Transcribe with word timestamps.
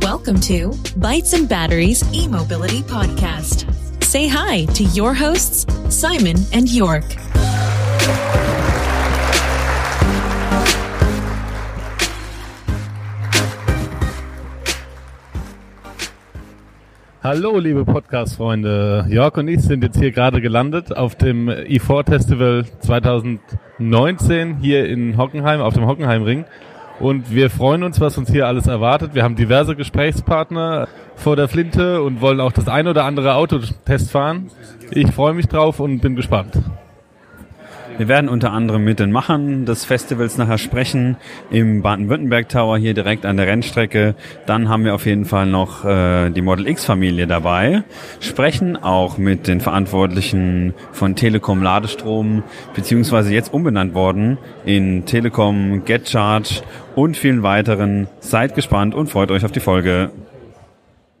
Welcome 0.00 0.40
to 0.40 0.70
Bytes 0.96 1.34
and 1.34 1.46
Batteries 1.46 2.02
e-mobility 2.14 2.80
podcast. 2.80 3.66
Say 4.02 4.26
hi 4.26 4.64
to 4.72 4.84
your 4.84 5.12
hosts, 5.12 5.66
Simon 5.90 6.36
and 6.54 6.66
York. 6.66 7.04
Hallo, 17.22 17.58
liebe 17.58 17.84
Podcast-Freunde. 17.84 19.04
Jörg 19.10 19.36
und 19.36 19.48
ich 19.48 19.60
sind 19.60 19.84
jetzt 19.84 19.98
hier 19.98 20.10
gerade 20.10 20.40
gelandet 20.40 20.96
auf 20.96 21.16
dem 21.16 21.50
E4 21.50 22.06
Festival 22.06 22.64
2019 22.80 24.56
hier 24.56 24.88
in 24.88 25.18
Hockenheim, 25.18 25.60
auf 25.60 25.74
dem 25.74 25.86
Hockenheimring. 25.86 26.46
Und 27.02 27.34
wir 27.34 27.50
freuen 27.50 27.82
uns, 27.82 28.00
was 28.00 28.16
uns 28.16 28.30
hier 28.30 28.46
alles 28.46 28.68
erwartet. 28.68 29.12
Wir 29.12 29.24
haben 29.24 29.34
diverse 29.34 29.74
Gesprächspartner 29.74 30.86
vor 31.16 31.34
der 31.34 31.48
Flinte 31.48 32.00
und 32.00 32.20
wollen 32.20 32.38
auch 32.38 32.52
das 32.52 32.68
ein 32.68 32.86
oder 32.86 33.04
andere 33.04 33.34
Autotest 33.34 34.12
fahren. 34.12 34.52
Ich 34.92 35.10
freue 35.10 35.34
mich 35.34 35.48
drauf 35.48 35.80
und 35.80 35.98
bin 35.98 36.14
gespannt. 36.14 36.62
Wir 37.98 38.08
werden 38.08 38.28
unter 38.28 38.52
anderem 38.52 38.84
mit 38.84 39.00
den 39.00 39.12
Machern 39.12 39.66
des 39.66 39.84
Festivals 39.84 40.38
nachher 40.38 40.58
sprechen, 40.58 41.16
im 41.50 41.82
Baden-Württemberg 41.82 42.48
Tower 42.48 42.78
hier 42.78 42.94
direkt 42.94 43.26
an 43.26 43.36
der 43.36 43.46
Rennstrecke. 43.46 44.14
Dann 44.46 44.68
haben 44.68 44.84
wir 44.84 44.94
auf 44.94 45.04
jeden 45.04 45.26
Fall 45.26 45.46
noch 45.46 45.84
äh, 45.84 46.30
die 46.30 46.40
Model 46.40 46.66
X-Familie 46.68 47.26
dabei, 47.26 47.84
sprechen 48.20 48.76
auch 48.76 49.18
mit 49.18 49.46
den 49.46 49.60
Verantwortlichen 49.60 50.74
von 50.92 51.16
Telekom 51.16 51.62
Ladestrom, 51.62 52.42
beziehungsweise 52.74 53.32
jetzt 53.32 53.52
umbenannt 53.52 53.94
worden 53.94 54.38
in 54.64 55.04
Telekom 55.04 55.84
GetCharge 55.84 56.62
und 56.96 57.16
vielen 57.16 57.42
weiteren. 57.42 58.08
Seid 58.20 58.54
gespannt 58.54 58.94
und 58.94 59.08
freut 59.08 59.30
euch 59.30 59.44
auf 59.44 59.52
die 59.52 59.60
Folge. 59.60 60.10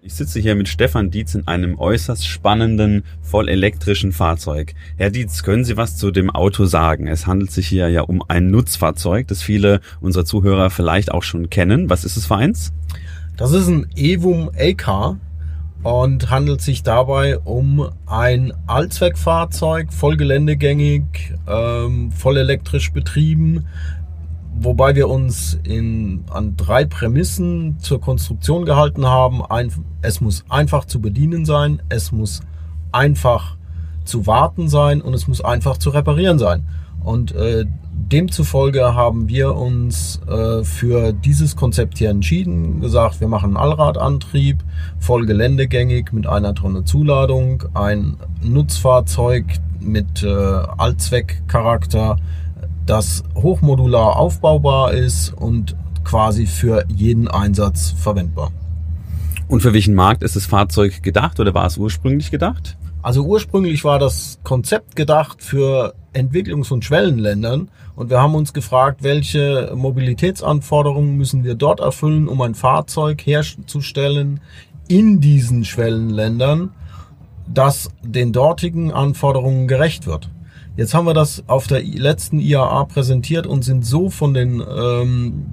Ich 0.04 0.14
sitze 0.14 0.40
hier 0.40 0.56
mit 0.56 0.66
Stefan 0.66 1.12
Dietz 1.12 1.36
in 1.36 1.46
einem 1.46 1.78
äußerst 1.78 2.26
spannenden, 2.26 3.04
voll 3.20 3.48
elektrischen 3.48 4.10
Fahrzeug. 4.10 4.74
Herr 4.96 5.10
Dietz, 5.10 5.44
können 5.44 5.64
Sie 5.64 5.76
was 5.76 5.96
zu 5.96 6.10
dem 6.10 6.28
Auto 6.28 6.64
sagen? 6.64 7.06
Es 7.06 7.28
handelt 7.28 7.52
sich 7.52 7.68
hier 7.68 7.88
ja 7.88 8.00
um 8.00 8.20
ein 8.26 8.50
Nutzfahrzeug, 8.50 9.28
das 9.28 9.42
viele 9.42 9.80
unserer 10.00 10.24
Zuhörer 10.24 10.70
vielleicht 10.70 11.12
auch 11.12 11.22
schon 11.22 11.50
kennen. 11.50 11.88
Was 11.88 12.04
ist 12.04 12.16
es 12.16 12.26
für 12.26 12.34
eins? 12.34 12.72
Das 13.36 13.52
ist 13.52 13.68
ein 13.68 13.86
Evum 13.94 14.50
AK 14.58 15.18
und 15.84 16.30
handelt 16.30 16.62
sich 16.62 16.82
dabei 16.82 17.38
um 17.38 17.88
ein 18.06 18.52
Allzweckfahrzeug, 18.66 19.92
voll 19.92 20.16
geländegängig, 20.16 21.32
ähm, 21.46 22.10
voll 22.10 22.38
elektrisch 22.38 22.92
betrieben, 22.92 23.66
wobei 24.60 24.94
wir 24.94 25.08
uns 25.08 25.58
in, 25.64 26.24
an 26.30 26.56
drei 26.56 26.84
Prämissen 26.84 27.78
zur 27.80 28.00
Konstruktion 28.00 28.64
gehalten 28.64 29.06
haben. 29.06 29.44
Ein, 29.44 29.72
es 30.02 30.20
muss 30.20 30.44
einfach 30.48 30.84
zu 30.84 31.00
bedienen 31.00 31.44
sein, 31.44 31.82
es 31.88 32.12
muss 32.12 32.40
einfach 32.92 33.56
zu 34.04 34.26
warten 34.26 34.68
sein 34.68 35.00
und 35.00 35.14
es 35.14 35.28
muss 35.28 35.40
einfach 35.40 35.78
zu 35.78 35.90
reparieren 35.90 36.38
sein. 36.38 36.64
Und 37.04 37.32
äh, 37.32 37.64
demzufolge 37.92 38.94
haben 38.94 39.28
wir 39.28 39.56
uns 39.56 40.20
äh, 40.28 40.62
für 40.62 41.12
dieses 41.12 41.56
Konzept 41.56 41.98
hier 41.98 42.10
entschieden, 42.10 42.80
gesagt, 42.80 43.20
wir 43.20 43.28
machen 43.28 43.50
einen 43.50 43.56
Allradantrieb, 43.56 44.62
voll 44.98 45.26
geländegängig 45.26 46.12
mit 46.12 46.26
einer 46.26 46.54
Tonne 46.54 46.84
Zuladung, 46.84 47.64
ein 47.74 48.16
Nutzfahrzeug 48.42 49.46
mit 49.80 50.22
äh, 50.22 50.28
Allzweckcharakter, 50.28 52.18
das 52.86 53.22
hochmodular 53.34 54.16
aufbaubar 54.16 54.92
ist 54.92 55.32
und 55.32 55.76
quasi 56.04 56.46
für 56.46 56.84
jeden 56.88 57.28
Einsatz 57.28 57.94
verwendbar. 57.96 58.50
Und 59.48 59.60
für 59.60 59.72
welchen 59.72 59.94
Markt 59.94 60.22
ist 60.22 60.36
das 60.36 60.46
Fahrzeug 60.46 61.02
gedacht 61.02 61.38
oder 61.38 61.54
war 61.54 61.66
es 61.66 61.76
ursprünglich 61.76 62.30
gedacht? 62.30 62.76
Also 63.02 63.24
ursprünglich 63.24 63.84
war 63.84 63.98
das 63.98 64.38
Konzept 64.44 64.96
gedacht 64.96 65.42
für 65.42 65.94
Entwicklungs- 66.14 66.72
und 66.72 66.84
Schwellenländern 66.84 67.68
und 67.96 68.10
wir 68.10 68.20
haben 68.20 68.34
uns 68.34 68.52
gefragt, 68.52 69.02
welche 69.02 69.72
Mobilitätsanforderungen 69.74 71.16
müssen 71.16 71.42
wir 71.42 71.54
dort 71.54 71.80
erfüllen, 71.80 72.28
um 72.28 72.40
ein 72.42 72.54
Fahrzeug 72.54 73.20
herzustellen 73.26 74.40
in 74.88 75.20
diesen 75.20 75.64
Schwellenländern, 75.64 76.70
das 77.46 77.90
den 78.02 78.32
dortigen 78.32 78.92
Anforderungen 78.92 79.68
gerecht 79.68 80.06
wird. 80.06 80.30
Jetzt 80.76 80.94
haben 80.94 81.06
wir 81.06 81.14
das 81.14 81.44
auf 81.48 81.66
der 81.66 81.82
letzten 81.82 82.38
IAA 82.38 82.84
präsentiert 82.84 83.46
und 83.46 83.62
sind 83.62 83.84
so 83.84 84.08
von 84.08 84.32
den 84.32 84.60
ähm, 84.60 85.46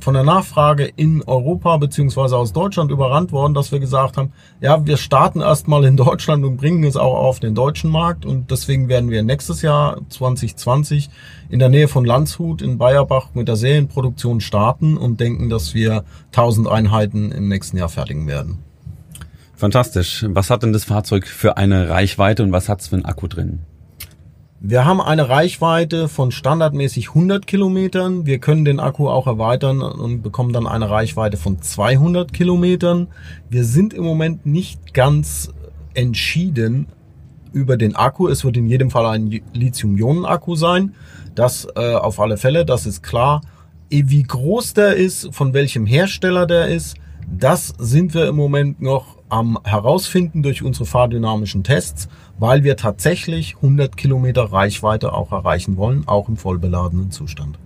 von 0.00 0.14
der 0.14 0.24
Nachfrage 0.24 0.90
in 0.96 1.22
Europa 1.22 1.76
beziehungsweise 1.76 2.36
aus 2.36 2.52
Deutschland 2.54 2.90
überrannt 2.90 3.32
worden, 3.32 3.54
dass 3.54 3.70
wir 3.70 3.80
gesagt 3.80 4.16
haben, 4.16 4.32
ja, 4.60 4.86
wir 4.86 4.96
starten 4.96 5.40
erstmal 5.40 5.84
in 5.84 5.96
Deutschland 5.96 6.44
und 6.44 6.56
bringen 6.56 6.84
es 6.84 6.96
auch 6.96 7.16
auf 7.16 7.38
den 7.40 7.54
deutschen 7.54 7.90
Markt 7.90 8.24
und 8.24 8.50
deswegen 8.50 8.88
werden 8.88 9.10
wir 9.10 9.22
nächstes 9.22 9.62
Jahr 9.62 10.00
2020 10.08 11.10
in 11.50 11.58
der 11.58 11.68
Nähe 11.68 11.86
von 11.86 12.04
Landshut 12.04 12.62
in 12.62 12.78
Bayerbach 12.78 13.34
mit 13.34 13.48
der 13.48 13.56
Serienproduktion 13.56 14.40
starten 14.40 14.96
und 14.96 15.20
denken, 15.20 15.50
dass 15.50 15.74
wir 15.74 16.04
1000 16.28 16.68
Einheiten 16.68 17.30
im 17.30 17.48
nächsten 17.48 17.76
Jahr 17.76 17.88
fertigen 17.88 18.26
werden. 18.26 18.58
Fantastisch. 19.54 20.24
Was 20.30 20.48
hat 20.48 20.62
denn 20.62 20.72
das 20.72 20.84
Fahrzeug 20.84 21.26
für 21.26 21.58
eine 21.58 21.90
Reichweite 21.90 22.42
und 22.42 22.52
was 22.52 22.70
hat 22.70 22.80
es 22.80 22.88
für 22.88 22.96
einen 22.96 23.04
Akku 23.04 23.26
drin? 23.26 23.60
Wir 24.62 24.84
haben 24.84 25.00
eine 25.00 25.30
Reichweite 25.30 26.06
von 26.06 26.30
standardmäßig 26.30 27.08
100 27.08 27.46
Kilometern. 27.46 28.26
Wir 28.26 28.40
können 28.40 28.66
den 28.66 28.78
Akku 28.78 29.08
auch 29.08 29.26
erweitern 29.26 29.80
und 29.80 30.20
bekommen 30.20 30.52
dann 30.52 30.66
eine 30.66 30.90
Reichweite 30.90 31.38
von 31.38 31.62
200 31.62 32.30
Kilometern. 32.34 33.08
Wir 33.48 33.64
sind 33.64 33.94
im 33.94 34.04
Moment 34.04 34.44
nicht 34.44 34.92
ganz 34.92 35.50
entschieden 35.94 36.88
über 37.54 37.78
den 37.78 37.96
Akku. 37.96 38.28
Es 38.28 38.44
wird 38.44 38.58
in 38.58 38.66
jedem 38.66 38.90
Fall 38.90 39.06
ein 39.06 39.40
Lithium-Ionen-Akku 39.54 40.54
sein. 40.56 40.94
Das 41.34 41.66
äh, 41.74 41.94
auf 41.94 42.20
alle 42.20 42.36
Fälle, 42.36 42.66
das 42.66 42.84
ist 42.84 43.02
klar. 43.02 43.40
Wie 43.88 44.22
groß 44.22 44.74
der 44.74 44.94
ist, 44.94 45.34
von 45.34 45.54
welchem 45.54 45.86
Hersteller 45.86 46.46
der 46.46 46.68
ist, 46.68 46.98
das 47.26 47.72
sind 47.78 48.12
wir 48.12 48.28
im 48.28 48.36
Moment 48.36 48.82
noch 48.82 49.16
am 49.30 49.58
herausfinden 49.64 50.42
durch 50.42 50.62
unsere 50.62 50.84
fahrdynamischen 50.84 51.64
Tests, 51.64 52.08
weil 52.40 52.64
wir 52.64 52.76
tatsächlich 52.76 53.56
100 53.56 53.96
Kilometer 53.96 54.44
Reichweite 54.44 55.12
auch 55.12 55.30
erreichen 55.30 55.76
wollen, 55.76 56.04
auch 56.06 56.28
im 56.28 56.36
vollbeladenen 56.36 57.10
Zustand. 57.10 57.58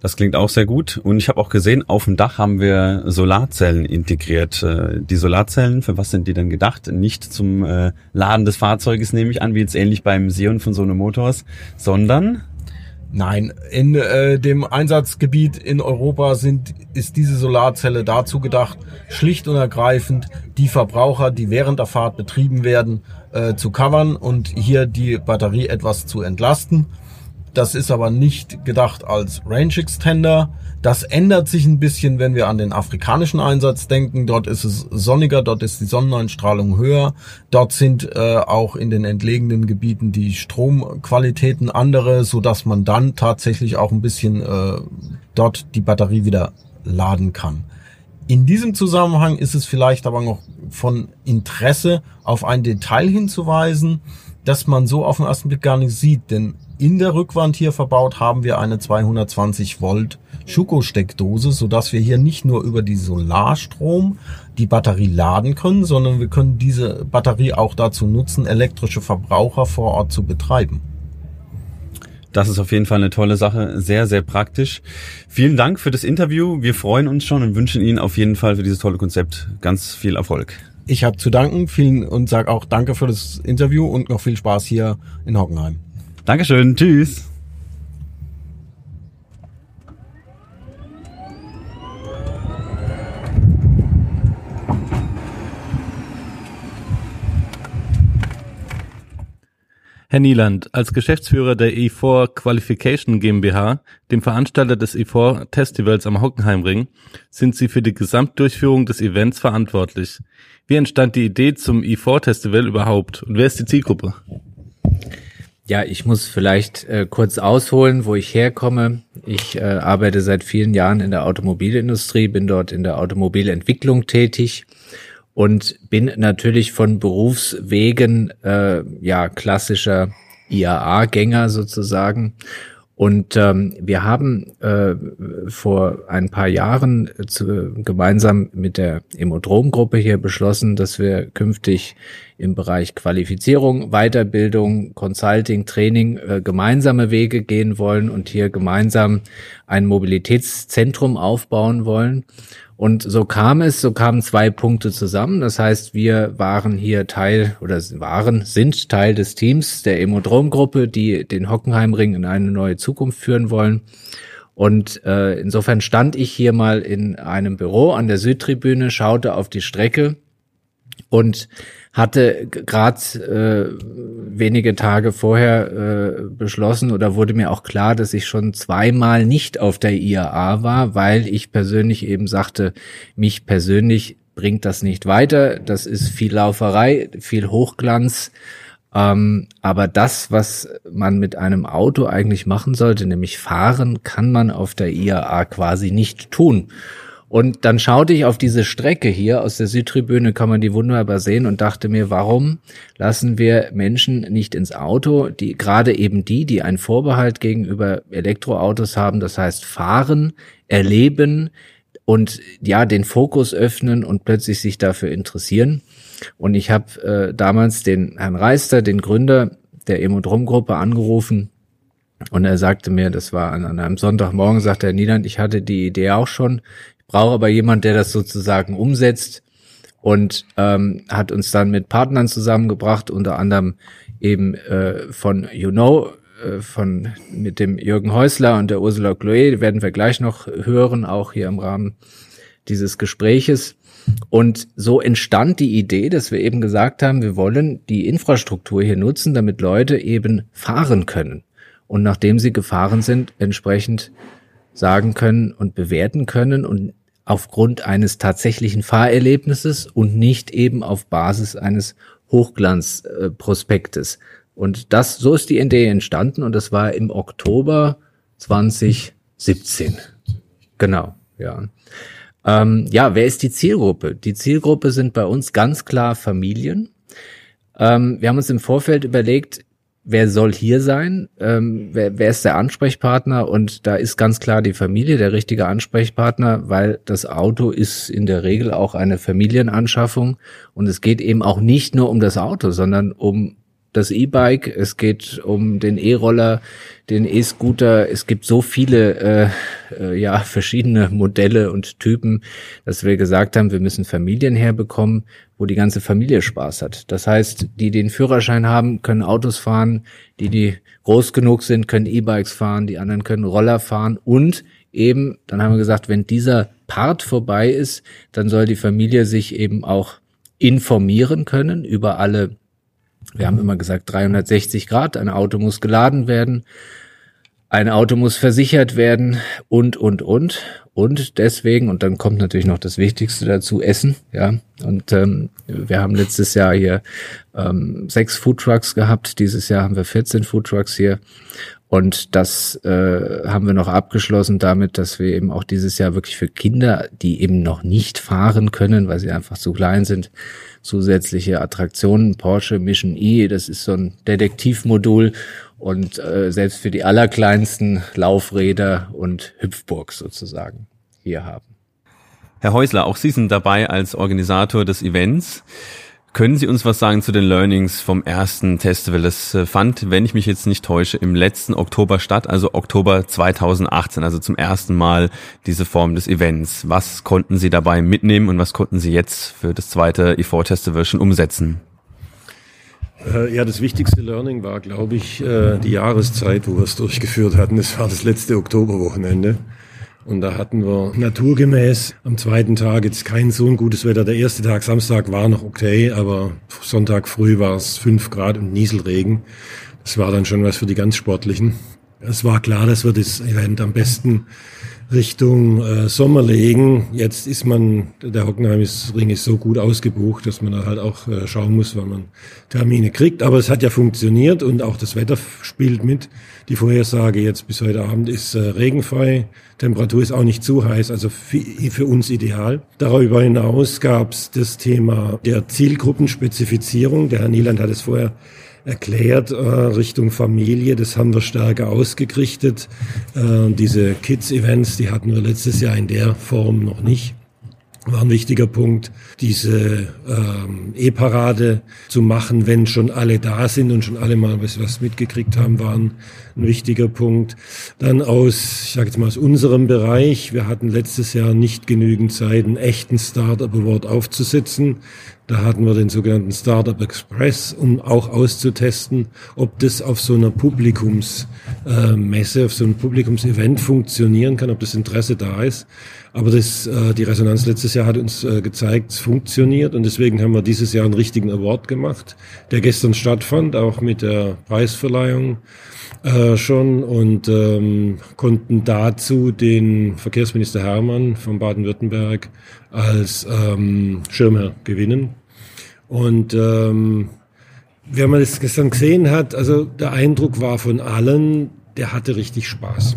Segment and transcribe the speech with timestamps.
[0.00, 1.00] Das klingt auch sehr gut.
[1.02, 4.62] Und ich habe auch gesehen, auf dem Dach haben wir Solarzellen integriert.
[4.62, 6.86] Äh, die Solarzellen, für was sind die denn gedacht?
[6.86, 10.72] Nicht zum äh, Laden des Fahrzeuges, nehme ich an, wie jetzt ähnlich beim Sion von
[10.72, 11.44] Sono Motors,
[11.76, 12.42] sondern
[13.10, 18.76] Nein, in äh, dem Einsatzgebiet in Europa sind, ist diese Solarzelle dazu gedacht,
[19.08, 20.26] schlicht und ergreifend
[20.58, 23.02] die Verbraucher, die während der Fahrt betrieben werden,
[23.32, 26.86] äh, zu covern und hier die Batterie etwas zu entlasten.
[27.54, 30.50] Das ist aber nicht gedacht als Range Extender.
[30.80, 34.28] Das ändert sich ein bisschen, wenn wir an den afrikanischen Einsatz denken.
[34.28, 37.14] Dort ist es sonniger, dort ist die Sonneneinstrahlung höher.
[37.50, 43.16] Dort sind äh, auch in den entlegenen Gebieten die Stromqualitäten andere, so dass man dann
[43.16, 44.80] tatsächlich auch ein bisschen äh,
[45.34, 46.52] dort die Batterie wieder
[46.84, 47.64] laden kann.
[48.28, 54.02] In diesem Zusammenhang ist es vielleicht aber noch von Interesse, auf ein Detail hinzuweisen,
[54.44, 57.72] das man so auf den ersten Blick gar nicht sieht, denn in der Rückwand hier
[57.72, 64.18] verbaut haben wir eine 220 Volt Schuko-Steckdose, sodass wir hier nicht nur über die Solarstrom
[64.58, 69.92] die Batterie laden können, sondern wir können diese Batterie auch dazu nutzen, elektrische Verbraucher vor
[69.92, 70.82] Ort zu betreiben.
[72.32, 74.82] Das ist auf jeden Fall eine tolle Sache, sehr, sehr praktisch.
[75.28, 76.60] Vielen Dank für das Interview.
[76.60, 79.94] Wir freuen uns schon und wünschen Ihnen auf jeden Fall für dieses tolle Konzept ganz
[79.94, 80.54] viel Erfolg.
[80.86, 84.36] Ich habe zu danken, vielen und sage auch danke für das Interview und noch viel
[84.36, 85.76] Spaß hier in Hockenheim.
[86.24, 87.27] Dankeschön, tschüss.
[100.10, 106.88] Herr Nieland, als Geschäftsführer der E4 Qualification GmbH, dem Veranstalter des E4 Festivals am Hockenheimring,
[107.28, 110.20] sind Sie für die Gesamtdurchführung des Events verantwortlich.
[110.66, 114.14] Wie entstand die Idee zum E4 Festival überhaupt und wer ist die Zielgruppe?
[115.66, 119.02] Ja, ich muss vielleicht äh, kurz ausholen, wo ich herkomme.
[119.26, 124.64] Ich äh, arbeite seit vielen Jahren in der Automobilindustrie, bin dort in der Automobilentwicklung tätig
[125.38, 130.08] und bin natürlich von Berufswegen äh, ja klassischer
[130.50, 132.32] IAA-Gänger sozusagen.
[132.96, 134.96] Und ähm, wir haben äh,
[135.46, 141.94] vor ein paar Jahren zu, gemeinsam mit der Emodrom-Gruppe hier beschlossen, dass wir künftig
[142.36, 149.20] im Bereich Qualifizierung, Weiterbildung, Consulting, Training äh, gemeinsame Wege gehen wollen und hier gemeinsam
[149.68, 152.24] ein Mobilitätszentrum aufbauen wollen.
[152.78, 155.40] Und so kam es, so kamen zwei Punkte zusammen.
[155.40, 161.26] Das heißt, wir waren hier Teil oder waren, sind Teil des Teams der Emodrom-Gruppe, die
[161.26, 163.80] den Hockenheimring in eine neue Zukunft führen wollen.
[164.54, 169.48] Und äh, insofern stand ich hier mal in einem Büro an der Südtribüne, schaute auf
[169.48, 170.14] die Strecke
[171.08, 171.48] und
[171.92, 173.84] hatte gerade äh,
[174.38, 179.58] wenige Tage vorher äh, beschlossen oder wurde mir auch klar, dass ich schon zweimal nicht
[179.58, 182.72] auf der IAA war, weil ich persönlich eben sagte,
[183.16, 185.58] mich persönlich bringt das nicht weiter.
[185.58, 188.30] Das ist viel Lauferei, viel Hochglanz.
[188.94, 194.50] Ähm, aber das, was man mit einem Auto eigentlich machen sollte, nämlich fahren, kann man
[194.50, 196.68] auf der IAA quasi nicht tun.
[197.28, 201.20] Und dann schaute ich auf diese Strecke hier aus der Südtribüne, kann man die wunderbar
[201.20, 202.58] sehen und dachte mir, warum
[202.96, 208.96] lassen wir Menschen nicht ins Auto, die gerade eben die, die einen Vorbehalt gegenüber Elektroautos
[208.96, 210.32] haben, das heißt fahren,
[210.68, 211.50] erleben
[212.06, 215.82] und ja, den Fokus öffnen und plötzlich sich dafür interessieren.
[216.38, 221.50] Und ich habe äh, damals den Herrn Reister, den Gründer der Emodrom-Gruppe, angerufen
[222.30, 225.86] und er sagte mir, das war an, einem Sonntagmorgen, sagte er, Niederland, ich hatte die
[225.86, 226.60] Idee auch schon
[227.08, 229.42] brauche aber jemand, der das sozusagen umsetzt
[230.00, 233.74] und ähm, hat uns dann mit Partnern zusammengebracht, unter anderem
[234.20, 236.12] eben äh, von You Know,
[236.44, 241.04] äh, von mit dem Jürgen Häusler und der Ursula Chloe, werden wir gleich noch hören,
[241.04, 241.96] auch hier im Rahmen
[242.68, 243.74] dieses Gespräches.
[244.30, 248.96] Und so entstand die Idee, dass wir eben gesagt haben, wir wollen die Infrastruktur hier
[248.96, 251.42] nutzen, damit Leute eben fahren können.
[251.86, 254.12] Und nachdem sie gefahren sind, entsprechend
[254.72, 256.92] sagen können und bewerten können und
[257.28, 261.94] aufgrund eines tatsächlichen Fahrerlebnisses und nicht eben auf Basis eines
[262.30, 264.18] Hochglanzprospektes.
[264.54, 267.98] Und das, so ist die Idee entstanden und das war im Oktober
[268.38, 269.98] 2017.
[270.78, 271.68] Genau, ja.
[272.46, 274.14] Ähm, ja, wer ist die Zielgruppe?
[274.14, 276.88] Die Zielgruppe sind bei uns ganz klar Familien.
[277.78, 279.66] Ähm, wir haben uns im Vorfeld überlegt,
[280.04, 283.48] wer soll hier sein, ähm, wer, wer ist der Ansprechpartner?
[283.48, 288.24] Und da ist ganz klar die Familie der richtige Ansprechpartner, weil das Auto ist in
[288.24, 290.38] der Regel auch eine Familienanschaffung.
[290.72, 293.57] Und es geht eben auch nicht nur um das Auto, sondern um
[293.92, 296.60] das E-Bike, es geht um den E-Roller,
[297.08, 298.08] den E-Scooter.
[298.10, 299.48] Es gibt so viele äh,
[299.98, 302.42] äh, ja verschiedene Modelle und Typen,
[302.84, 305.24] dass wir gesagt haben, wir müssen Familien herbekommen,
[305.56, 307.10] wo die ganze Familie Spaß hat.
[307.10, 310.04] Das heißt, die den Führerschein haben, können Autos fahren,
[310.38, 315.38] die die groß genug sind, können E-Bikes fahren, die anderen können Roller fahren und eben,
[315.46, 318.02] dann haben wir gesagt, wenn dieser Part vorbei ist,
[318.32, 320.14] dann soll die Familie sich eben auch
[320.58, 322.56] informieren können über alle
[323.34, 326.64] wir haben immer gesagt 360 Grad, ein Auto muss geladen werden,
[327.70, 330.62] ein Auto muss versichert werden und, und, und.
[330.94, 334.16] Und deswegen, und dann kommt natürlich noch das Wichtigste dazu, Essen.
[334.32, 337.02] Ja, und ähm, wir haben letztes Jahr hier
[337.54, 339.38] ähm, sechs Foodtrucks gehabt.
[339.38, 341.20] Dieses Jahr haben wir 14 Foodtrucks hier.
[341.88, 346.36] Und das äh, haben wir noch abgeschlossen damit, dass wir eben auch dieses Jahr wirklich
[346.36, 350.30] für Kinder, die eben noch nicht fahren können, weil sie einfach zu klein sind,
[350.82, 352.36] zusätzliche Attraktionen.
[352.36, 355.32] Porsche Mission E, das ist so ein Detektivmodul
[355.78, 360.88] und äh, selbst für die allerkleinsten Laufräder und Hüpfburgs sozusagen
[361.22, 361.64] hier haben.
[362.60, 365.62] Herr Häusler, auch Sie sind dabei als Organisator des Events.
[366.38, 369.22] Können Sie uns was sagen zu den Learnings vom ersten Festival?
[369.22, 373.26] Das äh, fand, wenn ich mich jetzt nicht täusche, im letzten Oktober statt, also Oktober
[373.26, 375.30] 2018, also zum ersten Mal
[375.66, 376.88] diese Form des Events.
[376.88, 381.04] Was konnten Sie dabei mitnehmen und was konnten Sie jetzt für das zweite E4 Festival
[381.04, 381.80] schon umsetzen?
[383.26, 387.56] Äh, ja, das wichtigste Learning war, glaube ich, äh, die Jahreszeit, wo wir es durchgeführt
[387.56, 387.74] hatten.
[387.74, 389.56] Das war das letzte Oktoberwochenende.
[390.28, 394.26] Und da hatten wir naturgemäß am zweiten Tag jetzt kein so ein gutes Wetter.
[394.26, 398.70] Der erste Tag, Samstag, war noch okay, aber Sonntag früh war es fünf Grad und
[398.70, 399.40] Nieselregen.
[400.04, 401.76] Das war dann schon was für die ganz Sportlichen.
[402.20, 404.44] Es war klar, dass wir das Event am besten
[405.10, 407.08] Richtung äh, Sommer legen.
[407.12, 411.46] Jetzt ist man, der Hockenheimring ist so gut ausgebucht, dass man da halt auch äh,
[411.46, 412.24] schauen muss, wann man
[412.68, 413.42] Termine kriegt.
[413.42, 416.28] Aber es hat ja funktioniert und auch das Wetter spielt mit.
[416.68, 419.48] Die Vorhersage jetzt bis heute Abend ist äh, regenfrei.
[419.78, 422.82] Temperatur ist auch nicht zu heiß, also für, uns ideal.
[422.98, 427.30] Darüber hinaus gab es das Thema der Zielgruppenspezifizierung.
[427.30, 428.32] Der Herr Nieland hat es vorher
[428.84, 430.96] erklärt äh, Richtung Familie.
[430.96, 432.88] Das haben wir stärker ausgerichtet.
[433.34, 437.34] Äh, diese Kids-Events, die hatten wir letztes Jahr in der Form noch nicht
[438.12, 444.04] war ein wichtiger Punkt, diese ähm, E-Parade zu machen, wenn schon alle da sind und
[444.04, 446.12] schon alle mal was, was mitgekriegt haben, waren
[446.58, 447.56] ein wichtiger Punkt.
[447.98, 452.32] Dann aus, ich sage jetzt mal aus unserem Bereich, wir hatten letztes Jahr nicht genügend
[452.32, 454.96] Zeit, einen echten Startup Award aufzusetzen.
[455.46, 460.50] Da hatten wir den sogenannten Startup Express, um auch auszutesten, ob das auf so einer
[460.50, 465.86] Publikumsmesse, äh, auf so einem Publikumsevent funktionieren kann, ob das Interesse da ist.
[466.34, 470.42] Aber das, äh, die Resonanz letztes Jahr hat uns äh, gezeigt, es funktioniert und deswegen
[470.42, 472.36] haben wir dieses Jahr einen richtigen Award gemacht,
[472.70, 475.56] der gestern stattfand, auch mit der Preisverleihung
[476.24, 482.48] äh, schon und ähm, konnten dazu den Verkehrsminister Hermann von Baden-Württemberg
[482.90, 485.34] als ähm, Schirmherr gewinnen.
[486.08, 487.30] Und ähm,
[488.10, 492.68] wenn man das gestern gesehen hat, also der Eindruck war von allen, der hatte richtig
[492.68, 493.16] Spaß.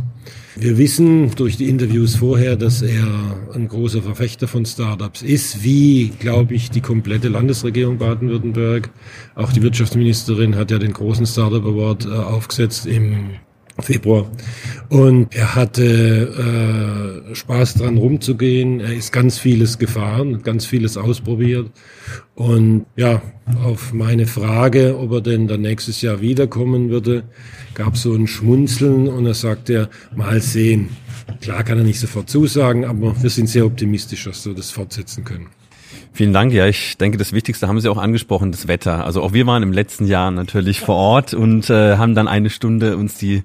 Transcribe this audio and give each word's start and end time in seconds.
Wir 0.55 0.77
wissen 0.77 1.33
durch 1.35 1.55
die 1.55 1.69
Interviews 1.69 2.15
vorher, 2.15 2.57
dass 2.57 2.81
er 2.81 3.07
ein 3.53 3.69
großer 3.69 4.01
Verfechter 4.01 4.49
von 4.49 4.65
Startups 4.65 5.21
ist, 5.21 5.63
wie, 5.63 6.09
glaube 6.19 6.53
ich, 6.53 6.69
die 6.69 6.81
komplette 6.81 7.29
Landesregierung 7.29 7.97
Baden-Württemberg. 7.97 8.89
Auch 9.35 9.53
die 9.53 9.61
Wirtschaftsministerin 9.61 10.55
hat 10.55 10.69
ja 10.69 10.77
den 10.77 10.91
großen 10.91 11.25
Startup 11.25 11.63
Award 11.63 12.05
äh, 12.05 12.09
aufgesetzt 12.09 12.85
im 12.85 13.31
Februar. 13.81 14.29
Und 14.89 15.33
er 15.35 15.55
hatte 15.55 17.23
äh, 17.31 17.35
Spaß 17.35 17.75
dran 17.75 17.97
rumzugehen. 17.97 18.79
Er 18.79 18.93
ist 18.93 19.11
ganz 19.11 19.37
vieles 19.37 19.77
gefahren, 19.77 20.43
ganz 20.43 20.65
vieles 20.65 20.97
ausprobiert. 20.97 21.71
Und 22.35 22.85
ja, 22.95 23.21
auf 23.63 23.93
meine 23.93 24.27
Frage, 24.27 24.97
ob 24.97 25.11
er 25.11 25.21
denn 25.21 25.47
dann 25.47 25.61
nächstes 25.61 26.01
Jahr 26.01 26.21
wiederkommen 26.21 26.89
würde, 26.89 27.23
gab 27.73 27.97
so 27.97 28.13
ein 28.13 28.27
Schmunzeln 28.27 29.07
und 29.07 29.25
er 29.25 29.33
sagte, 29.33 29.89
mal 30.15 30.41
sehen. 30.41 30.89
Klar 31.41 31.63
kann 31.63 31.77
er 31.77 31.83
nicht 31.83 31.99
sofort 31.99 32.29
zusagen, 32.29 32.85
aber 32.85 33.15
wir 33.21 33.29
sind 33.29 33.47
sehr 33.47 33.65
optimistisch, 33.65 34.25
dass 34.25 34.45
wir 34.45 34.53
das 34.53 34.71
fortsetzen 34.71 35.23
können. 35.23 35.47
Vielen 36.13 36.33
Dank. 36.33 36.51
Ja, 36.51 36.67
ich 36.67 36.97
denke, 36.97 37.17
das 37.17 37.31
Wichtigste 37.31 37.67
haben 37.67 37.79
Sie 37.79 37.87
auch 37.87 37.97
angesprochen, 37.97 38.51
das 38.51 38.67
Wetter. 38.67 39.05
Also 39.05 39.21
auch 39.21 39.31
wir 39.31 39.47
waren 39.47 39.63
im 39.63 39.71
letzten 39.71 40.05
Jahr 40.05 40.29
natürlich 40.29 40.81
vor 40.81 40.95
Ort 40.95 41.33
und 41.33 41.69
äh, 41.69 41.95
haben 41.97 42.15
dann 42.15 42.27
eine 42.27 42.49
Stunde 42.49 42.97
uns 42.97 43.17
die 43.17 43.43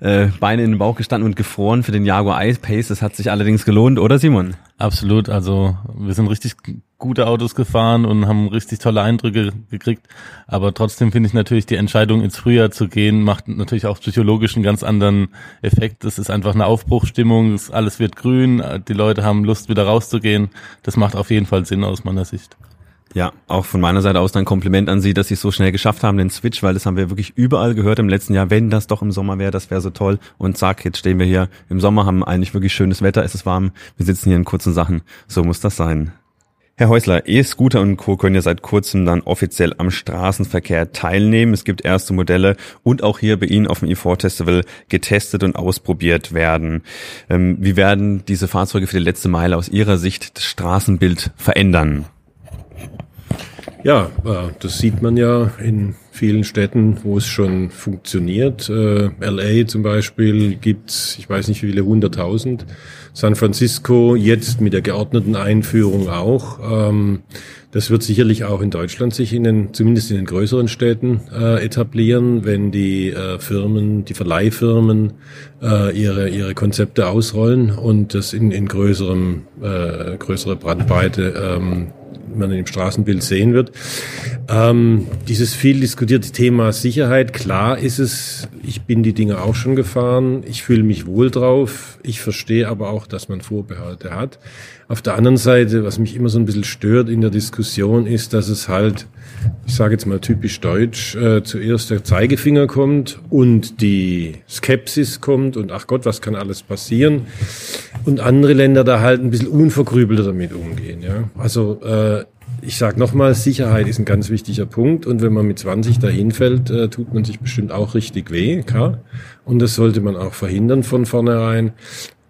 äh, 0.00 0.28
Beine 0.40 0.62
in 0.62 0.72
den 0.72 0.78
Bauch 0.78 0.96
gestanden 0.96 1.26
und 1.26 1.36
gefroren 1.36 1.82
für 1.82 1.92
den 1.92 2.04
Jaguar 2.04 2.44
I-Pace. 2.44 2.88
Das 2.88 3.02
hat 3.02 3.16
sich 3.16 3.30
allerdings 3.30 3.64
gelohnt, 3.64 3.98
oder 3.98 4.18
Simon? 4.18 4.54
Absolut. 4.78 5.28
Also 5.28 5.76
wir 5.94 6.12
sind 6.12 6.28
richtig 6.28 6.56
gute 6.98 7.26
Autos 7.26 7.54
gefahren 7.54 8.04
und 8.04 8.26
haben 8.26 8.48
richtig 8.48 8.78
tolle 8.78 9.02
Eindrücke 9.02 9.52
gekriegt. 9.70 10.06
Aber 10.46 10.72
trotzdem 10.74 11.12
finde 11.12 11.28
ich 11.28 11.34
natürlich 11.34 11.66
die 11.66 11.76
Entscheidung 11.76 12.22
ins 12.22 12.36
Frühjahr 12.38 12.70
zu 12.70 12.88
gehen 12.88 13.22
macht 13.22 13.48
natürlich 13.48 13.86
auch 13.86 14.00
psychologisch 14.00 14.54
einen 14.54 14.62
ganz 14.62 14.82
anderen 14.82 15.28
Effekt. 15.62 16.04
Das 16.04 16.18
ist 16.18 16.30
einfach 16.30 16.54
eine 16.54 16.66
Aufbruchstimmung. 16.66 17.58
Alles 17.72 17.98
wird 17.98 18.16
grün. 18.16 18.62
Die 18.88 18.92
Leute 18.92 19.24
haben 19.24 19.44
Lust 19.44 19.68
wieder 19.68 19.84
rauszugehen. 19.84 20.48
Das 20.82 20.96
macht 20.96 21.16
auf 21.16 21.30
jeden 21.30 21.46
Fall 21.46 21.64
Sinn 21.64 21.84
aus 21.84 22.04
meiner 22.06 22.24
Sicht. 22.24 22.56
Ja, 23.14 23.32
auch 23.46 23.64
von 23.64 23.80
meiner 23.80 24.02
Seite 24.02 24.20
aus 24.20 24.34
ein 24.36 24.44
Kompliment 24.44 24.88
an 24.88 25.00
Sie, 25.00 25.14
dass 25.14 25.28
Sie 25.28 25.34
es 25.34 25.40
so 25.40 25.50
schnell 25.50 25.72
geschafft 25.72 26.02
haben, 26.02 26.18
den 26.18 26.28
Switch, 26.28 26.62
weil 26.62 26.74
das 26.74 26.84
haben 26.84 26.96
wir 26.96 27.08
wirklich 27.08 27.32
überall 27.36 27.74
gehört 27.74 27.98
im 27.98 28.08
letzten 28.08 28.34
Jahr. 28.34 28.50
Wenn 28.50 28.68
das 28.68 28.88
doch 28.88 29.00
im 29.00 29.12
Sommer 29.12 29.38
wäre, 29.38 29.50
das 29.50 29.70
wäre 29.70 29.80
so 29.80 29.90
toll. 29.90 30.18
Und 30.36 30.58
zack, 30.58 30.84
jetzt 30.84 30.98
stehen 30.98 31.18
wir 31.18 31.26
hier 31.26 31.48
im 31.70 31.80
Sommer, 31.80 32.04
haben 32.04 32.24
eigentlich 32.24 32.52
wirklich 32.52 32.74
schönes 32.74 33.02
Wetter, 33.02 33.24
es 33.24 33.34
ist 33.34 33.46
warm, 33.46 33.70
wir 33.96 34.04
sitzen 34.04 34.28
hier 34.28 34.36
in 34.36 34.44
kurzen 34.44 34.74
Sachen. 34.74 35.02
So 35.28 35.44
muss 35.44 35.60
das 35.60 35.76
sein. 35.76 36.12
Herr 36.78 36.90
Häusler, 36.90 37.26
E-Scooter 37.26 37.80
und 37.80 37.96
Co. 37.96 38.18
können 38.18 38.34
ja 38.34 38.42
seit 38.42 38.60
kurzem 38.60 39.06
dann 39.06 39.22
offiziell 39.22 39.72
am 39.78 39.90
Straßenverkehr 39.90 40.92
teilnehmen. 40.92 41.54
Es 41.54 41.64
gibt 41.64 41.82
erste 41.82 42.12
Modelle 42.12 42.54
und 42.82 43.02
auch 43.02 43.18
hier 43.18 43.40
bei 43.40 43.46
Ihnen 43.46 43.66
auf 43.66 43.78
dem 43.78 43.88
E4 43.88 44.20
Festival 44.20 44.62
getestet 44.90 45.42
und 45.42 45.56
ausprobiert 45.56 46.34
werden. 46.34 46.82
Ähm, 47.30 47.56
wie 47.60 47.76
werden 47.76 48.26
diese 48.26 48.46
Fahrzeuge 48.46 48.86
für 48.86 48.98
die 48.98 49.04
letzte 49.04 49.30
Meile 49.30 49.56
aus 49.56 49.70
Ihrer 49.70 49.96
Sicht 49.96 50.36
das 50.36 50.44
Straßenbild 50.44 51.30
verändern? 51.36 52.04
Ja, 53.86 54.10
äh, 54.24 54.50
das 54.58 54.78
sieht 54.78 55.00
man 55.00 55.16
ja 55.16 55.52
in 55.62 55.94
vielen 56.10 56.42
Städten, 56.42 56.96
wo 57.04 57.18
es 57.18 57.26
schon 57.28 57.70
funktioniert. 57.70 58.68
Äh, 58.68 59.10
LA 59.20 59.68
zum 59.68 59.84
Beispiel 59.84 60.56
gibt's, 60.56 61.14
ich 61.20 61.30
weiß 61.30 61.46
nicht 61.46 61.62
wie 61.62 61.68
viele, 61.68 61.84
hunderttausend. 61.84 62.66
San 63.12 63.36
Francisco 63.36 64.16
jetzt 64.16 64.60
mit 64.60 64.72
der 64.72 64.82
geordneten 64.82 65.36
Einführung 65.36 66.08
auch. 66.08 66.58
Ähm, 66.68 67.20
das 67.70 67.88
wird 67.88 68.02
sicherlich 68.02 68.42
auch 68.42 68.60
in 68.60 68.70
Deutschland 68.70 69.14
sich 69.14 69.32
in 69.32 69.44
den, 69.44 69.72
zumindest 69.72 70.10
in 70.10 70.16
den 70.16 70.26
größeren 70.26 70.66
Städten 70.66 71.20
äh, 71.32 71.64
etablieren, 71.64 72.44
wenn 72.44 72.72
die 72.72 73.14
Firmen, 73.38 74.04
die 74.04 74.14
Verleihfirmen 74.14 75.12
ihre, 75.60 76.28
ihre 76.28 76.54
Konzepte 76.54 77.08
ausrollen 77.08 77.70
und 77.70 78.14
das 78.14 78.32
in, 78.32 78.50
in 78.50 78.66
größerem, 78.66 79.42
größere 80.18 80.56
Brandbreite 80.56 81.56
ähm, 81.58 81.88
man 82.38 82.52
im 82.52 82.66
Straßenbild 82.66 83.22
sehen 83.22 83.52
wird. 83.52 83.72
Ähm, 84.48 85.06
dieses 85.28 85.54
viel 85.54 85.80
diskutierte 85.80 86.30
Thema 86.30 86.72
Sicherheit, 86.72 87.32
klar 87.32 87.78
ist 87.78 87.98
es, 87.98 88.48
ich 88.62 88.82
bin 88.82 89.02
die 89.02 89.12
Dinge 89.12 89.40
auch 89.40 89.54
schon 89.54 89.76
gefahren, 89.76 90.42
ich 90.46 90.62
fühle 90.62 90.82
mich 90.82 91.06
wohl 91.06 91.30
drauf, 91.30 91.98
ich 92.02 92.20
verstehe 92.20 92.68
aber 92.68 92.90
auch, 92.90 93.06
dass 93.06 93.28
man 93.28 93.40
Vorbehalte 93.40 94.14
hat. 94.14 94.38
Auf 94.88 95.02
der 95.02 95.16
anderen 95.16 95.36
Seite, 95.36 95.82
was 95.82 95.98
mich 95.98 96.14
immer 96.14 96.28
so 96.28 96.38
ein 96.38 96.44
bisschen 96.44 96.62
stört 96.62 97.08
in 97.08 97.20
der 97.20 97.30
Diskussion, 97.30 98.06
ist, 98.06 98.32
dass 98.34 98.48
es 98.48 98.68
halt, 98.68 99.08
ich 99.66 99.74
sage 99.74 99.94
jetzt 99.94 100.06
mal 100.06 100.20
typisch 100.20 100.60
deutsch, 100.60 101.16
äh, 101.16 101.42
zuerst 101.42 101.90
der 101.90 102.04
Zeigefinger 102.04 102.68
kommt 102.68 103.18
und 103.28 103.80
die 103.80 104.34
Skepsis 104.48 105.20
kommt 105.20 105.56
und 105.56 105.72
ach 105.72 105.88
Gott, 105.88 106.04
was 106.04 106.20
kann 106.20 106.36
alles 106.36 106.62
passieren? 106.62 107.22
Und 108.06 108.20
andere 108.20 108.52
Länder 108.52 108.84
da 108.84 109.00
halt 109.00 109.20
ein 109.20 109.30
bisschen 109.30 109.48
unvergrübelter 109.48 110.22
damit 110.22 110.52
umgehen. 110.52 111.02
Ja? 111.02 111.24
Also 111.36 111.80
äh, 111.82 112.24
ich 112.62 112.78
sage 112.78 112.98
nochmal, 112.98 113.34
Sicherheit 113.34 113.88
ist 113.88 113.98
ein 113.98 114.04
ganz 114.04 114.30
wichtiger 114.30 114.64
Punkt 114.64 115.06
und 115.06 115.22
wenn 115.22 115.32
man 115.32 115.46
mit 115.46 115.58
20 115.58 115.98
dahin 115.98 116.30
fällt, 116.30 116.70
äh, 116.70 116.88
tut 116.88 117.12
man 117.12 117.24
sich 117.24 117.40
bestimmt 117.40 117.72
auch 117.72 117.94
richtig 117.94 118.30
weh, 118.30 118.62
klar. 118.62 119.00
Und 119.44 119.58
das 119.58 119.74
sollte 119.74 120.00
man 120.00 120.16
auch 120.16 120.34
verhindern 120.34 120.84
von 120.84 121.04
vornherein. 121.04 121.72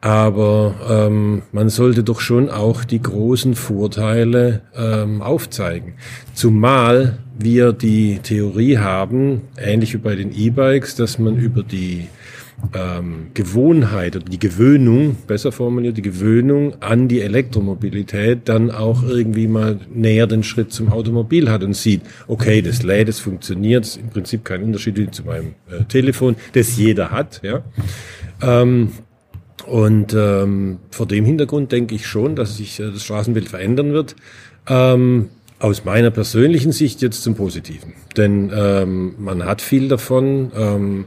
Aber 0.00 0.74
ähm, 0.88 1.42
man 1.52 1.68
sollte 1.68 2.04
doch 2.04 2.20
schon 2.20 2.48
auch 2.48 2.84
die 2.84 3.02
großen 3.02 3.54
Vorteile 3.54 4.62
ähm, 4.76 5.20
aufzeigen. 5.20 5.94
Zumal 6.32 7.18
wir 7.38 7.72
die 7.72 8.20
Theorie 8.22 8.78
haben, 8.78 9.42
ähnlich 9.58 9.94
wie 9.94 9.98
bei 9.98 10.14
den 10.14 10.32
E-Bikes, 10.32 10.96
dass 10.96 11.18
man 11.18 11.36
über 11.36 11.62
die 11.62 12.08
ähm, 12.74 13.28
Gewohnheit 13.34 14.16
oder 14.16 14.24
die 14.24 14.38
Gewöhnung, 14.38 15.16
besser 15.26 15.52
formuliert, 15.52 15.96
die 15.96 16.02
Gewöhnung 16.02 16.80
an 16.80 17.08
die 17.08 17.20
Elektromobilität 17.20 18.48
dann 18.48 18.70
auch 18.70 19.02
irgendwie 19.02 19.46
mal 19.46 19.78
näher 19.92 20.26
den 20.26 20.42
Schritt 20.42 20.72
zum 20.72 20.90
Automobil 20.90 21.50
hat 21.50 21.62
und 21.62 21.74
sieht, 21.74 22.02
okay, 22.26 22.62
das 22.62 22.82
lädt, 22.82 23.08
das 23.08 23.18
funktioniert, 23.18 23.84
ist 23.84 23.98
im 23.98 24.08
Prinzip 24.08 24.44
kein 24.44 24.62
Unterschied 24.62 25.14
zu 25.14 25.24
meinem 25.24 25.54
äh, 25.70 25.84
Telefon, 25.84 26.36
das 26.54 26.76
jeder 26.76 27.10
hat, 27.10 27.40
ja. 27.42 27.62
Ähm, 28.42 28.90
und 29.66 30.14
ähm, 30.14 30.78
vor 30.90 31.06
dem 31.06 31.24
Hintergrund 31.24 31.72
denke 31.72 31.94
ich 31.94 32.06
schon, 32.06 32.36
dass 32.36 32.56
sich 32.56 32.78
äh, 32.80 32.90
das 32.90 33.02
Straßenbild 33.02 33.48
verändern 33.48 33.92
wird. 33.92 34.14
Ähm, 34.68 35.28
Aus 35.58 35.84
meiner 35.84 36.10
persönlichen 36.10 36.70
Sicht 36.70 37.02
jetzt 37.02 37.22
zum 37.22 37.34
Positiven. 37.34 37.94
Denn 38.16 38.52
ähm, 38.54 39.14
man 39.18 39.44
hat 39.44 39.62
viel 39.62 39.88
davon. 39.88 40.52
Ähm, 40.54 41.04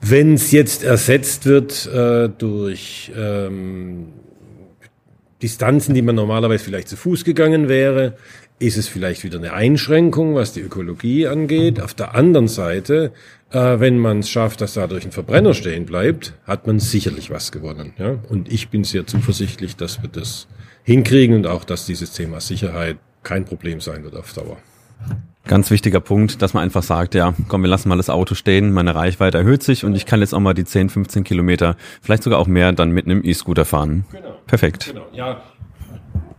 Wenn 0.00 0.34
es 0.34 0.52
jetzt 0.52 0.84
ersetzt 0.84 1.46
wird 1.46 1.86
äh, 1.86 2.28
durch 2.28 3.10
ähm, 3.16 4.08
Distanzen, 5.42 5.94
die 5.94 6.02
man 6.02 6.14
normalerweise 6.14 6.64
vielleicht 6.64 6.88
zu 6.88 6.96
Fuß 6.96 7.24
gegangen 7.24 7.68
wäre, 7.68 8.16
ist 8.60 8.76
es 8.76 8.88
vielleicht 8.88 9.22
wieder 9.22 9.38
eine 9.38 9.52
Einschränkung, 9.52 10.34
was 10.34 10.52
die 10.52 10.60
Ökologie 10.60 11.26
angeht. 11.26 11.80
Auf 11.80 11.94
der 11.94 12.14
anderen 12.14 12.48
Seite, 12.48 13.12
äh, 13.50 13.78
wenn 13.78 13.98
man 13.98 14.20
es 14.20 14.30
schafft, 14.30 14.60
dass 14.60 14.74
dadurch 14.74 15.04
ein 15.04 15.12
Verbrenner 15.12 15.54
stehen 15.54 15.86
bleibt, 15.86 16.34
hat 16.44 16.66
man 16.66 16.80
sicherlich 16.80 17.30
was 17.30 17.52
gewonnen. 17.52 17.92
Ja? 17.98 18.18
Und 18.28 18.52
ich 18.52 18.68
bin 18.68 18.84
sehr 18.84 19.06
zuversichtlich, 19.06 19.76
dass 19.76 20.02
wir 20.02 20.08
das 20.08 20.48
hinkriegen 20.82 21.36
und 21.36 21.46
auch, 21.46 21.64
dass 21.64 21.86
dieses 21.86 22.12
Thema 22.12 22.40
Sicherheit 22.40 22.98
kein 23.22 23.44
Problem 23.44 23.80
sein 23.80 24.04
wird 24.04 24.16
auf 24.16 24.32
Dauer. 24.32 24.58
Ganz 25.48 25.70
wichtiger 25.70 26.00
Punkt, 26.00 26.42
dass 26.42 26.52
man 26.52 26.62
einfach 26.62 26.82
sagt, 26.82 27.14
ja, 27.14 27.32
komm, 27.48 27.62
wir 27.62 27.70
lassen 27.70 27.88
mal 27.88 27.96
das 27.96 28.10
Auto 28.10 28.34
stehen, 28.34 28.70
meine 28.70 28.94
Reichweite 28.94 29.38
erhöht 29.38 29.62
sich 29.62 29.82
und 29.82 29.94
ich 29.94 30.04
kann 30.04 30.20
jetzt 30.20 30.34
auch 30.34 30.40
mal 30.40 30.52
die 30.52 30.64
10, 30.64 30.90
15 30.90 31.24
Kilometer, 31.24 31.74
vielleicht 32.02 32.22
sogar 32.22 32.38
auch 32.38 32.46
mehr, 32.46 32.70
dann 32.72 32.90
mit 32.90 33.06
einem 33.06 33.24
E-Scooter 33.24 33.64
fahren. 33.64 34.04
Genau. 34.12 34.34
Perfekt. 34.46 34.88
Genau, 34.92 35.06
ja. 35.10 35.40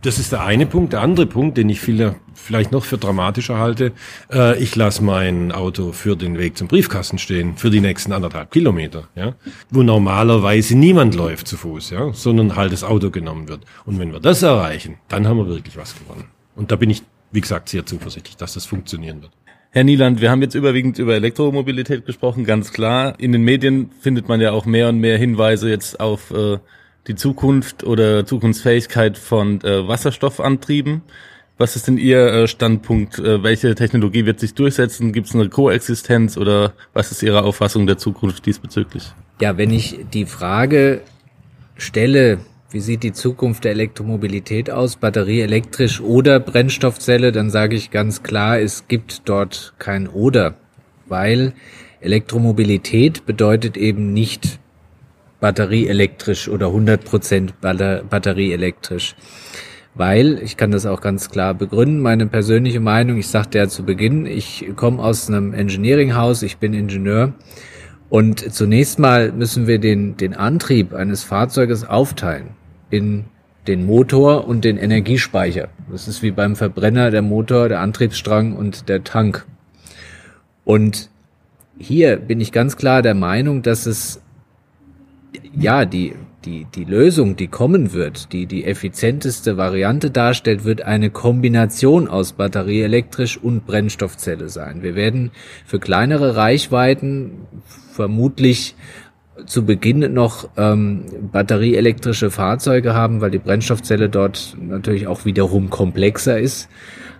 Das 0.02 0.20
ist 0.20 0.30
der 0.30 0.44
eine 0.44 0.64
Punkt. 0.64 0.92
Der 0.92 1.00
andere 1.00 1.26
Punkt, 1.26 1.58
den 1.58 1.68
ich 1.68 1.80
viel, 1.80 2.14
vielleicht 2.34 2.70
noch 2.70 2.84
für 2.84 2.98
dramatischer 2.98 3.58
halte, 3.58 3.90
äh, 4.32 4.56
ich 4.62 4.76
lasse 4.76 5.02
mein 5.02 5.50
Auto 5.50 5.90
für 5.90 6.14
den 6.14 6.38
Weg 6.38 6.56
zum 6.56 6.68
Briefkasten 6.68 7.18
stehen, 7.18 7.56
für 7.56 7.70
die 7.70 7.80
nächsten 7.80 8.12
anderthalb 8.12 8.52
Kilometer, 8.52 9.08
ja, 9.16 9.34
wo 9.70 9.82
normalerweise 9.82 10.78
niemand 10.78 11.16
läuft 11.16 11.48
zu 11.48 11.56
Fuß, 11.56 11.90
ja, 11.90 12.12
sondern 12.12 12.54
halt 12.54 12.72
das 12.72 12.84
Auto 12.84 13.10
genommen 13.10 13.48
wird. 13.48 13.64
Und 13.84 13.98
wenn 13.98 14.12
wir 14.12 14.20
das 14.20 14.42
erreichen, 14.44 14.98
dann 15.08 15.26
haben 15.26 15.38
wir 15.38 15.48
wirklich 15.48 15.76
was 15.76 15.96
gewonnen. 15.98 16.26
Und 16.54 16.70
da 16.70 16.76
bin 16.76 16.90
ich, 16.90 17.02
wie 17.32 17.40
gesagt, 17.40 17.68
sehr 17.68 17.86
zuversichtlich, 17.86 18.36
dass 18.36 18.54
das 18.54 18.66
funktionieren 18.66 19.22
wird. 19.22 19.32
Herr 19.72 19.84
Nieland, 19.84 20.20
wir 20.20 20.30
haben 20.30 20.42
jetzt 20.42 20.56
überwiegend 20.56 20.98
über 20.98 21.14
Elektromobilität 21.14 22.04
gesprochen, 22.04 22.44
ganz 22.44 22.72
klar. 22.72 23.14
In 23.18 23.30
den 23.30 23.42
Medien 23.42 23.90
findet 24.00 24.28
man 24.28 24.40
ja 24.40 24.50
auch 24.50 24.66
mehr 24.66 24.88
und 24.88 24.98
mehr 24.98 25.16
Hinweise 25.16 25.70
jetzt 25.70 26.00
auf 26.00 26.32
äh, 26.32 26.58
die 27.06 27.14
Zukunft 27.14 27.84
oder 27.84 28.26
Zukunftsfähigkeit 28.26 29.16
von 29.16 29.60
äh, 29.62 29.86
Wasserstoffantrieben. 29.86 31.02
Was 31.56 31.76
ist 31.76 31.86
denn 31.86 31.98
Ihr 31.98 32.26
äh, 32.26 32.48
Standpunkt? 32.48 33.18
Äh, 33.18 33.44
welche 33.44 33.74
Technologie 33.74 34.26
wird 34.26 34.40
sich 34.40 34.54
durchsetzen? 34.54 35.12
Gibt 35.12 35.28
es 35.28 35.34
eine 35.34 35.48
Koexistenz 35.48 36.36
oder 36.36 36.72
was 36.92 37.12
ist 37.12 37.22
Ihre 37.22 37.44
Auffassung 37.44 37.86
der 37.86 37.98
Zukunft 37.98 38.46
diesbezüglich? 38.46 39.12
Ja, 39.40 39.56
wenn 39.56 39.70
ich 39.70 40.00
die 40.12 40.26
Frage 40.26 41.02
stelle, 41.76 42.38
wie 42.70 42.80
sieht 42.80 43.02
die 43.02 43.12
Zukunft 43.12 43.64
der 43.64 43.72
Elektromobilität 43.72 44.70
aus, 44.70 44.96
Batterie 44.96 45.40
elektrisch 45.40 46.00
oder 46.00 46.38
Brennstoffzelle, 46.38 47.32
dann 47.32 47.50
sage 47.50 47.74
ich 47.74 47.90
ganz 47.90 48.22
klar, 48.22 48.60
es 48.60 48.86
gibt 48.86 49.28
dort 49.28 49.74
kein 49.78 50.06
oder, 50.06 50.54
weil 51.06 51.52
Elektromobilität 52.00 53.26
bedeutet 53.26 53.76
eben 53.76 54.12
nicht 54.12 54.60
batterieelektrisch 55.40 56.48
oder 56.48 56.68
100% 56.68 57.54
batterieelektrisch. 58.08 59.16
Weil, 59.94 60.38
ich 60.40 60.56
kann 60.56 60.70
das 60.70 60.86
auch 60.86 61.00
ganz 61.00 61.30
klar 61.30 61.52
begründen, 61.54 61.98
meine 61.98 62.28
persönliche 62.28 62.78
Meinung, 62.78 63.18
ich 63.18 63.26
sagte 63.26 63.58
ja 63.58 63.66
zu 63.66 63.82
Beginn, 63.84 64.24
ich 64.24 64.70
komme 64.76 65.02
aus 65.02 65.28
einem 65.28 65.52
Engineering-Haus, 65.52 66.44
ich 66.44 66.58
bin 66.58 66.74
Ingenieur. 66.74 67.32
Und 68.08 68.54
zunächst 68.54 69.00
mal 69.00 69.32
müssen 69.32 69.66
wir 69.66 69.80
den, 69.80 70.16
den 70.16 70.34
Antrieb 70.34 70.94
eines 70.94 71.24
Fahrzeuges 71.24 71.84
aufteilen 71.84 72.59
in 72.90 73.24
den 73.66 73.86
Motor 73.86 74.46
und 74.46 74.64
den 74.64 74.76
Energiespeicher. 74.76 75.68
Das 75.90 76.08
ist 76.08 76.22
wie 76.22 76.30
beim 76.30 76.56
Verbrenner 76.56 77.10
der 77.10 77.22
Motor, 77.22 77.68
der 77.68 77.80
Antriebsstrang 77.80 78.56
und 78.56 78.88
der 78.88 79.04
Tank. 79.04 79.46
Und 80.64 81.10
hier 81.78 82.16
bin 82.16 82.40
ich 82.40 82.52
ganz 82.52 82.76
klar 82.76 83.02
der 83.02 83.14
Meinung, 83.14 83.62
dass 83.62 83.86
es 83.86 84.22
ja, 85.54 85.84
die, 85.84 86.14
die, 86.44 86.66
die 86.74 86.84
Lösung, 86.84 87.36
die 87.36 87.48
kommen 87.48 87.92
wird, 87.92 88.32
die 88.32 88.46
die 88.46 88.64
effizienteste 88.64 89.56
Variante 89.56 90.10
darstellt, 90.10 90.64
wird 90.64 90.82
eine 90.82 91.10
Kombination 91.10 92.08
aus 92.08 92.32
Batterie 92.32 92.82
elektrisch 92.82 93.36
und 93.36 93.66
Brennstoffzelle 93.66 94.48
sein. 94.48 94.82
Wir 94.82 94.94
werden 94.94 95.30
für 95.64 95.78
kleinere 95.78 96.36
Reichweiten 96.36 97.46
vermutlich 97.92 98.74
zu 99.46 99.64
Beginn 99.64 100.12
noch 100.12 100.48
ähm, 100.56 101.04
batterieelektrische 101.32 102.30
Fahrzeuge 102.30 102.94
haben, 102.94 103.20
weil 103.20 103.30
die 103.30 103.38
Brennstoffzelle 103.38 104.08
dort 104.08 104.56
natürlich 104.60 105.06
auch 105.06 105.24
wiederum 105.24 105.70
komplexer 105.70 106.38
ist. 106.38 106.68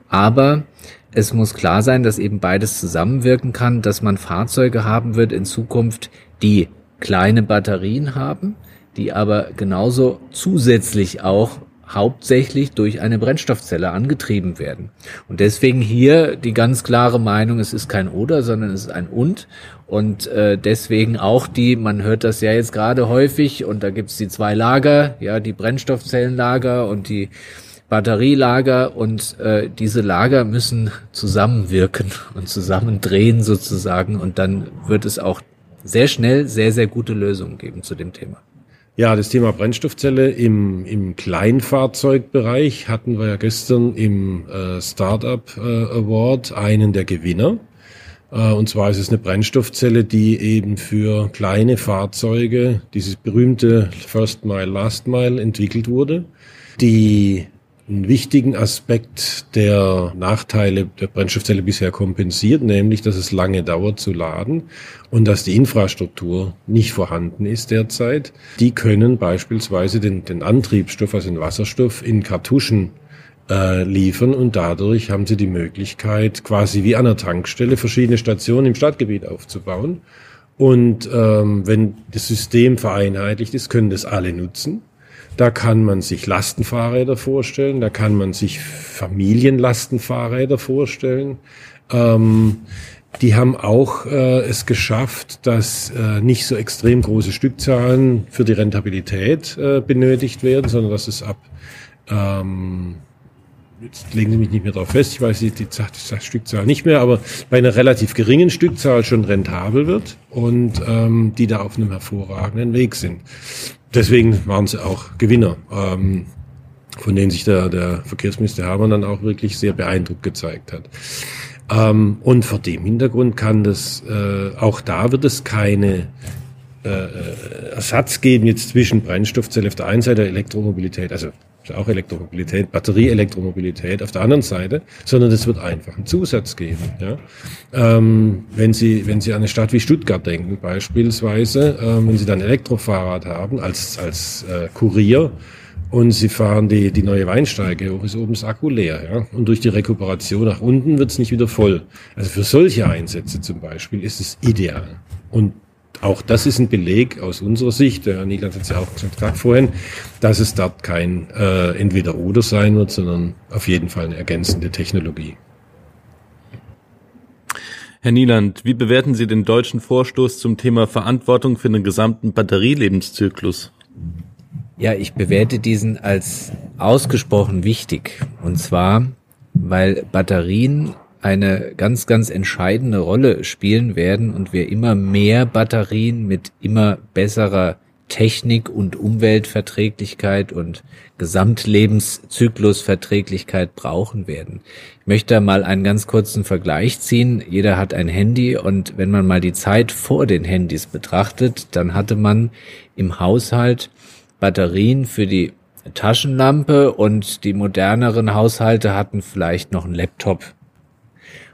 Aber 0.09 0.65
es 1.13 1.33
muss 1.33 1.55
klar 1.55 1.83
sein, 1.83 2.03
dass 2.03 2.19
eben 2.19 2.41
beides 2.41 2.81
zusammenwirken 2.81 3.53
kann, 3.53 3.83
dass 3.83 4.03
man 4.03 4.17
Fahrzeuge 4.17 4.85
haben 4.85 5.17
wird 5.17 5.33
in 5.33 5.45
Zukunft, 5.45 6.11
die 6.43 6.69
kleine 7.01 7.43
Batterien 7.43 8.15
haben, 8.15 8.57
die 8.97 9.13
aber 9.13 9.49
genauso 9.57 10.21
zusätzlich 10.31 11.23
auch 11.23 11.59
hauptsächlich 11.89 12.73
durch 12.73 13.01
eine 13.01 13.19
Brennstoffzelle 13.19 13.91
angetrieben 13.91 14.59
werden. 14.59 14.91
Und 15.29 15.41
deswegen 15.41 15.81
hier 15.81 16.37
die 16.37 16.55
ganz 16.55 16.85
klare 16.85 17.19
Meinung, 17.19 17.59
es 17.59 17.73
ist 17.73 17.89
kein 17.89 18.09
oder, 18.09 18.43
sondern 18.43 18.71
es 18.71 18.83
ist 18.83 18.93
ein 18.93 19.09
und. 19.09 19.49
Und 19.91 20.29
äh, 20.29 20.57
deswegen 20.57 21.17
auch 21.17 21.49
die, 21.49 21.75
man 21.75 22.05
hört 22.05 22.23
das 22.23 22.41
ja 22.41 22.53
jetzt 22.53 22.73
gerade 22.73 23.09
häufig, 23.09 23.65
und 23.65 23.83
da 23.83 23.91
gibt's 23.91 24.17
die 24.17 24.29
zwei 24.29 24.55
Lager, 24.55 25.17
ja, 25.19 25.41
die 25.41 25.53
Brennstoffzellenlager 25.53 26.87
und 26.87 27.09
die 27.09 27.29
Batterielager 27.89 28.97
und 28.97 29.41
äh, 29.41 29.69
diese 29.69 30.01
Lager 30.01 30.45
müssen 30.45 30.93
zusammenwirken 31.11 32.13
und 32.35 32.49
zusammendrehen 32.49 33.43
sozusagen 33.43 34.21
und 34.21 34.39
dann 34.39 34.69
wird 34.87 35.05
es 35.05 35.19
auch 35.19 35.41
sehr 35.83 36.07
schnell 36.07 36.47
sehr, 36.47 36.71
sehr 36.71 36.87
gute 36.87 37.13
Lösungen 37.13 37.59
geben 37.59 37.83
zu 37.83 37.97
dem 37.97 38.13
Thema. 38.13 38.37
Ja, 38.95 39.17
das 39.17 39.29
Thema 39.29 39.53
Brennstoffzelle 39.53 40.31
im, 40.31 40.85
im 40.85 41.17
Kleinfahrzeugbereich 41.17 42.89
hatten 42.89 43.19
wir 43.19 43.27
ja 43.27 43.37
gestern 43.37 43.97
im 43.97 44.49
äh, 44.49 44.81
Startup 44.81 45.43
äh, 45.57 45.61
Award 45.61 46.53
einen 46.53 46.93
der 46.93 47.05
Gewinner. 47.05 47.59
Äh, 48.33 48.53
und 48.53 48.69
zwar 48.69 48.91
ist 48.91 48.99
es 48.99 49.09
eine 49.09 49.19
Brennstoffzelle, 49.19 50.05
die 50.05 50.39
eben 50.39 50.77
für 50.77 51.29
kleine 51.29 51.77
Fahrzeuge, 51.77 52.83
dieses 52.95 53.17
berühmte 53.17 53.91
First 54.07 54.45
Mile, 54.45 54.67
Last 54.67 55.07
Mile 55.07 55.41
entwickelt 55.41 55.89
wurde, 55.89 56.25
die 56.81 57.47
einen 57.89 58.07
wichtigen 58.07 58.55
Aspekt 58.55 59.57
der 59.57 60.13
Nachteile 60.17 60.87
der 61.01 61.09
Brennstoffzelle 61.09 61.63
bisher 61.63 61.91
kompensiert, 61.91 62.63
nämlich 62.63 63.03
dass 63.03 63.17
es 63.17 63.33
lange 63.33 63.65
dauert 63.65 63.99
zu 63.99 64.13
laden 64.13 64.65
und 65.11 65.27
dass 65.27 65.43
die 65.43 65.57
Infrastruktur 65.57 66.55
nicht 66.69 66.93
vorhanden 66.93 67.47
ist 67.47 67.73
derzeit. 67.73 68.33
Die 68.61 68.71
können 68.71 69.19
beispielsweise 69.19 69.99
den, 69.99 70.25
den 70.25 70.45
Antriebsstoff, 70.45 71.15
also 71.15 71.29
den 71.29 71.41
Wasserstoff, 71.41 72.07
in 72.07 72.23
Kartuschen 72.23 72.91
äh, 73.51 73.83
liefern 73.83 74.33
und 74.33 74.57
dadurch 74.57 75.11
haben 75.11 75.27
sie 75.27 75.37
die 75.37 75.49
Möglichkeit, 75.49 76.45
quasi 76.45 76.85
wie 76.85 76.97
an 76.97 77.07
einer 77.07 77.17
Tankstelle 77.17 77.77
verschiedene 77.77 78.17
Stationen 78.17 78.69
im 78.69 78.75
Stadtgebiet 78.75 79.27
aufzubauen. 79.27 80.03
Und 80.57 81.09
ähm, 81.13 81.67
wenn 81.67 81.95
das 82.13 82.29
System 82.29 82.79
vereinheitlicht 82.79 83.55
ist, 83.55 83.69
können 83.69 83.91
das 83.91 84.05
alle 84.05 84.33
nutzen. 84.33 84.83
Da 85.37 85.51
kann 85.51 85.85
man 85.85 86.03
sich 86.03 86.27
Lastenfahrräder 86.27 87.17
vorstellen, 87.17 87.81
da 87.81 87.89
kann 87.89 88.15
man 88.15 88.35
sich 88.35 88.61
Familienlastenfahrräder 88.61 90.59
vorstellen. 90.59 91.39
Ähm, 91.91 92.59
die 93.23 93.35
haben 93.35 93.57
auch 93.57 94.07
äh, 94.07 94.41
es 94.41 94.67
geschafft, 94.67 95.47
dass 95.47 95.91
äh, 95.91 96.21
nicht 96.21 96.47
so 96.47 96.57
extrem 96.57 97.03
große 97.03 97.33
Stückzahlen 97.33 98.27
für 98.31 98.45
die 98.45 98.53
Rentabilität 98.53 99.57
äh, 99.59 99.81
benötigt 99.81 100.43
werden, 100.43 100.69
sondern 100.69 100.93
dass 100.93 101.09
es 101.09 101.23
ab 101.23 101.39
ähm, 102.09 102.97
jetzt 103.83 104.13
legen 104.15 104.33
Sie 104.33 104.37
mich 104.37 104.51
nicht 104.51 104.65
mehr 104.65 104.73
darauf 104.73 104.91
fest, 104.91 105.13
ich 105.15 105.21
weiß 105.21 105.39
die, 105.39 105.51
die, 105.51 105.67
die 105.67 106.21
Stückzahl 106.21 106.67
nicht 106.67 106.85
mehr, 106.85 107.01
aber 107.01 107.21
bei 107.49 107.59
einer 107.59 107.75
relativ 107.77 108.15
geringen 108.15 108.51
Stückzahl 108.51 109.05
schon 109.05 109.25
rentabel 109.25 109.87
wird 109.87 110.17
und 110.31 110.83
ähm, 110.87 111.33
die 111.37 111.47
da 111.47 111.61
auf 111.61 111.77
einem 111.77 111.91
hervorragenden 111.91 112.73
Weg 112.73 112.95
sind. 112.95 113.21
Deswegen 113.95 114.47
waren 114.47 114.67
sie 114.67 114.85
auch 114.85 115.19
Gewinner, 115.19 115.57
ähm, 115.73 116.27
von 116.99 117.17
denen 117.17 117.31
sich 117.31 117.45
der, 117.45 117.69
der 117.69 118.03
Verkehrsminister 118.05 118.65
Hermann 118.65 118.91
dann 118.91 119.05
auch 119.05 119.23
wirklich 119.23 119.59
sehr 119.59 119.73
beeindruckt 119.73 120.23
gezeigt 120.23 120.73
hat. 120.73 120.83
Ähm, 121.73 122.19
und 122.23 122.45
vor 122.45 122.59
dem 122.59 122.85
Hintergrund 122.85 123.37
kann 123.37 123.65
das, 123.65 124.03
äh, 124.09 124.57
auch 124.59 124.81
da 124.81 125.11
wird 125.11 125.25
es 125.25 125.45
keine 125.45 126.09
äh, 126.85 126.89
äh 126.89 127.71
Ersatz 127.75 128.21
geben 128.21 128.47
jetzt 128.47 128.71
zwischen 128.71 129.03
Brennstoffzelle 129.03 129.69
auf 129.69 129.75
der 129.75 129.87
einen 129.87 130.03
Seite 130.03 130.27
Elektromobilität, 130.27 131.13
also 131.13 131.31
auch 131.73 131.89
Elektromobilität, 131.89 132.73
Batterieelektromobilität 132.73 134.03
auf 134.03 134.11
der 134.11 134.23
anderen 134.23 134.43
Seite, 134.43 134.83
sondern 135.05 135.31
es 135.31 135.47
wird 135.47 135.59
einfach 135.59 135.97
einen 135.97 136.07
Zusatz 136.07 136.57
geben. 136.57 136.79
Ja? 137.01 137.19
Ähm, 137.73 138.45
wenn 138.55 138.73
Sie 138.73 139.07
wenn 139.07 139.21
Sie 139.21 139.33
an 139.33 139.39
eine 139.39 139.49
Stadt 139.49 139.73
wie 139.73 139.81
Stuttgart 139.81 140.25
denken 140.27 140.59
beispielsweise, 140.61 141.79
ähm, 141.81 142.09
wenn 142.09 142.19
Sie 142.19 142.27
dann 142.27 142.41
Elektrofahrrad 142.41 143.27
haben 143.27 143.61
als 143.61 143.99
als 143.99 144.45
äh, 144.45 144.69
Kurier 144.73 145.33
und 145.91 146.13
Sie 146.13 146.29
fahren 146.29 146.69
die, 146.69 146.93
die 146.93 147.03
neue 147.03 147.27
Weinsteige 147.27 147.93
hoch, 147.93 148.05
ist 148.05 148.17
oben 148.17 148.35
das 148.35 148.45
Akku 148.45 148.69
leer. 148.69 149.03
Ja? 149.13 149.27
Und 149.33 149.47
durch 149.47 149.61
die 149.61 149.69
Rekuperation 149.69 150.45
nach 150.45 150.61
unten 150.61 150.99
wird 150.99 151.11
es 151.11 151.19
nicht 151.19 151.33
wieder 151.33 151.49
voll. 151.49 151.83
Also 152.15 152.31
für 152.31 152.45
solche 152.45 152.89
Einsätze 152.89 153.41
zum 153.41 153.61
Beispiel 153.61 154.03
ist 154.05 154.21
es 154.21 154.39
ideal. 154.43 155.01
Und 155.31 155.53
auch 156.01 156.23
das 156.23 156.47
ist 156.47 156.59
ein 156.59 156.69
Beleg 156.69 157.21
aus 157.21 157.43
unserer 157.43 157.73
Sicht, 157.73 158.07
der 158.07 158.17
Herr 158.17 158.27
Nieland 158.27 158.55
hat 158.55 158.63
es 158.63 158.71
ja 158.71 158.79
auch 158.79 158.89
gesagt 158.95 159.37
vorhin, 159.37 159.71
dass 160.21 160.39
es 160.39 160.55
dort 160.55 160.83
kein 160.83 161.29
äh, 161.31 161.73
Entweder-Oder 161.73 162.43
sein 162.43 162.77
wird, 162.77 162.91
sondern 162.91 163.35
auf 163.51 163.69
jeden 163.69 163.89
Fall 163.89 164.07
eine 164.07 164.17
ergänzende 164.17 164.71
Technologie. 164.71 165.37
Herr 168.03 168.13
Nieland, 168.13 168.65
wie 168.65 168.73
bewerten 168.73 169.15
Sie 169.15 169.27
den 169.27 169.45
deutschen 169.45 169.79
Vorstoß 169.79 170.39
zum 170.39 170.57
Thema 170.57 170.87
Verantwortung 170.87 171.59
für 171.59 171.69
den 171.69 171.85
gesamten 171.85 172.33
Batterielebenszyklus? 172.33 173.73
Ja, 174.79 174.95
ich 174.95 175.13
bewerte 175.13 175.59
diesen 175.59 175.99
als 175.99 176.51
ausgesprochen 176.79 177.63
wichtig. 177.63 178.25
Und 178.43 178.57
zwar, 178.57 179.07
weil 179.53 180.07
Batterien 180.11 180.95
eine 181.23 181.73
ganz, 181.77 182.07
ganz 182.07 182.31
entscheidende 182.31 182.99
Rolle 182.99 183.45
spielen 183.45 183.97
werden 183.97 184.33
und 184.33 184.53
wir 184.53 184.69
immer 184.69 184.95
mehr 184.95 185.47
Batterien 185.47 186.27
mit 186.27 186.53
immer 186.61 186.99
besserer 187.15 187.77
Technik 188.11 188.69
und 188.69 188.97
Umweltverträglichkeit 188.97 190.53
und 190.53 190.85
Gesamtlebenszyklusverträglichkeit 191.17 193.75
brauchen 193.77 194.27
werden. 194.27 194.61
Ich 195.01 195.07
möchte 195.07 195.33
da 195.35 195.41
mal 195.41 195.65
einen 195.65 195.85
ganz 195.85 196.07
kurzen 196.07 196.45
Vergleich 196.45 197.01
ziehen. 197.01 197.43
Jeder 197.49 197.79
hat 197.79 197.95
ein 197.95 198.09
Handy 198.09 198.57
und 198.57 198.99
wenn 198.99 199.11
man 199.11 199.27
mal 199.27 199.41
die 199.41 199.55
Zeit 199.55 199.93
vor 199.93 200.27
den 200.27 200.45
Handys 200.45 200.85
betrachtet, 200.87 201.75
dann 201.77 201.95
hatte 201.95 202.17
man 202.17 202.51
im 202.97 203.21
Haushalt 203.21 203.91
Batterien 204.41 205.07
für 205.07 205.27
die 205.27 205.53
Taschenlampe 205.95 206.93
und 206.93 207.45
die 207.45 207.55
moderneren 207.55 208.35
Haushalte 208.35 208.95
hatten 208.95 209.23
vielleicht 209.23 209.73
noch 209.73 209.85
einen 209.85 209.95
Laptop 209.95 210.45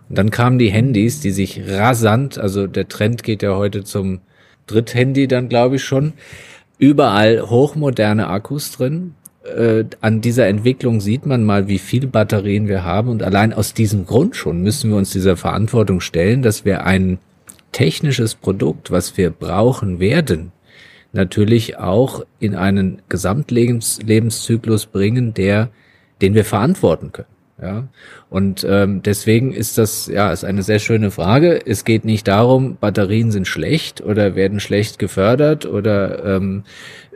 und 0.09 0.19
dann 0.19 0.31
kamen 0.31 0.59
die 0.59 0.71
Handys, 0.71 1.21
die 1.21 1.33
sich 1.33 1.63
rasant, 1.69 2.39
also 2.39 2.67
der 2.67 2.89
Trend 2.89 3.23
geht 3.23 3.43
ja 3.43 3.57
heute 3.57 3.85
zum 3.85 4.21
Dritthandy 4.67 5.29
dann, 5.29 5.49
glaube 5.49 5.77
ich 5.77 5.85
schon, 5.85 6.13
überall 6.79 7.43
hochmoderne 7.43 8.29
Akkus 8.29 8.73
drin. 8.73 9.15
Äh, 9.45 9.85
an 10.01 10.21
dieser 10.21 10.47
Entwicklung 10.47 11.01
sieht 11.01 11.27
man 11.27 11.45
mal, 11.45 11.69
wie 11.69 11.79
viel 11.79 12.07
Batterien 12.07 12.69
wir 12.69 12.85
haben. 12.85 13.09
Und 13.09 13.23
allein 13.23 13.53
aus 13.53 13.75
diesem 13.75 14.07
Grund 14.07 14.37
schon 14.37 14.63
müssen 14.63 14.91
wir 14.91 14.97
uns 14.97 15.11
dieser 15.11 15.37
Verantwortung 15.37 16.01
stellen, 16.01 16.43
dass 16.43 16.65
wir 16.65 16.85
ein 16.85 17.19
technisches 17.73 18.35
Produkt, 18.35 18.91
was 18.91 19.17
wir 19.17 19.31
brauchen 19.31 20.01
werden, 20.01 20.53
natürlich 21.13 21.79
auch 21.79 22.25
in 22.39 22.55
einen 22.55 23.03
Gesamtlebenszyklus 23.09 24.87
bringen, 24.87 25.35
der, 25.35 25.71
den 26.23 26.35
wir 26.35 26.45
verantworten 26.45 27.13
können. 27.13 27.36
Ja, 27.61 27.89
und 28.29 28.67
ähm, 28.69 29.01
deswegen 29.03 29.55
ist 29.55 29.79
das 29.79 30.09
ja 30.09 30.31
ist 30.31 30.45
eine 30.45 30.63
sehr 30.63 30.79
schöne 30.79 31.11
Frage. 31.11 31.59
Es 31.65 31.87
geht 31.87 32.05
nicht 32.05 32.29
darum, 32.29 32.77
Batterien 32.79 33.31
sind 33.31 33.49
schlecht 33.49 34.03
oder 34.03 34.35
werden 34.37 34.61
schlecht 34.61 34.99
gefördert 34.99 35.65
oder 35.65 36.37
ähm, 36.37 36.65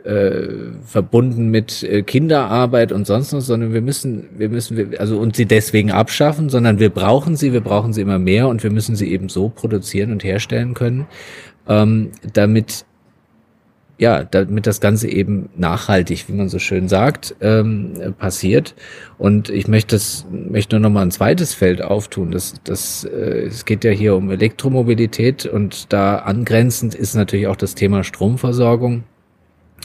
äh, 0.03 0.47
verbunden 0.83 1.49
mit 1.49 1.83
äh, 1.83 2.01
Kinderarbeit 2.01 2.91
und 2.91 3.05
sonst 3.05 3.33
was, 3.33 3.45
sondern 3.45 3.71
wir 3.71 3.81
müssen, 3.81 4.29
wir 4.35 4.49
müssen, 4.49 4.95
also 4.97 5.19
und 5.19 5.35
sie 5.35 5.45
deswegen 5.45 5.91
abschaffen, 5.91 6.49
sondern 6.49 6.79
wir 6.79 6.89
brauchen 6.89 7.35
sie, 7.35 7.53
wir 7.53 7.61
brauchen 7.61 7.93
sie 7.93 8.01
immer 8.01 8.17
mehr 8.17 8.47
und 8.47 8.63
wir 8.63 8.71
müssen 8.71 8.95
sie 8.95 9.11
eben 9.11 9.29
so 9.29 9.49
produzieren 9.49 10.11
und 10.11 10.23
herstellen 10.23 10.73
können, 10.73 11.05
ähm, 11.67 12.11
damit 12.33 12.85
ja, 14.01 14.23
damit 14.23 14.65
das 14.65 14.81
Ganze 14.81 15.07
eben 15.07 15.49
nachhaltig, 15.55 16.27
wie 16.27 16.33
man 16.33 16.49
so 16.49 16.57
schön 16.57 16.87
sagt, 16.87 17.35
ähm, 17.39 18.15
passiert. 18.17 18.73
Und 19.19 19.49
ich 19.49 19.67
möchte 19.67 19.95
das, 19.95 20.25
möchte 20.31 20.75
nur 20.75 20.89
noch 20.89 20.95
mal 20.95 21.03
ein 21.03 21.11
zweites 21.11 21.53
Feld 21.53 21.83
auftun. 21.83 22.31
Das, 22.31 22.55
das, 22.63 23.03
äh, 23.03 23.45
es 23.45 23.63
geht 23.63 23.83
ja 23.83 23.91
hier 23.91 24.15
um 24.15 24.31
Elektromobilität 24.31 25.45
und 25.45 25.93
da 25.93 26.15
angrenzend 26.15 26.95
ist 26.95 27.13
natürlich 27.13 27.45
auch 27.45 27.55
das 27.55 27.75
Thema 27.75 28.03
Stromversorgung. 28.03 29.03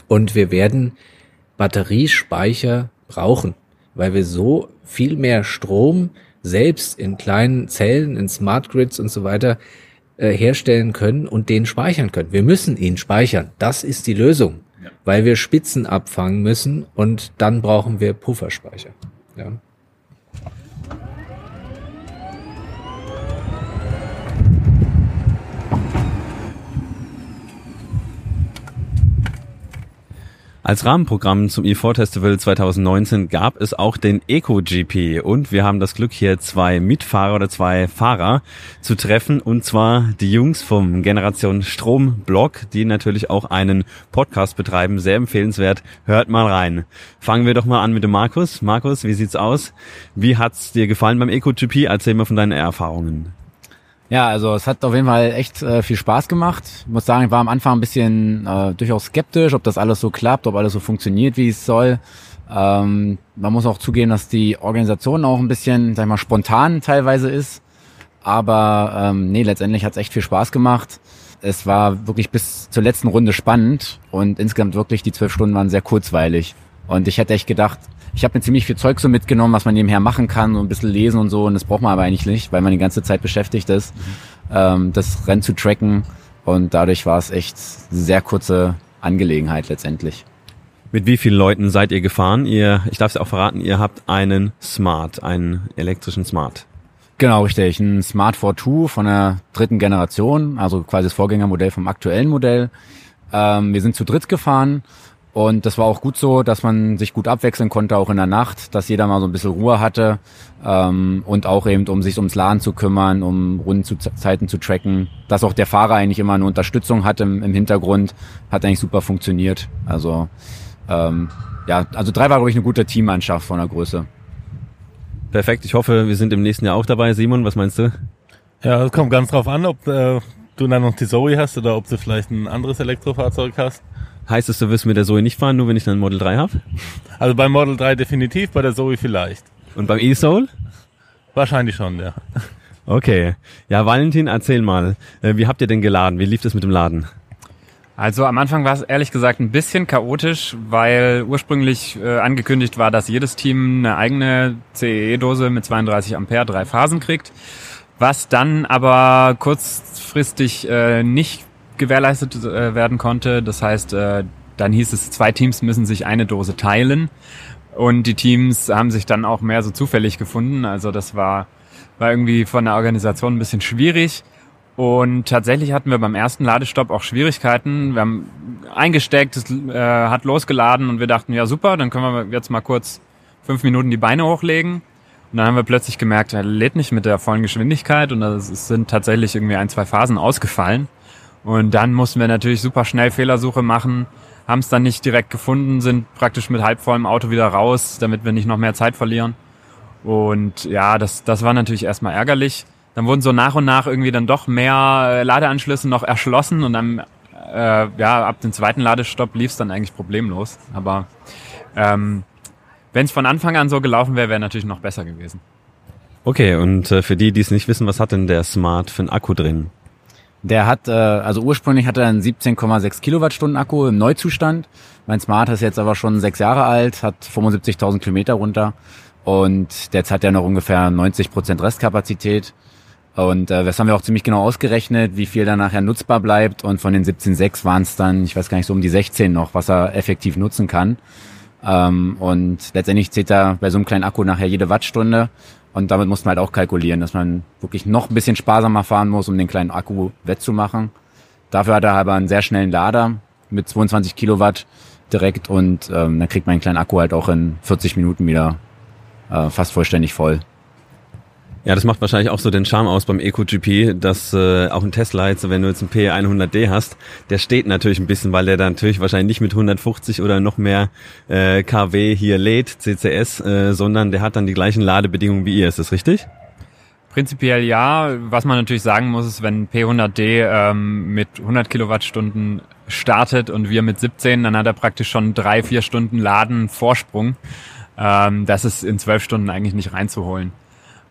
Und 0.07 0.33
wir 0.33 0.49
werden 0.49 0.93
Batteriespeicher 1.57 2.89
brauchen, 3.07 3.53
weil 3.93 4.15
wir 4.15 4.25
so 4.25 4.69
viel 4.83 5.15
mehr 5.15 5.43
Strom 5.43 6.09
selbst 6.41 6.97
in 6.97 7.17
kleinen 7.17 7.67
Zellen, 7.67 8.17
in 8.17 8.27
Smart 8.29 8.69
Grids 8.69 8.99
und 8.99 9.09
so 9.09 9.23
weiter 9.23 9.59
äh, 10.17 10.31
herstellen 10.31 10.93
können 10.93 11.27
und 11.27 11.49
den 11.49 11.65
speichern 11.65 12.11
können. 12.11 12.31
Wir 12.31 12.43
müssen 12.43 12.77
ihn 12.77 12.97
speichern. 12.97 13.51
Das 13.59 13.83
ist 13.83 14.07
die 14.07 14.13
Lösung, 14.13 14.61
ja. 14.83 14.89
weil 15.05 15.25
wir 15.25 15.35
Spitzen 15.35 15.85
abfangen 15.85 16.41
müssen 16.41 16.85
und 16.95 17.31
dann 17.37 17.61
brauchen 17.61 17.99
wir 17.99 18.13
Pufferspeicher. 18.13 18.89
Ja. 19.35 19.53
Als 30.67 30.83
Rahmenprogramm 30.83 31.47
zum 31.47 31.63
E4 31.63 31.95
Festival 31.95 32.37
2019 32.37 33.29
gab 33.29 33.61
es 33.61 33.73
auch 33.73 33.95
den 33.95 34.21
Eco 34.27 34.59
GP 34.61 35.21
und 35.21 35.53
wir 35.53 35.63
haben 35.63 35.79
das 35.79 35.93
Glück 35.93 36.11
hier 36.11 36.39
zwei 36.39 36.81
Mitfahrer 36.81 37.35
oder 37.35 37.47
zwei 37.47 37.87
Fahrer 37.87 38.41
zu 38.81 38.95
treffen 38.95 39.39
und 39.39 39.63
zwar 39.63 40.09
die 40.19 40.29
Jungs 40.29 40.61
vom 40.61 41.03
Generation 41.03 41.61
Strom 41.61 42.19
Blog, 42.25 42.63
die 42.73 42.83
natürlich 42.83 43.29
auch 43.29 43.45
einen 43.45 43.85
Podcast 44.11 44.57
betreiben, 44.57 44.99
sehr 44.99 45.15
empfehlenswert. 45.15 45.83
Hört 46.03 46.27
mal 46.27 46.47
rein. 46.47 46.83
Fangen 47.21 47.45
wir 47.45 47.53
doch 47.53 47.63
mal 47.63 47.81
an 47.81 47.93
mit 47.93 48.03
dem 48.03 48.11
Markus. 48.11 48.61
Markus, 48.61 49.05
wie 49.05 49.13
sieht's 49.13 49.37
aus? 49.37 49.73
Wie 50.15 50.35
hat's 50.35 50.73
dir 50.73 50.87
gefallen 50.87 51.17
beim 51.17 51.29
Eco 51.29 51.53
GP? 51.53 51.85
Erzähl 51.85 52.13
mal 52.13 52.25
von 52.25 52.35
deinen 52.35 52.51
Erfahrungen. 52.51 53.31
Ja, 54.09 54.27
also 54.27 54.55
es 54.55 54.67
hat 54.67 54.85
auf 54.85 54.93
jeden 54.93 55.07
Fall 55.07 55.33
echt 55.33 55.61
äh, 55.61 55.81
viel 55.81 55.97
Spaß 55.97 56.29
gemacht. 56.29 56.63
Ich 56.81 56.87
muss 56.87 57.05
sagen, 57.05 57.25
ich 57.25 57.31
war 57.31 57.39
am 57.39 57.49
Anfang 57.49 57.77
ein 57.77 57.81
bisschen 57.81 58.47
äh, 58.47 58.73
durchaus 58.73 59.05
skeptisch, 59.05 59.53
ob 59.53 59.63
das 59.63 59.77
alles 59.77 59.99
so 59.99 60.09
klappt, 60.09 60.47
ob 60.47 60.55
alles 60.55 60.73
so 60.73 60.79
funktioniert, 60.79 61.35
wie 61.35 61.49
es 61.49 61.65
soll. 61.65 61.99
Ähm, 62.49 63.17
man 63.35 63.51
muss 63.51 63.65
auch 63.65 63.77
zugeben, 63.77 64.09
dass 64.09 64.29
die 64.29 64.57
Organisation 64.59 65.25
auch 65.25 65.39
ein 65.39 65.49
bisschen, 65.49 65.93
sag 65.93 66.03
ich 66.03 66.09
mal, 66.09 66.17
spontan 66.17 66.79
teilweise 66.79 67.29
ist. 67.29 67.61
Aber 68.23 68.93
ähm, 68.97 69.31
nee, 69.31 69.43
letztendlich 69.43 69.83
hat 69.83 69.91
es 69.91 69.97
echt 69.97 70.13
viel 70.13 70.21
Spaß 70.21 70.53
gemacht. 70.53 71.01
Es 71.41 71.65
war 71.65 72.07
wirklich 72.07 72.29
bis 72.29 72.69
zur 72.69 72.83
letzten 72.83 73.09
Runde 73.09 73.33
spannend 73.33 73.99
und 74.11 74.39
insgesamt 74.39 74.73
wirklich 74.73 75.03
die 75.03 75.11
zwölf 75.11 75.33
Stunden 75.33 75.53
waren 75.53 75.69
sehr 75.69 75.81
kurzweilig. 75.81 76.55
Und 76.87 77.09
ich 77.09 77.17
hätte 77.17 77.33
echt 77.33 77.47
gedacht, 77.47 77.79
ich 78.17 78.23
habe 78.23 78.35
mir 78.35 78.41
ziemlich 78.41 78.65
viel 78.65 78.75
Zeug 78.75 78.99
so 78.99 79.09
mitgenommen, 79.09 79.53
was 79.53 79.65
man 79.65 79.75
nebenher 79.75 79.99
machen 79.99 80.27
kann, 80.27 80.55
so 80.55 80.59
ein 80.59 80.67
bisschen 80.67 80.89
lesen 80.89 81.19
und 81.19 81.29
so. 81.29 81.45
Und 81.45 81.53
das 81.53 81.65
braucht 81.65 81.83
man 81.83 81.93
aber 81.93 82.01
eigentlich 82.01 82.25
nicht, 82.25 82.51
weil 82.51 82.61
man 82.61 82.71
die 82.71 82.79
ganze 82.79 83.03
Zeit 83.03 83.21
beschäftigt 83.21 83.69
ist, 83.69 83.93
ähm, 84.51 84.91
das 84.91 85.27
Rennen 85.27 85.43
zu 85.43 85.53
tracken. 85.53 86.01
Und 86.43 86.73
dadurch 86.73 87.05
war 87.05 87.19
es 87.19 87.29
echt 87.29 87.59
sehr 87.59 88.21
kurze 88.21 88.73
Angelegenheit 89.01 89.69
letztendlich. 89.69 90.25
Mit 90.91 91.05
wie 91.05 91.17
vielen 91.17 91.35
Leuten 91.35 91.69
seid 91.69 91.91
ihr 91.91 92.01
gefahren? 92.01 92.47
Ihr, 92.47 92.81
ich 92.89 92.97
darf 92.97 93.11
es 93.11 93.17
auch 93.17 93.27
verraten, 93.27 93.61
ihr 93.61 93.77
habt 93.77 94.01
einen 94.09 94.51
Smart, 94.59 95.21
einen 95.21 95.69
elektrischen 95.75 96.25
Smart. 96.25 96.65
Genau, 97.19 97.43
richtig. 97.43 97.79
Ein 97.79 98.01
Smart 98.01 98.35
42 98.35 98.91
von 98.91 99.05
der 99.05 99.37
dritten 99.53 99.77
Generation, 99.77 100.57
also 100.57 100.81
quasi 100.81 101.03
das 101.03 101.13
Vorgängermodell 101.13 101.69
vom 101.69 101.87
aktuellen 101.87 102.29
Modell. 102.29 102.71
Ähm, 103.31 103.75
wir 103.75 103.81
sind 103.81 103.95
zu 103.95 104.05
dritt 104.05 104.27
gefahren 104.27 104.81
und 105.37 105.67
das 105.67 105.77
war 105.77 105.85
auch 105.85 106.01
gut 106.01 106.17
so, 106.17 106.41
dass 106.41 106.63
man 106.63 106.97
sich 106.97 107.13
gut 107.13 107.27
abwechseln 107.27 107.69
konnte, 107.69 107.95
auch 107.95 108.09
in 108.09 108.17
der 108.17 108.25
Nacht, 108.25 108.73
dass 108.73 108.89
jeder 108.89 109.05
mal 109.05 109.19
so 109.19 109.27
ein 109.27 109.31
bisschen 109.31 109.51
Ruhe 109.51 109.79
hatte 109.79 110.17
ähm, 110.65 111.21
und 111.27 111.45
auch 111.45 111.67
eben, 111.67 111.87
um 111.89 112.01
sich 112.01 112.17
ums 112.17 112.33
Laden 112.33 112.59
zu 112.59 112.73
kümmern, 112.73 113.21
um 113.21 113.59
Rundenzeiten 113.59 114.47
zu 114.47 114.57
tracken. 114.57 115.09
Dass 115.27 115.43
auch 115.43 115.53
der 115.53 115.67
Fahrer 115.67 115.93
eigentlich 115.93 116.17
immer 116.17 116.33
eine 116.33 116.45
Unterstützung 116.45 117.03
hatte 117.03 117.21
im, 117.21 117.43
im 117.43 117.53
Hintergrund, 117.53 118.15
hat 118.49 118.65
eigentlich 118.65 118.79
super 118.79 119.01
funktioniert. 119.01 119.69
Also 119.85 120.27
ähm, 120.89 121.29
ja, 121.67 121.85
also 121.93 122.11
drei 122.11 122.31
war, 122.31 122.37
glaube 122.37 122.49
ich, 122.49 122.55
eine 122.55 122.63
gute 122.63 122.85
Teammannschaft 122.85 123.45
von 123.45 123.59
der 123.59 123.67
Größe. 123.67 124.07
Perfekt, 125.29 125.65
ich 125.65 125.75
hoffe, 125.75 126.07
wir 126.07 126.15
sind 126.15 126.33
im 126.33 126.41
nächsten 126.41 126.65
Jahr 126.65 126.73
auch 126.73 126.87
dabei. 126.87 127.13
Simon, 127.13 127.45
was 127.45 127.55
meinst 127.55 127.77
du? 127.77 127.91
Ja, 128.63 128.85
es 128.85 128.91
kommt 128.91 129.11
ganz 129.11 129.29
drauf 129.29 129.47
an, 129.47 129.67
ob 129.67 129.85
äh, 129.85 130.19
du 130.55 130.67
dann 130.67 130.81
noch 130.81 130.95
die 130.95 131.05
Zoe 131.05 131.37
hast 131.37 131.59
oder 131.59 131.77
ob 131.77 131.87
du 131.87 131.95
vielleicht 131.99 132.31
ein 132.31 132.47
anderes 132.47 132.79
Elektrofahrzeug 132.79 133.53
hast. 133.59 133.83
Heißt 134.29 134.49
es, 134.49 134.59
du 134.59 134.69
wirst 134.69 134.85
mit 134.85 134.97
der 134.97 135.05
Zoe 135.05 135.21
nicht 135.21 135.39
fahren, 135.39 135.55
nur 135.55 135.67
wenn 135.67 135.77
ich 135.77 135.85
dann 135.85 135.97
ein 135.97 135.99
Model 135.99 136.19
3 136.19 136.37
habe? 136.37 136.61
Also 137.19 137.33
beim 137.33 137.51
Model 137.51 137.77
3 137.77 137.95
definitiv, 137.95 138.51
bei 138.51 138.61
der 138.61 138.75
Zoe 138.75 138.97
vielleicht. 138.97 139.43
Und 139.75 139.87
beim 139.87 139.99
E-Soul? 139.99 140.49
Wahrscheinlich 141.33 141.75
schon, 141.75 141.99
ja. 141.99 142.13
Okay. 142.85 143.35
Ja, 143.69 143.85
Valentin, 143.85 144.27
erzähl 144.27 144.61
mal. 144.61 144.95
Äh, 145.21 145.35
wie 145.35 145.47
habt 145.47 145.61
ihr 145.61 145.67
denn 145.67 145.81
geladen? 145.81 146.19
Wie 146.19 146.25
lief 146.25 146.41
das 146.41 146.53
mit 146.53 146.63
dem 146.63 146.69
Laden? 146.69 147.05
Also 147.97 148.25
am 148.25 148.37
Anfang 148.37 148.63
war 148.63 148.73
es 148.73 148.83
ehrlich 148.83 149.09
gesagt 149.09 149.39
ein 149.39 149.49
bisschen 149.49 149.87
chaotisch, 149.87 150.55
weil 150.69 151.23
ursprünglich 151.27 151.97
äh, 151.99 152.19
angekündigt 152.19 152.77
war, 152.77 152.91
dass 152.91 153.07
jedes 153.07 153.35
Team 153.35 153.79
eine 153.79 153.97
eigene 153.97 154.55
CEE-Dose 154.75 155.49
mit 155.49 155.65
32 155.65 156.15
Ampere 156.15 156.45
drei 156.45 156.65
Phasen 156.65 156.99
kriegt, 156.99 157.31
was 157.97 158.27
dann 158.27 158.65
aber 158.67 159.35
kurzfristig 159.39 160.69
äh, 160.69 161.01
nicht 161.01 161.46
gewährleistet 161.77 162.35
äh, 162.35 162.75
werden 162.75 162.97
konnte. 162.97 163.43
Das 163.43 163.61
heißt, 163.61 163.93
äh, 163.93 164.23
dann 164.57 164.73
hieß 164.73 164.93
es, 164.93 165.11
zwei 165.11 165.31
Teams 165.31 165.61
müssen 165.61 165.85
sich 165.85 166.05
eine 166.05 166.25
Dose 166.25 166.55
teilen. 166.55 167.09
Und 167.75 168.03
die 168.03 168.15
Teams 168.15 168.69
haben 168.69 168.89
sich 168.89 169.05
dann 169.05 169.23
auch 169.23 169.41
mehr 169.41 169.61
so 169.61 169.69
zufällig 169.69 170.17
gefunden. 170.17 170.65
Also 170.65 170.91
das 170.91 171.15
war, 171.15 171.47
war 171.99 172.09
irgendwie 172.09 172.45
von 172.45 172.65
der 172.65 172.73
Organisation 172.73 173.35
ein 173.35 173.39
bisschen 173.39 173.61
schwierig. 173.61 174.23
Und 174.75 175.27
tatsächlich 175.27 175.71
hatten 175.71 175.89
wir 175.89 175.97
beim 175.97 176.13
ersten 176.15 176.43
Ladestopp 176.43 176.91
auch 176.91 177.01
Schwierigkeiten. 177.01 177.95
Wir 177.95 178.01
haben 178.01 178.29
eingesteckt, 178.73 179.35
es 179.35 179.49
äh, 179.49 179.73
hat 179.73 180.23
losgeladen 180.23 180.89
und 180.89 180.99
wir 180.99 181.07
dachten, 181.07 181.33
ja 181.33 181.47
super, 181.47 181.77
dann 181.77 181.89
können 181.89 182.13
wir 182.13 182.35
jetzt 182.35 182.49
mal 182.49 182.61
kurz 182.61 183.01
fünf 183.41 183.63
Minuten 183.63 183.89
die 183.89 183.97
Beine 183.97 184.25
hochlegen. 184.25 184.83
Und 185.31 185.37
dann 185.37 185.47
haben 185.47 185.55
wir 185.55 185.63
plötzlich 185.63 185.97
gemerkt, 185.97 186.33
er 186.33 186.43
lädt 186.43 186.75
nicht 186.75 186.91
mit 186.91 187.05
der 187.05 187.17
vollen 187.17 187.41
Geschwindigkeit 187.41 188.11
und 188.11 188.21
es 188.21 188.67
sind 188.67 188.87
tatsächlich 188.89 189.35
irgendwie 189.35 189.55
ein, 189.55 189.67
zwei 189.67 189.85
Phasen 189.85 190.17
ausgefallen. 190.17 190.87
Und 191.47 191.71
dann 191.71 191.93
mussten 191.93 192.19
wir 192.19 192.27
natürlich 192.27 192.61
super 192.61 192.83
schnell 192.83 193.09
Fehlersuche 193.09 193.61
machen, 193.61 194.05
haben 194.49 194.59
es 194.59 194.67
dann 194.67 194.83
nicht 194.83 195.05
direkt 195.05 195.29
gefunden, 195.29 195.79
sind 195.79 196.13
praktisch 196.15 196.49
mit 196.49 196.61
halbvollem 196.61 197.05
Auto 197.05 197.29
wieder 197.29 197.47
raus, 197.47 197.99
damit 198.01 198.25
wir 198.25 198.33
nicht 198.33 198.47
noch 198.47 198.57
mehr 198.57 198.73
Zeit 198.73 198.97
verlieren. 198.97 199.33
Und 200.03 200.65
ja, 200.65 200.97
das, 200.97 201.23
das 201.23 201.43
war 201.43 201.53
natürlich 201.53 201.85
erstmal 201.85 202.13
ärgerlich. 202.13 202.65
Dann 202.95 203.05
wurden 203.05 203.21
so 203.21 203.31
nach 203.31 203.55
und 203.55 203.63
nach 203.63 203.87
irgendwie 203.87 204.11
dann 204.11 204.27
doch 204.27 204.47
mehr 204.47 205.23
Ladeanschlüsse 205.23 205.87
noch 205.87 206.03
erschlossen 206.03 206.65
und 206.65 206.73
dann 206.73 207.03
äh, 207.53 207.87
ja 207.97 208.27
ab 208.27 208.41
dem 208.41 208.51
zweiten 208.51 208.81
Ladestopp 208.81 209.33
lief 209.33 209.51
es 209.51 209.57
dann 209.57 209.71
eigentlich 209.71 209.95
problemlos. 209.95 210.59
Aber 210.73 211.07
ähm, 211.77 212.23
wenn 212.91 213.05
es 213.05 213.13
von 213.13 213.25
Anfang 213.25 213.55
an 213.55 213.69
so 213.69 213.79
gelaufen 213.79 214.17
wäre, 214.17 214.27
wäre 214.27 214.41
natürlich 214.41 214.65
noch 214.65 214.79
besser 214.79 215.05
gewesen. 215.05 215.39
Okay, 216.25 216.55
und 216.55 216.91
äh, 216.91 217.01
für 217.01 217.15
die, 217.15 217.31
die 217.31 217.39
es 217.39 217.51
nicht 217.51 217.69
wissen, 217.69 217.87
was 217.87 218.01
hat 218.01 218.11
denn 218.11 218.27
der 218.27 218.43
Smart 218.43 218.91
für 218.91 219.03
einen 219.03 219.09
Akku 219.09 219.33
drin? 219.33 219.71
Der 220.47 220.65
hat, 220.65 220.87
äh, 220.87 220.91
also 220.91 221.41
ursprünglich 221.41 221.87
hatte 221.87 222.01
er 222.01 222.07
einen 222.07 222.21
17,6 222.21 223.01
Kilowattstunden 223.01 223.57
Akku 223.57 223.85
im 223.85 223.97
Neuzustand. 223.97 224.69
Mein 225.05 225.19
Smart 225.19 225.49
ist 225.49 225.61
jetzt 225.61 225.77
aber 225.77 225.93
schon 225.93 226.21
sechs 226.21 226.39
Jahre 226.39 226.63
alt, 226.63 227.03
hat 227.03 227.15
75.000 227.21 227.99
Kilometer 227.99 228.33
runter 228.35 228.73
und 229.25 229.89
jetzt 229.91 230.09
hat 230.09 230.23
er 230.23 230.31
noch 230.31 230.45
ungefähr 230.45 230.89
90 230.89 231.31
Prozent 231.31 231.61
Restkapazität. 231.61 232.53
Und 233.13 233.51
äh, 233.51 233.65
das 233.65 233.77
haben 233.77 233.87
wir 233.87 233.95
auch 233.95 234.01
ziemlich 234.01 234.23
genau 234.23 234.41
ausgerechnet, 234.41 235.17
wie 235.17 235.25
viel 235.25 235.43
dann 235.43 235.59
nachher 235.59 235.81
nutzbar 235.81 236.21
bleibt. 236.21 236.63
Und 236.63 236.79
von 236.79 236.93
den 236.93 237.03
17,6 237.03 237.65
waren 237.65 237.81
es 237.81 237.97
dann, 237.97 238.23
ich 238.23 238.35
weiß 238.35 238.47
gar 238.47 238.57
nicht, 238.57 238.67
so 238.67 238.73
um 238.73 238.79
die 238.79 238.89
16 238.89 239.33
noch, 239.33 239.53
was 239.53 239.67
er 239.67 239.95
effektiv 239.95 240.37
nutzen 240.37 240.67
kann. 240.67 240.97
Ähm, 241.61 242.15
und 242.19 242.59
letztendlich 242.73 243.11
zählt 243.11 243.31
er 243.31 243.57
bei 243.59 243.69
so 243.69 243.77
einem 243.77 243.85
kleinen 243.85 244.05
Akku 244.05 244.23
nachher 244.23 244.47
jede 244.47 244.69
Wattstunde. 244.69 245.29
Und 245.77 245.91
damit 245.91 246.07
muss 246.07 246.25
man 246.25 246.35
halt 246.35 246.39
auch 246.39 246.51
kalkulieren, 246.51 247.01
dass 247.01 247.13
man 247.13 247.43
wirklich 247.61 247.85
noch 247.85 248.09
ein 248.09 248.15
bisschen 248.15 248.35
sparsamer 248.35 248.83
fahren 248.83 249.09
muss, 249.09 249.29
um 249.29 249.37
den 249.37 249.45
kleinen 249.45 249.69
Akku 249.69 250.09
wettzumachen. 250.23 250.89
Dafür 251.51 251.75
hat 251.75 251.83
er 251.83 251.93
aber 251.93 252.15
einen 252.15 252.27
sehr 252.27 252.41
schnellen 252.41 252.71
Lader 252.71 253.17
mit 253.51 253.69
22 253.69 254.15
Kilowatt 254.15 254.65
direkt 255.13 255.51
und 255.51 255.91
ähm, 255.93 256.17
dann 256.17 256.27
kriegt 256.29 256.47
man 256.47 256.53
einen 256.53 256.61
kleinen 256.61 256.79
Akku 256.79 256.99
halt 256.99 257.13
auch 257.13 257.29
in 257.29 257.57
40 257.61 257.95
Minuten 257.95 258.25
wieder 258.25 258.55
äh, 259.29 259.51
fast 259.51 259.71
vollständig 259.71 260.15
voll. 260.15 260.39
Ja, 261.67 261.75
das 261.75 261.83
macht 261.83 261.99
wahrscheinlich 261.99 262.29
auch 262.29 262.39
so 262.39 262.49
den 262.49 262.63
Charme 262.63 262.87
aus 262.87 263.03
beim 263.03 263.19
EcoGP, 263.19 263.99
dass 263.99 264.33
äh, 264.33 264.69
auch 264.69 264.85
ein 264.85 264.93
Tesla 264.93 265.27
jetzt, 265.27 265.49
wenn 265.49 265.61
du 265.61 265.67
jetzt 265.67 265.81
einen 265.81 265.89
P100D 265.91 266.69
hast, 266.69 266.95
der 267.29 267.39
steht 267.39 267.67
natürlich 267.67 267.99
ein 267.99 268.07
bisschen, 268.07 268.31
weil 268.31 268.45
der 268.45 268.55
dann 268.55 268.71
natürlich 268.71 269.01
wahrscheinlich 269.01 269.27
nicht 269.27 269.41
mit 269.41 269.51
150 269.51 270.21
oder 270.21 270.39
noch 270.39 270.57
mehr 270.57 270.89
äh, 271.27 271.63
kW 271.63 272.15
hier 272.15 272.37
lädt, 272.37 272.69
CCS, 272.69 273.41
äh, 273.41 273.73
sondern 273.73 274.11
der 274.11 274.21
hat 274.21 274.37
dann 274.37 274.47
die 274.47 274.53
gleichen 274.53 274.81
Ladebedingungen 274.81 275.43
wie 275.43 275.59
ihr. 275.59 275.67
Ist 275.67 275.77
das 275.77 275.91
richtig? 275.91 276.25
Prinzipiell 277.09 277.61
ja. 277.65 278.15
Was 278.29 278.45
man 278.45 278.55
natürlich 278.55 278.83
sagen 278.83 279.09
muss, 279.09 279.27
ist, 279.27 279.41
wenn 279.41 279.67
P100D 279.67 280.47
ähm, 280.49 281.13
mit 281.13 281.27
100 281.37 281.69
Kilowattstunden 281.69 282.61
startet 282.87 283.49
und 283.49 283.69
wir 283.69 283.81
mit 283.81 283.99
17, 283.99 284.41
dann 284.41 284.55
hat 284.55 284.67
er 284.67 284.71
praktisch 284.71 285.09
schon 285.09 285.33
drei, 285.33 285.63
vier 285.63 285.81
Stunden 285.81 286.17
Laden 286.17 286.69
Vorsprung. 286.69 287.35
Ähm, 287.97 288.45
das 288.45 288.63
ist 288.63 288.85
in 288.85 288.99
zwölf 288.99 289.21
Stunden 289.21 289.49
eigentlich 289.49 289.73
nicht 289.73 289.91
reinzuholen. 289.91 290.53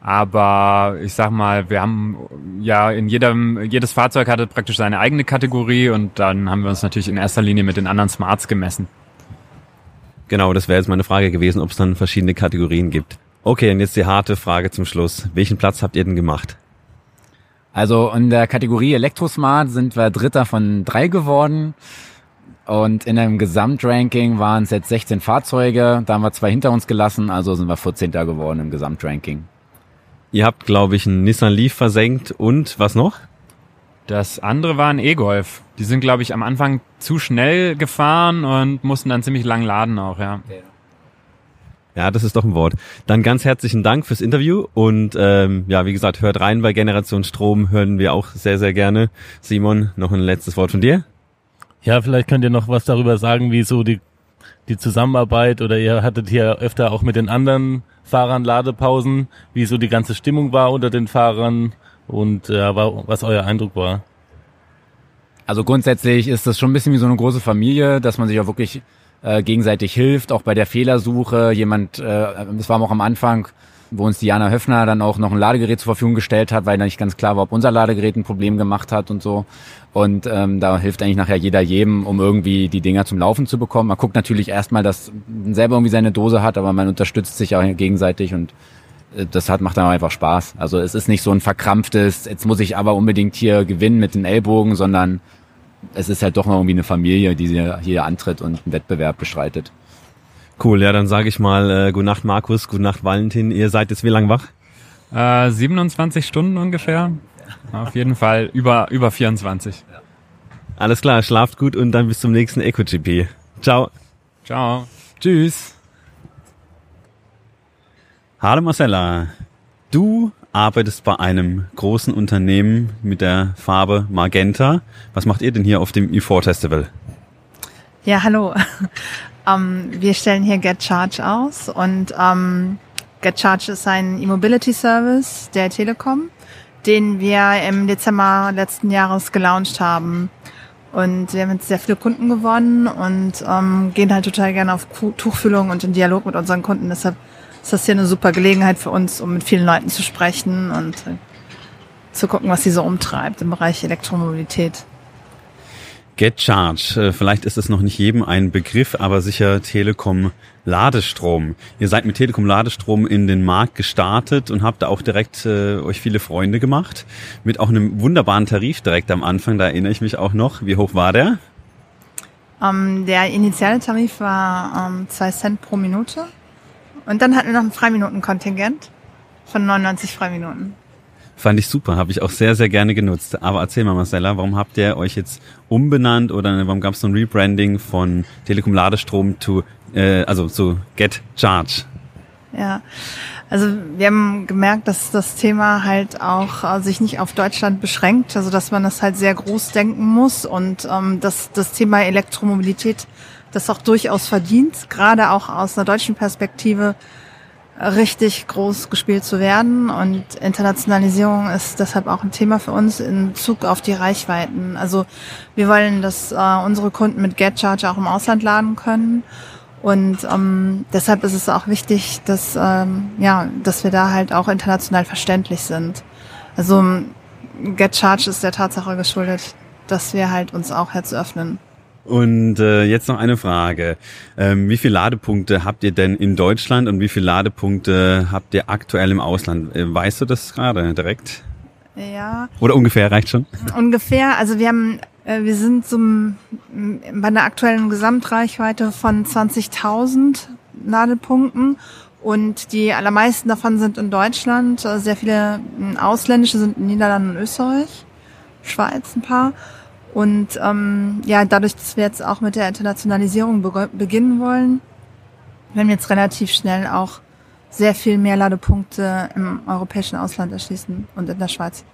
Aber 0.07 0.99
ich 1.03 1.15
sag 1.15 1.33
mal, 1.33 1.69
wir 1.69 1.81
haben 1.83 2.17
ja 2.61 2.93
in 2.93 3.09
jedem, 3.09 3.61
jedes 3.63 3.93
Fahrzeug 3.93 4.29
hatte 4.29 4.47
praktisch 4.47 4.77
seine 4.77 5.01
eigene 5.01 5.25
Kategorie 5.25 5.91
und 5.91 6.21
dann 6.21 6.49
haben 6.49 6.63
wir 6.63 6.71
uns 6.71 6.85
natürlich 6.85 7.09
in 7.09 7.17
erster 7.17 7.43
Linie 7.43 7.65
mit 7.65 7.77
den 7.77 7.89
anderen 7.89 8.09
Smarts 8.09 8.47
gemessen. 8.47 8.87
Genau, 10.29 10.53
das 10.53 10.69
wäre 10.69 10.79
jetzt 10.79 10.87
meine 10.87 11.03
Frage 11.03 11.33
gewesen, 11.33 11.61
ob 11.61 11.71
es 11.71 11.77
dann 11.77 11.97
verschiedene 11.97 12.35
Kategorien 12.35 12.91
gibt. 12.91 13.19
Okay, 13.43 13.73
und 13.73 13.81
jetzt 13.81 13.97
die 13.97 14.07
harte 14.07 14.37
Frage 14.37 14.71
zum 14.71 14.85
Schluss. 14.85 15.29
Welchen 15.35 15.57
Platz 15.57 15.83
habt 15.83 15.97
ihr 15.97 16.05
denn 16.05 16.15
gemacht? 16.15 16.57
Also 17.73 18.13
in 18.13 18.31
der 18.31 18.47
Kategorie 18.47 18.95
Elektrosmart 18.95 19.71
sind 19.71 19.97
wir 19.97 20.11
Dritter 20.11 20.45
von 20.45 20.85
drei 20.85 21.09
geworden. 21.09 21.75
Und 22.65 23.07
in 23.07 23.19
einem 23.19 23.39
Gesamtranking 23.39 24.39
waren 24.39 24.63
es 24.63 24.71
jetzt 24.71 24.89
16 24.89 25.19
Fahrzeuge. 25.19 26.05
Da 26.07 26.15
haben 26.15 26.23
wir 26.23 26.31
zwei 26.31 26.53
hinter 26.53 26.71
uns 26.71 26.87
gelassen, 26.87 27.29
also 27.29 27.57
sind 27.57 27.67
wir 27.67 27.77
14. 27.77 28.13
geworden 28.13 28.61
im 28.61 28.71
Gesamtranking. 28.71 29.43
Ihr 30.37 30.45
habt, 30.45 30.67
glaube 30.67 30.97
ich, 30.97 31.07
einen 31.07 31.25
Nissan 31.25 31.51
Leaf 31.51 31.73
versenkt 31.73 32.31
und 32.31 32.79
was 32.79 32.95
noch? 32.95 33.21
Das 34.07 34.39
andere 34.39 34.77
war 34.77 34.91
ein 34.91 34.99
E-Golf. 34.99 35.63
Die 35.79 35.85
sind, 35.85 36.01
glaube 36.01 36.23
ich, 36.23 36.35
am 36.35 36.43
Anfang 36.43 36.83
zu 36.99 37.19
schnell 37.19 37.75
gefahren 37.75 38.45
und 38.45 38.85
mussten 38.85 39.09
dann 39.09 39.23
ziemlich 39.23 39.47
lang 39.47 39.63
laden 39.63 39.99
auch, 39.99 40.19
ja. 40.19 40.43
Ja, 41.95 42.11
das 42.11 42.23
ist 42.23 42.37
doch 42.37 42.45
ein 42.45 42.53
Wort. 42.53 42.75
Dann 43.07 43.23
ganz 43.23 43.47
herzlichen 43.47 43.83
Dank 43.83 44.05
fürs 44.05 44.21
Interview 44.21 44.67
und 44.75 45.17
ähm, 45.19 45.65
ja, 45.69 45.87
wie 45.87 45.95
gesagt, 45.95 46.21
hört 46.21 46.39
rein 46.39 46.61
bei 46.61 46.75
Generation 46.75 47.25
Strom, 47.25 47.71
hören 47.71 47.99
wir 47.99 48.13
auch 48.13 48.27
sehr, 48.27 48.59
sehr 48.59 48.75
gerne. 48.75 49.09
Simon, 49.41 49.93
noch 49.97 50.13
ein 50.13 50.21
letztes 50.21 50.59
Wort 50.59 50.71
von 50.71 50.83
dir? 50.83 51.07
Ja, 51.81 52.03
vielleicht 52.03 52.29
könnt 52.29 52.45
ihr 52.45 52.51
noch 52.51 52.69
was 52.69 52.85
darüber 52.85 53.17
sagen, 53.17 53.53
wie 53.53 53.63
so 53.63 53.83
die, 53.83 54.03
die 54.69 54.77
Zusammenarbeit 54.77 55.63
oder 55.63 55.79
ihr 55.79 56.03
hattet 56.03 56.29
hier 56.29 56.59
öfter 56.59 56.93
auch 56.93 57.01
mit 57.01 57.17
den 57.17 57.31
anderen 57.31 57.85
Fahrern 58.07 58.45
Ladepausen, 58.45 59.29
wie 59.53 59.67
so 59.67 59.79
die 59.79 59.89
ganze 59.89 60.15
Stimmung 60.15 60.53
war 60.53 60.73
unter 60.73 60.91
den 60.91 61.09
Fahrern 61.09 61.73
und 62.07 62.49
äh, 62.49 62.75
was 62.75 63.25
euer 63.25 63.45
Eindruck 63.45 63.75
war. 63.75 64.03
Also 65.47 65.65
grundsätzlich 65.65 66.29
ist 66.29 66.47
das 66.47 66.59
schon 66.59 66.71
ein 66.71 66.73
bisschen 66.73 66.93
wie 66.93 66.99
so 66.99 67.07
eine 67.07 67.17
große 67.17 67.41
Familie, 67.41 68.01
dass 68.01 68.19
man 68.19 68.29
sich 68.29 68.41
auch 68.41 68.47
wirklich 68.47 68.83
äh, 69.23 69.43
gegenseitig 69.43 69.93
hilft, 69.93 70.33
auch 70.33 70.43
bei 70.43 70.55
der 70.55 70.67
Fehlersuche. 70.67 71.53
Jemand, 71.53 71.99
äh, 71.99 72.03
das 72.57 72.69
war 72.69 72.81
auch 72.81 72.91
am 72.91 73.01
Anfang, 73.01 73.49
wo 73.91 74.07
uns 74.07 74.19
Diana 74.19 74.51
Höfner 74.51 74.87
dann 74.87 75.03
auch 75.03 75.19
noch 75.19 75.33
ein 75.33 75.39
Ladegerät 75.39 75.81
zur 75.81 75.95
Verfügung 75.95 76.15
gestellt 76.15 76.53
hat, 76.53 76.67
weil 76.67 76.79
da 76.79 76.85
nicht 76.85 76.99
ganz 76.99 77.17
klar 77.17 77.37
war, 77.37 77.45
ob 77.45 77.53
unser 77.53 77.71
Ladegerät 77.71 78.17
ein 78.17 78.25
Problem 78.25 78.57
gemacht 78.59 78.93
hat 78.93 79.11
und 79.11 79.23
so. 79.23 79.45
Und 79.93 80.29
ähm, 80.31 80.61
da 80.61 80.79
hilft 80.79 81.03
eigentlich 81.03 81.17
nachher 81.17 81.37
jeder 81.37 81.61
jedem, 81.61 82.07
um 82.07 82.21
irgendwie 82.21 82.69
die 82.69 82.81
Dinger 82.81 83.05
zum 83.05 83.19
Laufen 83.19 83.47
zu 83.47 83.59
bekommen. 83.59 83.89
Man 83.89 83.97
guckt 83.97 84.15
natürlich 84.15 84.49
erstmal, 84.49 84.83
dass 84.83 85.13
man 85.27 85.55
selber 85.55 85.77
irgendwie 85.77 85.91
seine 85.91 86.13
Dose 86.13 86.43
hat, 86.43 86.59
aber 86.59 86.73
man 86.73 86.89
unterstützt 86.89 87.39
sich 87.39 87.57
auch 87.57 87.63
gegenseitig 87.77 88.35
und 88.35 88.53
äh, 89.17 89.27
das 89.31 89.49
hat, 89.49 89.61
macht 89.61 89.77
dann 89.77 89.87
einfach 89.87 90.11
Spaß. 90.11 90.55
Also 90.59 90.79
es 90.79 90.95
ist 90.95 91.09
nicht 91.09 91.23
so 91.23 91.31
ein 91.31 91.41
verkrampftes, 91.41 92.27
jetzt 92.27 92.47
muss 92.47 92.61
ich 92.61 92.77
aber 92.77 92.95
unbedingt 92.95 93.35
hier 93.37 93.65
gewinnen 93.65 93.99
mit 93.99 94.15
den 94.15 94.25
Ellbogen, 94.25 94.75
sondern 94.75 95.21
es 95.95 96.09
ist 96.09 96.23
halt 96.23 96.37
doch 96.37 96.47
noch 96.47 96.55
irgendwie 96.55 96.73
eine 96.73 96.83
Familie, 96.83 97.37
die 97.37 97.49
hier 97.83 98.05
antritt 98.05 98.43
und 98.43 98.61
einen 98.65 98.73
Wettbewerb 98.73 99.19
bestreitet. 99.19 99.73
Cool, 100.63 100.83
ja, 100.83 100.93
dann 100.93 101.07
sage 101.07 101.29
ich 101.29 101.39
mal, 101.39 101.71
äh, 101.71 101.93
gute 101.93 102.07
Nacht 102.07 102.25
Markus, 102.25 102.69
gute 102.69 102.83
Nacht 102.83 103.05
Valentin. 103.05 103.51
Ihr 103.51 103.69
seid 103.69 103.91
jetzt 103.91 104.05
wie 104.05 104.09
lang 104.09 104.29
wach? 104.29 104.45
Äh, 105.13 105.51
27 105.51 106.27
Stunden 106.27 106.57
ungefähr. 106.57 107.13
Auf 107.73 107.95
jeden 107.95 108.17
Fall 108.17 108.51
über, 108.53 108.91
über 108.91 109.11
24. 109.11 109.85
Alles 110.77 111.01
klar, 111.01 111.23
schlaft 111.23 111.59
gut 111.59 111.77
und 111.77 111.93
dann 111.93 112.09
bis 112.09 112.21
zum 112.21 112.33
nächsten 112.33 112.61
EcoGP. 112.61 113.29
Ciao. 113.61 113.91
Ciao. 114.45 114.87
Tschüss. 115.21 115.75
Hallo 118.41 118.63
Marcella. 118.63 119.29
Du 119.91 120.33
arbeitest 120.53 121.05
bei 121.05 121.19
einem 121.19 121.67
großen 121.77 122.13
Unternehmen 122.13 122.91
mit 123.03 123.21
der 123.21 123.55
Farbe 123.57 124.07
Magenta. 124.11 124.83
Was 125.15 125.27
macht 125.27 125.43
ihr 125.43 125.53
denn 125.53 125.65
hier 125.65 125.81
auf 125.81 125.93
dem 125.93 126.11
E4 126.11 126.43
Festival? 126.43 126.91
Ja, 128.05 128.23
hallo. 128.23 128.55
Ähm, 129.47 129.91
wir 129.93 130.15
stellen 130.15 130.43
hier 130.43 130.59
GetCharge 130.59 131.25
aus 131.25 131.69
und 131.69 132.15
ähm, 132.19 132.79
GetCharge 133.21 133.73
ist 133.73 133.87
ein 133.87 134.21
E-Mobility-Service 134.21 135.51
der 135.55 135.71
Telekom, 135.71 136.31
den 136.85 137.21
wir 137.21 137.63
im 137.69 137.87
Dezember 137.87 138.53
letzten 138.55 138.91
Jahres 138.91 139.33
gelauncht 139.33 139.81
haben. 139.81 140.31
Und 140.93 141.35
wir 141.35 141.43
haben 141.43 141.53
jetzt 141.53 141.69
sehr 141.69 141.79
viele 141.79 141.97
Kunden 141.97 142.29
gewonnen 142.29 142.87
und 142.87 143.45
ähm, 143.47 143.93
gehen 143.93 144.13
halt 144.13 144.25
total 144.25 144.53
gerne 144.53 144.73
auf 144.73 144.87
Tuchfühlung 145.17 145.71
und 145.71 145.85
in 145.85 145.93
Dialog 145.93 146.25
mit 146.25 146.37
unseren 146.37 146.63
Kunden. 146.63 146.89
Deshalb 146.89 147.17
ist 147.63 147.73
das 147.73 147.85
hier 147.85 147.95
eine 147.95 148.07
super 148.07 148.33
Gelegenheit 148.33 148.79
für 148.79 148.91
uns, 148.91 149.21
um 149.21 149.35
mit 149.35 149.45
vielen 149.45 149.67
Leuten 149.67 149.89
zu 149.89 150.03
sprechen 150.03 150.71
und 150.71 150.95
äh, 151.07 151.17
zu 152.13 152.29
gucken, 152.29 152.49
was 152.49 152.63
sie 152.63 152.71
so 152.71 152.83
umtreibt 152.83 153.43
im 153.43 153.51
Bereich 153.51 153.85
Elektromobilität. 153.85 154.85
Get 156.17 156.41
Charge. 156.41 157.09
Äh, 157.09 157.13
vielleicht 157.13 157.45
ist 157.45 157.59
es 157.59 157.69
noch 157.69 157.83
nicht 157.83 157.99
jedem 157.99 158.23
ein 158.23 158.51
Begriff, 158.51 158.97
aber 158.99 159.21
sicher 159.21 159.61
Telekom 159.61 160.33
Ladestrom. 160.65 161.57
Ihr 161.79 161.89
seid 161.89 162.07
mit 162.07 162.17
Telekom 162.17 162.47
Ladestrom 162.47 163.07
in 163.07 163.27
den 163.27 163.45
Markt 163.45 163.75
gestartet 163.75 164.51
und 164.51 164.63
habt 164.63 164.81
da 164.81 164.89
auch 164.89 165.03
direkt 165.03 165.45
äh, 165.45 165.77
euch 165.77 166.01
viele 166.01 166.19
Freunde 166.19 166.59
gemacht. 166.59 167.05
Mit 167.45 167.61
auch 167.61 167.69
einem 167.69 168.01
wunderbaren 168.01 168.47
Tarif 168.47 168.81
direkt 168.81 169.11
am 169.11 169.23
Anfang, 169.23 169.59
da 169.59 169.67
erinnere 169.67 169.93
ich 169.93 170.01
mich 170.01 170.17
auch 170.17 170.33
noch. 170.33 170.65
Wie 170.65 170.77
hoch 170.77 170.95
war 170.95 171.13
der? 171.13 171.39
Ähm, 172.63 173.05
der 173.05 173.29
initiale 173.29 173.79
Tarif 173.79 174.19
war 174.21 174.89
ähm, 174.89 175.07
2 175.11 175.31
Cent 175.33 175.61
pro 175.61 175.77
Minute. 175.77 176.25
Und 177.05 177.21
dann 177.21 177.37
hatten 177.37 177.49
wir 177.49 177.55
noch 177.55 177.61
ein 177.61 177.73
Freiminutenkontingent 177.73 178.91
von 179.45 179.67
99 179.67 180.13
Freiminuten. 180.13 180.75
Fand 181.39 181.59
ich 181.59 181.69
super, 181.69 181.97
habe 181.97 182.11
ich 182.11 182.23
auch 182.23 182.31
sehr, 182.31 182.55
sehr 182.55 182.71
gerne 182.71 182.95
genutzt. 182.95 183.43
Aber 183.43 183.61
erzähl 183.61 183.85
mal, 183.85 183.95
Marcella, 183.95 184.39
warum 184.39 184.57
habt 184.57 184.79
ihr 184.79 184.97
euch 184.97 185.17
jetzt 185.17 185.43
umbenannt 185.69 186.33
oder 186.33 186.67
warum 186.67 186.81
gab 186.81 186.95
es 186.95 187.01
so 187.01 187.09
ein 187.09 187.13
Rebranding 187.13 187.79
von 187.79 188.25
Telekom 188.47 188.73
Ladestrom 188.73 189.39
zu, 189.39 189.63
äh, 189.95 190.25
also 190.25 190.49
zu 190.49 190.79
Get 190.97 191.21
Charge? 191.37 191.85
Ja, 192.57 192.81
also 193.51 193.69
wir 193.99 194.07
haben 194.07 194.47
gemerkt, 194.47 194.89
dass 194.89 195.11
das 195.11 195.35
Thema 195.35 195.85
halt 195.85 196.23
auch 196.23 196.65
äh, 196.65 196.81
sich 196.81 197.03
nicht 197.03 197.21
auf 197.21 197.35
Deutschland 197.35 197.83
beschränkt, 197.83 198.35
also 198.35 198.51
dass 198.51 198.71
man 198.71 198.83
das 198.83 199.03
halt 199.03 199.19
sehr 199.19 199.35
groß 199.35 199.73
denken 199.73 200.07
muss 200.07 200.47
und 200.47 200.89
ähm, 200.91 201.21
dass 201.21 201.51
das 201.53 201.73
Thema 201.73 202.03
Elektromobilität 202.03 203.07
das 203.53 203.69
auch 203.69 203.79
durchaus 203.79 204.27
verdient, 204.27 204.89
gerade 204.89 205.31
auch 205.31 205.51
aus 205.51 205.77
einer 205.77 205.85
deutschen 205.85 206.15
Perspektive 206.15 206.95
richtig 207.81 208.47
groß 208.47 208.91
gespielt 208.91 209.25
zu 209.25 209.39
werden. 209.39 209.91
Und 209.91 210.25
Internationalisierung 210.37 211.51
ist 211.51 211.79
deshalb 211.81 212.07
auch 212.07 212.23
ein 212.23 212.31
Thema 212.31 212.59
für 212.59 212.73
uns 212.73 213.01
in 213.01 213.33
Bezug 213.33 213.65
auf 213.65 213.81
die 213.81 213.93
Reichweiten. 213.93 214.77
Also 214.77 215.07
wir 215.55 215.69
wollen, 215.69 216.03
dass 216.03 216.33
äh, 216.33 216.65
unsere 216.65 216.91
Kunden 216.91 217.21
mit 217.23 217.37
GetCharge 217.37 217.89
auch 217.91 217.97
im 217.97 218.07
Ausland 218.07 218.43
laden 218.43 218.77
können. 218.77 219.23
Und 219.83 220.25
ähm, 220.25 220.85
deshalb 220.93 221.23
ist 221.23 221.35
es 221.35 221.49
auch 221.49 221.69
wichtig, 221.69 222.21
dass, 222.25 222.57
ähm, 222.57 223.11
ja, 223.19 223.49
dass 223.63 223.85
wir 223.85 223.91
da 223.91 224.11
halt 224.11 224.33
auch 224.33 224.49
international 224.49 225.05
verständlich 225.05 225.61
sind. 225.61 226.03
Also 226.57 226.83
GetCharge 227.63 228.31
ist 228.31 228.43
der 228.43 228.53
Tatsache 228.53 228.97
geschuldet, 228.97 229.55
dass 229.87 230.15
wir 230.15 230.31
halt 230.31 230.55
uns 230.55 230.73
auch 230.73 230.95
jetzt 230.95 231.15
öffnen. 231.15 231.59
Und 232.07 232.59
äh, 232.61 232.85
jetzt 232.85 233.09
noch 233.09 233.19
eine 233.19 233.37
Frage. 233.37 233.97
Ähm, 234.39 234.69
wie 234.69 234.77
viele 234.77 234.95
Ladepunkte 234.95 235.65
habt 235.65 235.83
ihr 235.83 235.93
denn 235.93 236.17
in 236.17 236.37
Deutschland 236.37 236.89
und 236.89 237.01
wie 237.01 237.09
viele 237.09 237.27
Ladepunkte 237.27 238.29
habt 238.31 238.55
ihr 238.55 238.71
aktuell 238.71 239.11
im 239.11 239.21
Ausland? 239.21 239.75
Äh, 239.75 239.93
weißt 239.93 240.21
du 240.21 240.25
das 240.25 240.55
gerade 240.55 240.95
direkt? 240.95 241.43
Ja. 241.97 242.49
Oder 242.61 242.77
ungefähr 242.77 243.11
reicht 243.11 243.31
schon? 243.31 243.47
Ungefähr. 243.77 244.39
Also 244.39 244.59
wir 244.59 244.69
haben, 244.69 245.01
äh, 245.25 245.43
wir 245.43 245.57
sind 245.57 245.87
zum, 245.87 246.37
bei 247.13 247.29
einer 247.29 247.43
aktuellen 247.43 247.89
Gesamtreichweite 247.89 248.93
von 248.93 249.25
20.000 249.25 250.47
Ladepunkten 250.87 251.77
und 252.23 252.73
die 252.73 252.93
allermeisten 252.93 253.49
davon 253.49 253.79
sind 253.79 253.99
in 253.99 254.11
Deutschland. 254.11 254.85
Äh, 254.85 254.99
sehr 254.99 255.17
viele 255.17 255.61
ausländische 256.01 256.59
sind 256.59 256.77
in 256.77 256.87
Niederlanden 256.87 257.31
und 257.31 257.37
Österreich, 257.37 258.05
Schweiz 258.63 259.17
ein 259.17 259.23
paar. 259.23 259.53
Und 260.17 260.59
ähm, 260.65 261.21
ja, 261.27 261.45
dadurch, 261.45 261.75
dass 261.75 261.99
wir 261.99 262.05
jetzt 262.05 262.25
auch 262.25 262.41
mit 262.41 262.57
der 262.57 262.69
Internationalisierung 262.69 263.61
be 263.61 263.91
beginnen 263.93 264.41
wollen, 264.41 264.81
werden 265.75 265.89
wir 265.89 265.95
jetzt 265.95 266.09
relativ 266.09 266.51
schnell 266.53 266.87
auch 266.87 267.21
sehr 267.69 267.95
viel 267.95 268.17
mehr 268.17 268.35
Ladepunkte 268.37 269.29
im 269.37 269.61
europäischen 269.67 270.17
Ausland 270.17 270.53
erschließen 270.53 271.07
und 271.17 271.29
in 271.29 271.39
der 271.39 271.49
Schweiz. 271.49 271.85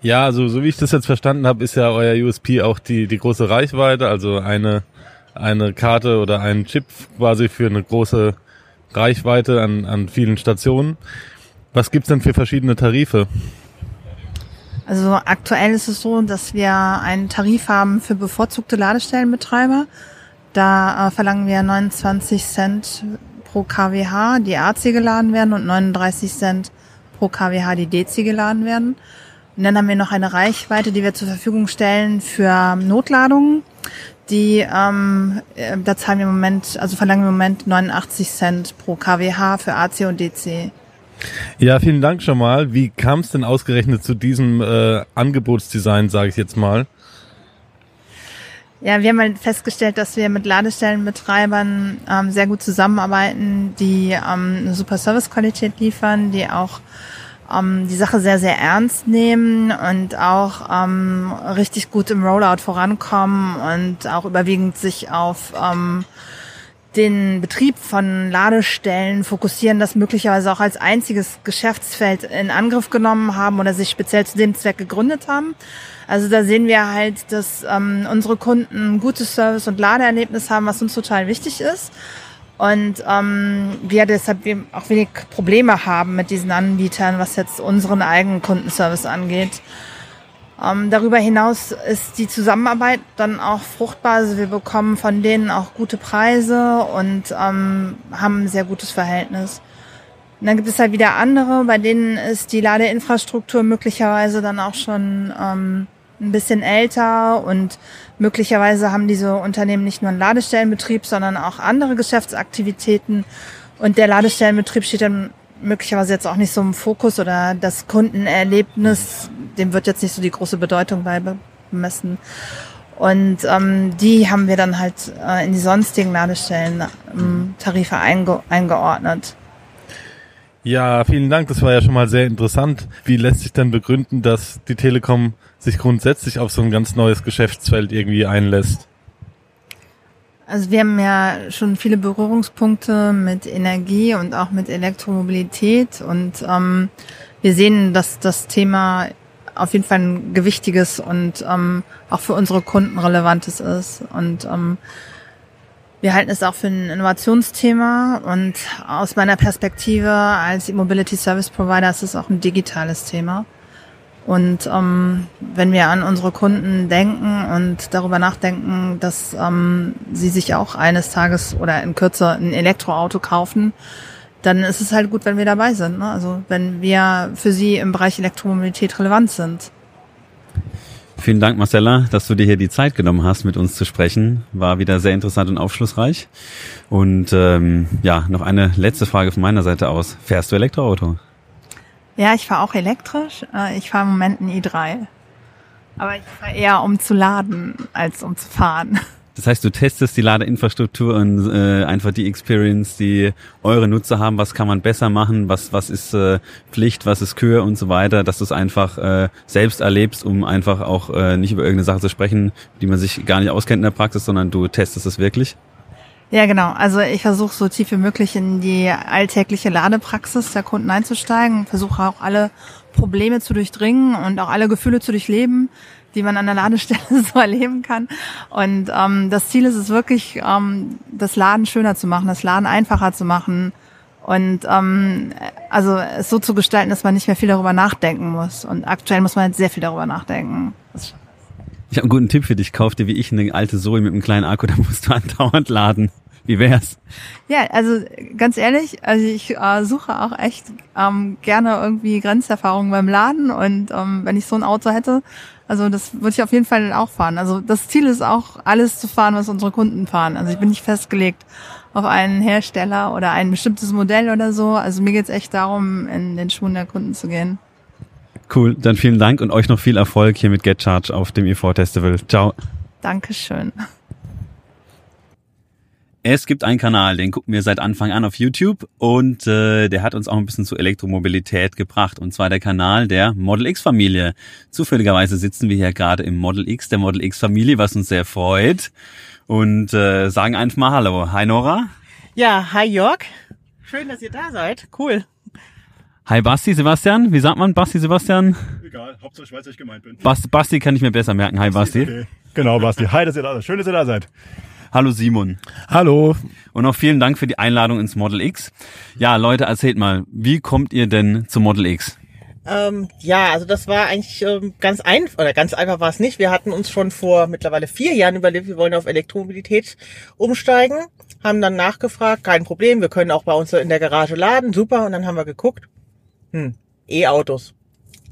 Ja, 0.00 0.24
also 0.24 0.48
so 0.48 0.62
wie 0.62 0.68
ich 0.68 0.78
das 0.78 0.92
jetzt 0.92 1.04
verstanden 1.04 1.46
habe, 1.46 1.62
ist 1.62 1.74
ja 1.74 1.90
euer 1.90 2.14
USP 2.26 2.62
auch 2.62 2.78
die, 2.78 3.06
die 3.06 3.18
große 3.18 3.50
Reichweite, 3.50 4.08
also 4.08 4.38
eine, 4.38 4.82
eine 5.34 5.74
Karte 5.74 6.16
oder 6.16 6.40
ein 6.40 6.64
Chip 6.64 6.86
quasi 7.18 7.50
für 7.50 7.66
eine 7.66 7.82
große 7.82 8.36
Reichweite 8.94 9.60
an, 9.60 9.84
an 9.84 10.08
vielen 10.08 10.38
Stationen. 10.38 10.96
Was 11.74 11.90
gibt's 11.90 12.08
denn 12.08 12.22
für 12.22 12.32
verschiedene 12.32 12.74
Tarife? 12.74 13.26
Also 14.92 15.14
aktuell 15.14 15.72
ist 15.72 15.88
es 15.88 16.02
so, 16.02 16.20
dass 16.20 16.52
wir 16.52 16.70
einen 16.70 17.30
Tarif 17.30 17.68
haben 17.68 18.02
für 18.02 18.14
bevorzugte 18.14 18.76
Ladestellenbetreiber. 18.76 19.86
Da 20.52 21.08
äh, 21.08 21.10
verlangen 21.10 21.46
wir 21.46 21.62
29 21.62 22.44
Cent 22.44 23.02
pro 23.50 23.62
kWh, 23.62 24.40
die 24.40 24.58
AC 24.58 24.82
geladen 24.82 25.32
werden 25.32 25.54
und 25.54 25.64
39 25.64 26.30
Cent 26.30 26.72
pro 27.18 27.28
kWh, 27.28 27.74
die 27.74 27.86
DC 27.86 28.16
geladen 28.16 28.66
werden. 28.66 28.96
Und 29.56 29.64
dann 29.64 29.78
haben 29.78 29.88
wir 29.88 29.96
noch 29.96 30.12
eine 30.12 30.34
Reichweite, 30.34 30.92
die 30.92 31.02
wir 31.02 31.14
zur 31.14 31.28
Verfügung 31.28 31.68
stellen 31.68 32.20
für 32.20 32.76
Notladungen. 32.76 33.62
Die, 34.28 34.58
ähm, 34.58 35.40
äh, 35.54 35.74
da 35.82 35.96
zahlen 35.96 36.18
wir 36.18 36.26
im 36.26 36.34
Moment, 36.34 36.76
also 36.78 36.96
verlangen 36.96 37.22
wir 37.22 37.30
im 37.30 37.36
Moment 37.36 37.66
89 37.66 38.28
Cent 38.28 38.74
pro 38.76 38.96
kWh 38.96 39.56
für 39.56 39.74
AC 39.74 40.00
und 40.00 40.20
DC. 40.20 40.70
Ja, 41.58 41.78
vielen 41.80 42.00
Dank 42.00 42.22
schon 42.22 42.38
mal. 42.38 42.72
Wie 42.72 42.90
kam 42.90 43.20
es 43.20 43.30
denn 43.30 43.44
ausgerechnet 43.44 44.02
zu 44.04 44.14
diesem 44.14 44.60
äh, 44.60 45.04
Angebotsdesign, 45.14 46.08
sage 46.08 46.28
ich 46.28 46.36
jetzt 46.36 46.56
mal? 46.56 46.86
Ja, 48.80 49.00
wir 49.00 49.10
haben 49.10 49.20
halt 49.20 49.38
festgestellt, 49.38 49.96
dass 49.96 50.16
wir 50.16 50.28
mit 50.28 50.44
Ladestellenbetreibern 50.44 51.98
ähm, 52.10 52.30
sehr 52.32 52.48
gut 52.48 52.62
zusammenarbeiten, 52.62 53.74
die 53.78 54.10
ähm, 54.10 54.56
eine 54.58 54.74
super 54.74 54.98
Servicequalität 54.98 55.78
liefern, 55.78 56.32
die 56.32 56.50
auch 56.50 56.80
ähm, 57.52 57.86
die 57.86 57.94
Sache 57.94 58.18
sehr, 58.18 58.40
sehr 58.40 58.58
ernst 58.58 59.06
nehmen 59.06 59.70
und 59.70 60.18
auch 60.18 60.68
ähm, 60.68 61.32
richtig 61.32 61.92
gut 61.92 62.10
im 62.10 62.24
Rollout 62.24 62.60
vorankommen 62.60 63.54
und 63.56 64.08
auch 64.08 64.24
überwiegend 64.24 64.76
sich 64.76 65.12
auf 65.12 65.52
ähm, 65.56 66.04
den 66.96 67.40
Betrieb 67.40 67.78
von 67.78 68.30
Ladestellen 68.30 69.24
fokussieren, 69.24 69.78
das 69.78 69.94
möglicherweise 69.94 70.52
auch 70.52 70.60
als 70.60 70.76
einziges 70.76 71.38
Geschäftsfeld 71.44 72.24
in 72.24 72.50
Angriff 72.50 72.90
genommen 72.90 73.36
haben 73.36 73.60
oder 73.60 73.72
sich 73.72 73.88
speziell 73.88 74.26
zu 74.26 74.36
dem 74.36 74.54
Zweck 74.54 74.78
gegründet 74.78 75.28
haben. 75.28 75.54
Also 76.06 76.28
da 76.28 76.44
sehen 76.44 76.66
wir 76.66 76.92
halt, 76.92 77.32
dass 77.32 77.64
ähm, 77.68 78.06
unsere 78.10 78.36
Kunden 78.36 78.96
ein 78.96 79.00
gutes 79.00 79.34
Service- 79.34 79.68
und 79.68 79.80
Ladeerlebnis 79.80 80.50
haben, 80.50 80.66
was 80.66 80.82
uns 80.82 80.94
total 80.94 81.26
wichtig 81.26 81.60
ist. 81.60 81.92
Und 82.58 83.02
ähm, 83.08 83.70
wir 83.82 84.06
deshalb 84.06 84.38
auch 84.72 84.88
wenig 84.88 85.08
Probleme 85.30 85.86
haben 85.86 86.14
mit 86.14 86.30
diesen 86.30 86.50
Anbietern, 86.50 87.18
was 87.18 87.36
jetzt 87.36 87.60
unseren 87.60 88.02
eigenen 88.02 88.42
Kundenservice 88.42 89.06
angeht. 89.06 89.62
Ähm, 90.62 90.90
darüber 90.90 91.18
hinaus 91.18 91.74
ist 91.90 92.18
die 92.18 92.28
Zusammenarbeit 92.28 93.00
dann 93.16 93.40
auch 93.40 93.62
fruchtbar. 93.62 94.14
Also 94.14 94.36
wir 94.36 94.46
bekommen 94.46 94.96
von 94.96 95.22
denen 95.22 95.50
auch 95.50 95.74
gute 95.74 95.96
Preise 95.96 96.84
und 96.84 97.32
ähm, 97.32 97.96
haben 98.12 98.44
ein 98.44 98.48
sehr 98.48 98.64
gutes 98.64 98.90
Verhältnis. 98.90 99.60
Und 100.40 100.46
dann 100.46 100.56
gibt 100.56 100.68
es 100.68 100.78
halt 100.78 100.92
wieder 100.92 101.16
andere, 101.16 101.64
bei 101.64 101.78
denen 101.78 102.16
ist 102.16 102.52
die 102.52 102.60
Ladeinfrastruktur 102.60 103.62
möglicherweise 103.62 104.42
dann 104.42 104.58
auch 104.58 104.74
schon 104.74 105.32
ähm, 105.40 105.86
ein 106.20 106.32
bisschen 106.32 106.62
älter 106.62 107.44
und 107.44 107.78
möglicherweise 108.18 108.92
haben 108.92 109.08
diese 109.08 109.36
Unternehmen 109.36 109.84
nicht 109.84 110.02
nur 110.02 110.10
einen 110.10 110.18
Ladestellenbetrieb, 110.18 111.06
sondern 111.06 111.36
auch 111.36 111.58
andere 111.58 111.96
Geschäftsaktivitäten. 111.96 113.24
Und 113.78 113.98
der 113.98 114.06
Ladestellenbetrieb 114.06 114.84
steht 114.84 115.02
dann 115.02 115.30
möglicherweise 115.62 116.12
jetzt 116.12 116.26
auch 116.26 116.36
nicht 116.36 116.52
so 116.52 116.60
im 116.60 116.74
Fokus 116.74 117.18
oder 117.18 117.54
das 117.54 117.86
Kundenerlebnis, 117.86 119.30
dem 119.58 119.72
wird 119.72 119.86
jetzt 119.86 120.02
nicht 120.02 120.12
so 120.12 120.22
die 120.22 120.30
große 120.30 120.56
Bedeutung 120.56 121.04
beibemessen. 121.04 122.18
Und 122.98 123.38
ähm, 123.44 123.96
die 123.96 124.30
haben 124.30 124.48
wir 124.48 124.56
dann 124.56 124.78
halt 124.78 125.12
äh, 125.26 125.44
in 125.44 125.52
die 125.52 125.58
sonstigen 125.58 126.12
Ladestellen 126.12 126.84
ähm, 127.12 127.54
Tarife 127.58 127.96
einge 127.96 128.42
eingeordnet. 128.48 129.34
Ja, 130.64 131.02
vielen 131.02 131.28
Dank. 131.28 131.48
Das 131.48 131.60
war 131.62 131.72
ja 131.72 131.82
schon 131.82 131.94
mal 131.94 132.08
sehr 132.08 132.26
interessant. 132.26 132.86
Wie 133.04 133.16
lässt 133.16 133.40
sich 133.40 133.52
denn 133.52 133.72
begründen, 133.72 134.22
dass 134.22 134.60
die 134.68 134.76
Telekom 134.76 135.34
sich 135.58 135.78
grundsätzlich 135.78 136.38
auf 136.38 136.52
so 136.52 136.62
ein 136.62 136.70
ganz 136.70 136.94
neues 136.94 137.24
Geschäftsfeld 137.24 137.90
irgendwie 137.90 138.26
einlässt? 138.26 138.86
Also 140.52 140.70
wir 140.70 140.80
haben 140.80 140.98
ja 140.98 141.50
schon 141.50 141.76
viele 141.76 141.96
Berührungspunkte 141.96 143.14
mit 143.14 143.46
Energie 143.46 144.14
und 144.14 144.34
auch 144.34 144.50
mit 144.50 144.68
Elektromobilität 144.68 146.02
und 146.02 146.44
ähm, 146.46 146.90
wir 147.40 147.54
sehen, 147.54 147.94
dass 147.94 148.18
das 148.18 148.48
Thema 148.48 149.08
auf 149.54 149.72
jeden 149.72 149.86
Fall 149.86 150.00
ein 150.00 150.34
gewichtiges 150.34 151.00
und 151.00 151.42
ähm, 151.48 151.84
auch 152.10 152.20
für 152.20 152.34
unsere 152.34 152.60
Kunden 152.60 152.98
relevantes 152.98 153.60
ist. 153.60 154.02
Und 154.12 154.44
ähm, 154.44 154.76
wir 156.02 156.12
halten 156.12 156.30
es 156.30 156.42
auch 156.42 156.54
für 156.54 156.66
ein 156.66 156.90
Innovationsthema 156.90 158.20
und 158.22 158.52
aus 158.86 159.16
meiner 159.16 159.36
Perspektive 159.36 160.12
als 160.12 160.68
E-Mobility 160.68 161.16
Service 161.16 161.48
Provider 161.48 161.88
ist 161.88 162.02
es 162.02 162.14
auch 162.14 162.28
ein 162.28 162.40
digitales 162.40 163.06
Thema. 163.06 163.46
Und 164.26 164.70
ähm, 164.72 165.26
wenn 165.40 165.72
wir 165.72 165.88
an 165.88 166.02
unsere 166.02 166.30
Kunden 166.30 166.88
denken 166.88 167.44
und 167.54 167.92
darüber 167.92 168.18
nachdenken, 168.18 168.98
dass 169.00 169.34
ähm, 169.34 169.94
sie 170.12 170.28
sich 170.28 170.54
auch 170.54 170.76
eines 170.76 171.10
Tages 171.10 171.56
oder 171.58 171.82
in 171.82 171.94
Kürze 171.94 172.28
ein 172.28 172.52
Elektroauto 172.52 173.18
kaufen, 173.18 173.72
dann 174.42 174.58
ist 174.58 174.80
es 174.80 174.92
halt 174.92 175.10
gut, 175.10 175.24
wenn 175.24 175.38
wir 175.38 175.44
dabei 175.44 175.74
sind. 175.74 175.98
Ne? 175.98 176.08
Also 176.08 176.42
wenn 176.48 176.82
wir 176.82 177.30
für 177.34 177.52
sie 177.52 177.76
im 177.76 177.92
Bereich 177.92 178.18
Elektromobilität 178.18 178.98
relevant 178.98 179.30
sind. 179.30 179.70
Vielen 181.16 181.38
Dank, 181.38 181.56
Marcella, 181.56 182.06
dass 182.10 182.26
du 182.26 182.34
dir 182.34 182.46
hier 182.46 182.56
die 182.56 182.68
Zeit 182.68 182.96
genommen 182.96 183.22
hast, 183.22 183.44
mit 183.44 183.56
uns 183.56 183.76
zu 183.76 183.84
sprechen. 183.84 184.42
War 184.52 184.78
wieder 184.78 184.98
sehr 184.98 185.14
interessant 185.14 185.48
und 185.48 185.58
aufschlussreich. 185.58 186.28
Und 186.90 187.32
ähm, 187.32 187.86
ja, 188.02 188.26
noch 188.28 188.40
eine 188.40 188.72
letzte 188.76 189.06
Frage 189.06 189.30
von 189.30 189.40
meiner 189.40 189.62
Seite 189.62 189.88
aus. 189.88 190.16
Fährst 190.24 190.50
du 190.50 190.56
Elektroauto? 190.56 191.18
Ja, 192.16 192.34
ich 192.34 192.46
fahre 192.46 192.62
auch 192.62 192.74
elektrisch. 192.74 193.46
Äh, 193.54 193.78
ich 193.78 193.90
fahre 193.90 194.04
im 194.04 194.12
Moment 194.12 194.40
ein 194.40 194.48
i3. 194.48 195.06
Aber 195.98 196.16
ich 196.16 196.22
fahre 196.40 196.54
eher 196.54 196.82
um 196.82 196.98
zu 196.98 197.14
laden 197.14 197.74
als 197.92 198.22
um 198.22 198.36
zu 198.36 198.48
fahren. 198.48 199.00
Das 199.34 199.46
heißt, 199.46 199.64
du 199.64 199.70
testest 199.70 200.14
die 200.18 200.20
Ladeinfrastruktur 200.20 201.14
und 201.14 201.50
äh, 201.50 201.84
einfach 201.84 202.12
die 202.12 202.26
Experience, 202.26 202.98
die 202.98 203.32
eure 203.62 203.88
Nutzer 203.88 204.18
haben, 204.18 204.36
was 204.36 204.52
kann 204.52 204.68
man 204.68 204.82
besser 204.82 205.08
machen, 205.08 205.48
was, 205.48 205.72
was 205.72 205.88
ist 205.88 206.12
äh, 206.12 206.38
Pflicht, 206.70 207.06
was 207.06 207.22
ist 207.22 207.34
Kür 207.34 207.62
und 207.62 207.78
so 207.78 207.88
weiter, 207.88 208.24
dass 208.24 208.38
du 208.38 208.44
es 208.44 208.52
einfach 208.52 208.98
äh, 208.98 209.30
selbst 209.46 209.80
erlebst, 209.80 210.26
um 210.26 210.44
einfach 210.44 210.82
auch 210.82 211.08
äh, 211.08 211.38
nicht 211.38 211.52
über 211.52 211.62
irgendeine 211.62 211.84
Sache 211.84 212.00
zu 212.00 212.10
sprechen, 212.10 212.52
die 212.82 212.86
man 212.86 212.98
sich 212.98 213.24
gar 213.24 213.40
nicht 213.40 213.48
auskennt 213.48 213.78
in 213.78 213.84
der 213.84 213.90
Praxis, 213.90 214.26
sondern 214.26 214.50
du 214.50 214.68
testest 214.68 215.06
es 215.06 215.18
wirklich. 215.18 215.56
Ja, 216.32 216.46
genau. 216.46 216.72
Also 216.72 217.00
ich 217.00 217.20
versuche 217.20 217.52
so 217.52 217.68
tief 217.68 217.90
wie 217.90 217.98
möglich 217.98 218.36
in 218.36 218.62
die 218.62 218.88
alltägliche 218.88 219.68
Ladepraxis 219.68 220.52
der 220.52 220.62
Kunden 220.62 220.90
einzusteigen, 220.90 221.66
versuche 221.66 222.02
auch 222.02 222.22
alle 222.22 222.50
Probleme 222.94 223.40
zu 223.40 223.52
durchdringen 223.52 224.14
und 224.14 224.38
auch 224.38 224.48
alle 224.48 224.66
Gefühle 224.66 225.00
zu 225.00 225.12
durchleben, 225.12 225.68
die 226.14 226.22
man 226.22 226.38
an 226.38 226.46
der 226.46 226.54
Ladestelle 226.54 227.22
so 227.34 227.38
erleben 227.38 227.82
kann. 227.82 228.08
Und 228.48 228.90
ähm, 228.90 229.28
das 229.28 229.50
Ziel 229.50 229.66
ist 229.66 229.74
es 229.74 229.90
wirklich, 229.90 230.40
ähm, 230.42 230.98
das 231.10 231.36
Laden 231.36 231.66
schöner 231.66 231.96
zu 231.96 232.06
machen, 232.06 232.28
das 232.28 232.42
Laden 232.42 232.64
einfacher 232.64 233.12
zu 233.12 233.26
machen 233.26 233.74
und 234.22 234.60
ähm, 234.66 235.34
also 235.68 235.98
es 235.98 236.30
so 236.30 236.38
zu 236.38 236.54
gestalten, 236.54 236.88
dass 236.88 237.04
man 237.04 237.12
nicht 237.12 237.26
mehr 237.26 237.36
viel 237.36 237.48
darüber 237.48 237.74
nachdenken 237.74 238.30
muss. 238.30 238.64
Und 238.64 238.84
aktuell 238.84 239.20
muss 239.20 239.36
man 239.36 239.50
jetzt 239.50 239.58
sehr 239.58 239.68
viel 239.68 239.82
darüber 239.82 240.06
nachdenken. 240.06 240.72
Ich 240.94 241.98
habe 241.98 242.04
einen 242.04 242.08
guten 242.08 242.28
Tipp 242.30 242.46
für 242.46 242.56
dich. 242.56 242.72
Kauf 242.72 242.94
dir 242.94 243.06
wie 243.06 243.18
ich 243.18 243.32
eine 243.32 243.52
alte 243.52 243.78
Zoe 243.78 244.00
mit 244.00 244.14
einem 244.14 244.22
kleinen 244.22 244.44
Akku, 244.44 244.66
da 244.68 244.76
musst 244.78 245.08
du 245.08 245.12
andauernd 245.12 245.68
laden. 245.68 246.10
Wie 246.44 246.58
wär's? 246.58 246.98
Ja, 247.48 247.66
also 247.70 248.04
ganz 248.36 248.56
ehrlich, 248.56 249.04
also 249.04 249.24
ich 249.24 249.56
äh, 249.56 249.84
suche 249.84 250.20
auch 250.20 250.36
echt 250.38 250.64
ähm, 250.96 251.36
gerne 251.42 251.80
irgendwie 251.80 252.20
Grenzerfahrungen 252.20 252.90
beim 252.90 253.08
Laden 253.08 253.50
und 253.50 253.90
ähm, 253.92 254.22
wenn 254.24 254.36
ich 254.36 254.46
so 254.46 254.56
ein 254.56 254.64
Auto 254.64 254.90
hätte, 254.90 255.22
also 255.68 255.88
das 255.88 256.14
würde 256.14 256.30
ich 256.30 256.42
auf 256.42 256.52
jeden 256.52 256.64
Fall 256.64 256.92
auch 256.92 257.08
fahren. 257.08 257.38
Also 257.38 257.60
das 257.60 257.88
Ziel 257.88 258.06
ist 258.06 258.22
auch, 258.22 258.58
alles 258.64 258.98
zu 258.98 259.08
fahren, 259.08 259.34
was 259.34 259.48
unsere 259.48 259.70
Kunden 259.70 260.06
fahren. 260.06 260.36
Also 260.36 260.52
ich 260.52 260.58
bin 260.58 260.68
nicht 260.68 260.82
festgelegt 260.82 261.46
auf 261.94 262.04
einen 262.04 262.42
Hersteller 262.42 263.14
oder 263.14 263.30
ein 263.32 263.50
bestimmtes 263.50 263.92
Modell 263.92 264.30
oder 264.30 264.52
so. 264.52 264.70
Also 264.70 265.02
mir 265.02 265.12
geht's 265.12 265.30
echt 265.30 265.54
darum, 265.54 266.08
in 266.08 266.36
den 266.36 266.50
Schuhen 266.50 266.74
der 266.74 266.86
Kunden 266.86 267.14
zu 267.14 267.28
gehen. 267.28 267.58
Cool, 268.54 268.74
dann 268.74 268.96
vielen 268.96 269.18
Dank 269.18 269.40
und 269.40 269.50
euch 269.50 269.68
noch 269.68 269.78
viel 269.78 269.96
Erfolg 269.96 270.36
hier 270.36 270.50
mit 270.50 270.62
Get 270.62 270.82
Charge 270.82 271.14
auf 271.14 271.32
dem 271.32 271.46
e 271.46 271.54
Festival. 271.54 272.16
Ciao. 272.28 272.52
Dankeschön. 273.00 273.72
Es 276.24 276.46
gibt 276.46 276.62
einen 276.62 276.78
Kanal, 276.78 277.16
den 277.16 277.32
gucken 277.32 277.52
wir 277.52 277.62
seit 277.62 277.80
Anfang 277.80 278.12
an 278.12 278.24
auf 278.24 278.36
YouTube 278.36 278.88
und 278.98 279.44
äh, 279.48 279.88
der 279.88 280.02
hat 280.02 280.14
uns 280.14 280.28
auch 280.28 280.36
ein 280.36 280.46
bisschen 280.46 280.64
zu 280.64 280.76
Elektromobilität 280.76 281.74
gebracht. 281.74 282.20
Und 282.20 282.32
zwar 282.32 282.48
der 282.48 282.60
Kanal 282.60 283.08
der 283.08 283.34
Model 283.34 283.66
X 283.66 283.80
Familie. 283.80 284.34
Zufälligerweise 284.70 285.36
sitzen 285.36 285.68
wir 285.68 285.76
hier 285.76 285.92
gerade 285.92 286.22
im 286.22 286.36
Model 286.36 286.68
X, 286.68 286.88
der 286.88 286.98
Model 286.98 287.24
X 287.24 287.40
Familie, 287.40 287.76
was 287.76 287.96
uns 287.96 288.08
sehr 288.08 288.24
freut. 288.24 288.92
Und 289.48 289.92
äh, 289.94 290.30
sagen 290.30 290.54
einfach 290.54 290.76
mal 290.76 290.92
Hallo. 290.92 291.32
Hi 291.32 291.44
Nora. 291.44 291.88
Ja, 292.36 292.72
hi 292.72 292.84
Jörg. 292.84 293.24
Schön, 293.82 294.06
dass 294.06 294.22
ihr 294.22 294.30
da 294.30 294.52
seid. 294.52 294.86
Cool. 294.96 295.24
Hi 296.26 296.40
Basti, 296.40 296.72
Sebastian. 296.72 297.32
Wie 297.32 297.40
sagt 297.40 297.58
man 297.58 297.74
Basti, 297.74 297.98
Sebastian? 297.98 298.54
Egal, 298.86 299.18
Hauptsache 299.20 299.46
ich 299.46 299.52
weiß, 299.52 299.64
dass 299.64 299.72
ich 299.72 299.76
gemeint 299.76 300.04
bin. 300.04 300.18
Basti, 300.18 300.46
Basti 300.46 300.78
kann 300.78 300.94
ich 300.94 301.02
mir 301.02 301.10
besser 301.10 301.34
merken. 301.34 301.58
Hi 301.58 301.70
Basti. 301.70 302.02
Okay. 302.02 302.26
Genau, 302.54 302.78
Basti. 302.78 303.06
Hi, 303.06 303.24
dass 303.24 303.34
ihr 303.34 303.42
da 303.42 303.54
seid. 303.54 303.64
Schön, 303.64 303.78
dass 303.78 303.88
ihr 303.88 303.92
da 303.92 304.04
seid. 304.04 304.28
Hallo 304.92 305.10
Simon. 305.10 305.58
Hallo. 305.88 306.36
Und 306.74 306.82
noch 306.82 306.94
vielen 306.94 307.18
Dank 307.18 307.38
für 307.38 307.46
die 307.46 307.58
Einladung 307.58 307.98
ins 307.98 308.14
Model 308.14 308.42
X. 308.42 308.72
Ja, 309.16 309.36
Leute, 309.36 309.64
erzählt 309.64 309.96
mal, 309.96 310.24
wie 310.30 310.60
kommt 310.60 310.92
ihr 310.92 311.06
denn 311.06 311.46
zum 311.48 311.62
Model 311.62 311.86
X? 311.86 312.18
Ähm, 312.66 313.08
ja, 313.18 313.52
also 313.52 313.64
das 313.64 313.86
war 313.88 314.08
eigentlich 314.08 314.42
ähm, 314.42 314.74
ganz 314.80 315.00
einfach, 315.00 315.38
oder 315.38 315.54
ganz 315.54 315.72
einfach 315.72 315.98
war 315.98 316.10
es 316.10 316.20
nicht. 316.20 316.38
Wir 316.38 316.50
hatten 316.50 316.72
uns 316.72 316.90
schon 316.90 317.10
vor 317.10 317.46
mittlerweile 317.46 317.86
vier 317.86 318.12
Jahren 318.12 318.36
überlegt, 318.36 318.66
wir 318.66 318.76
wollen 318.76 318.92
auf 318.92 319.06
Elektromobilität 319.06 319.96
umsteigen, 320.36 320.98
haben 321.42 321.62
dann 321.62 321.74
nachgefragt, 321.74 322.44
kein 322.44 322.64
Problem, 322.64 323.00
wir 323.00 323.08
können 323.08 323.30
auch 323.30 323.44
bei 323.44 323.54
uns 323.54 323.72
in 323.72 323.88
der 323.88 323.98
Garage 323.98 324.34
laden, 324.34 324.74
super. 324.74 325.06
Und 325.06 325.12
dann 325.12 325.24
haben 325.24 325.36
wir 325.36 325.46
geguckt, 325.46 325.88
hm, 326.52 326.74
E-Autos, 327.08 327.72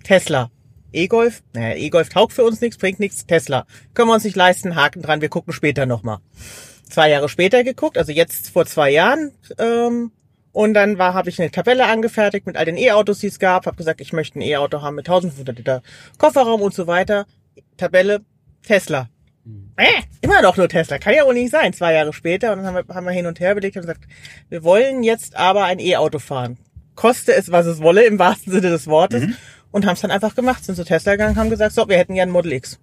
Tesla, 0.05 0.51
E-Golf, 0.93 1.43
naja, 1.53 1.77
E-Golf 1.77 2.09
taugt 2.09 2.33
für 2.33 2.45
uns 2.45 2.61
nichts, 2.61 2.79
bringt 2.79 3.01
nichts, 3.01 3.27
Tesla. 3.27 3.67
Können 3.95 4.09
wir 4.09 4.15
uns 4.15 4.25
nicht 4.25 4.37
leisten, 4.37 4.77
Haken 4.77 5.03
dran, 5.03 5.21
wir 5.21 5.29
gucken 5.29 5.53
später 5.53 5.87
nochmal. 5.87 6.19
Zwei 6.89 7.11
Jahre 7.11 7.29
später 7.29 7.63
geguckt, 7.63 7.97
also 7.97 8.13
jetzt 8.13 8.51
vor 8.51 8.67
zwei 8.67 8.91
Jahren. 8.91 9.33
Ähm, 9.59 10.11
und 10.53 10.75
dann 10.75 10.99
war, 10.99 11.15
habe 11.15 11.29
ich 11.31 11.41
eine 11.41 11.51
Tabelle 11.51 11.87
angefertigt 11.87 12.47
mit 12.47 12.57
all 12.57 12.65
den 12.65 12.77
E-Autos, 12.77 13.21
die 13.21 13.29
es 13.29 13.39
gab. 13.39 13.67
Habe 13.67 13.77
gesagt, 13.77 14.01
ich 14.01 14.13
möchte 14.13 14.39
ein 14.39 14.43
E-Auto 14.43 14.83
haben 14.83 14.97
mit 14.97 15.09
1500 15.09 15.57
Liter 15.57 15.83
Kofferraum 16.19 16.61
und 16.61 16.75
so 16.75 16.89
weiter. 16.89 17.27
Tabelle 17.77 18.23
Tesla. 18.67 19.09
Äh, 19.77 20.03
immer 20.21 20.43
noch 20.43 20.57
nur 20.57 20.69
Tesla. 20.69 20.99
Kann 20.99 21.15
ja 21.15 21.25
wohl 21.25 21.35
nicht 21.35 21.51
sein. 21.51 21.73
Zwei 21.73 21.95
Jahre 21.95 22.13
später. 22.13 22.53
Und 22.53 22.59
dann 22.59 22.67
haben 22.75 22.89
wir, 22.89 22.95
haben 22.95 23.07
wir 23.07 23.13
hin 23.13 23.27
und 23.27 23.39
her 23.39 23.55
belegt 23.55 23.77
und 23.77 23.83
gesagt, 23.83 24.05
wir 24.49 24.65
wollen 24.65 25.05
jetzt 25.05 25.37
aber 25.37 25.65
ein 25.65 25.79
E-Auto 25.79 26.19
fahren. 26.19 26.59
Koste 26.97 27.33
es, 27.33 27.53
was 27.53 27.67
es 27.67 27.81
wolle, 27.81 28.05
im 28.05 28.19
wahrsten 28.19 28.53
Sinne 28.53 28.71
des 28.71 28.89
Wortes. 28.89 29.23
Mhm 29.23 29.37
und 29.71 29.87
haben 29.87 29.95
es 29.95 30.01
dann 30.01 30.11
einfach 30.11 30.35
gemacht, 30.35 30.65
sind 30.65 30.75
zu 30.75 30.85
Tesla 30.85 31.13
gegangen, 31.13 31.37
haben 31.37 31.51
gesagt, 31.51 31.75
so, 31.75 31.89
wir 31.89 31.99
hätten 31.99 32.15
ein 32.19 32.31
Model 32.31 32.53
X. 32.53 32.79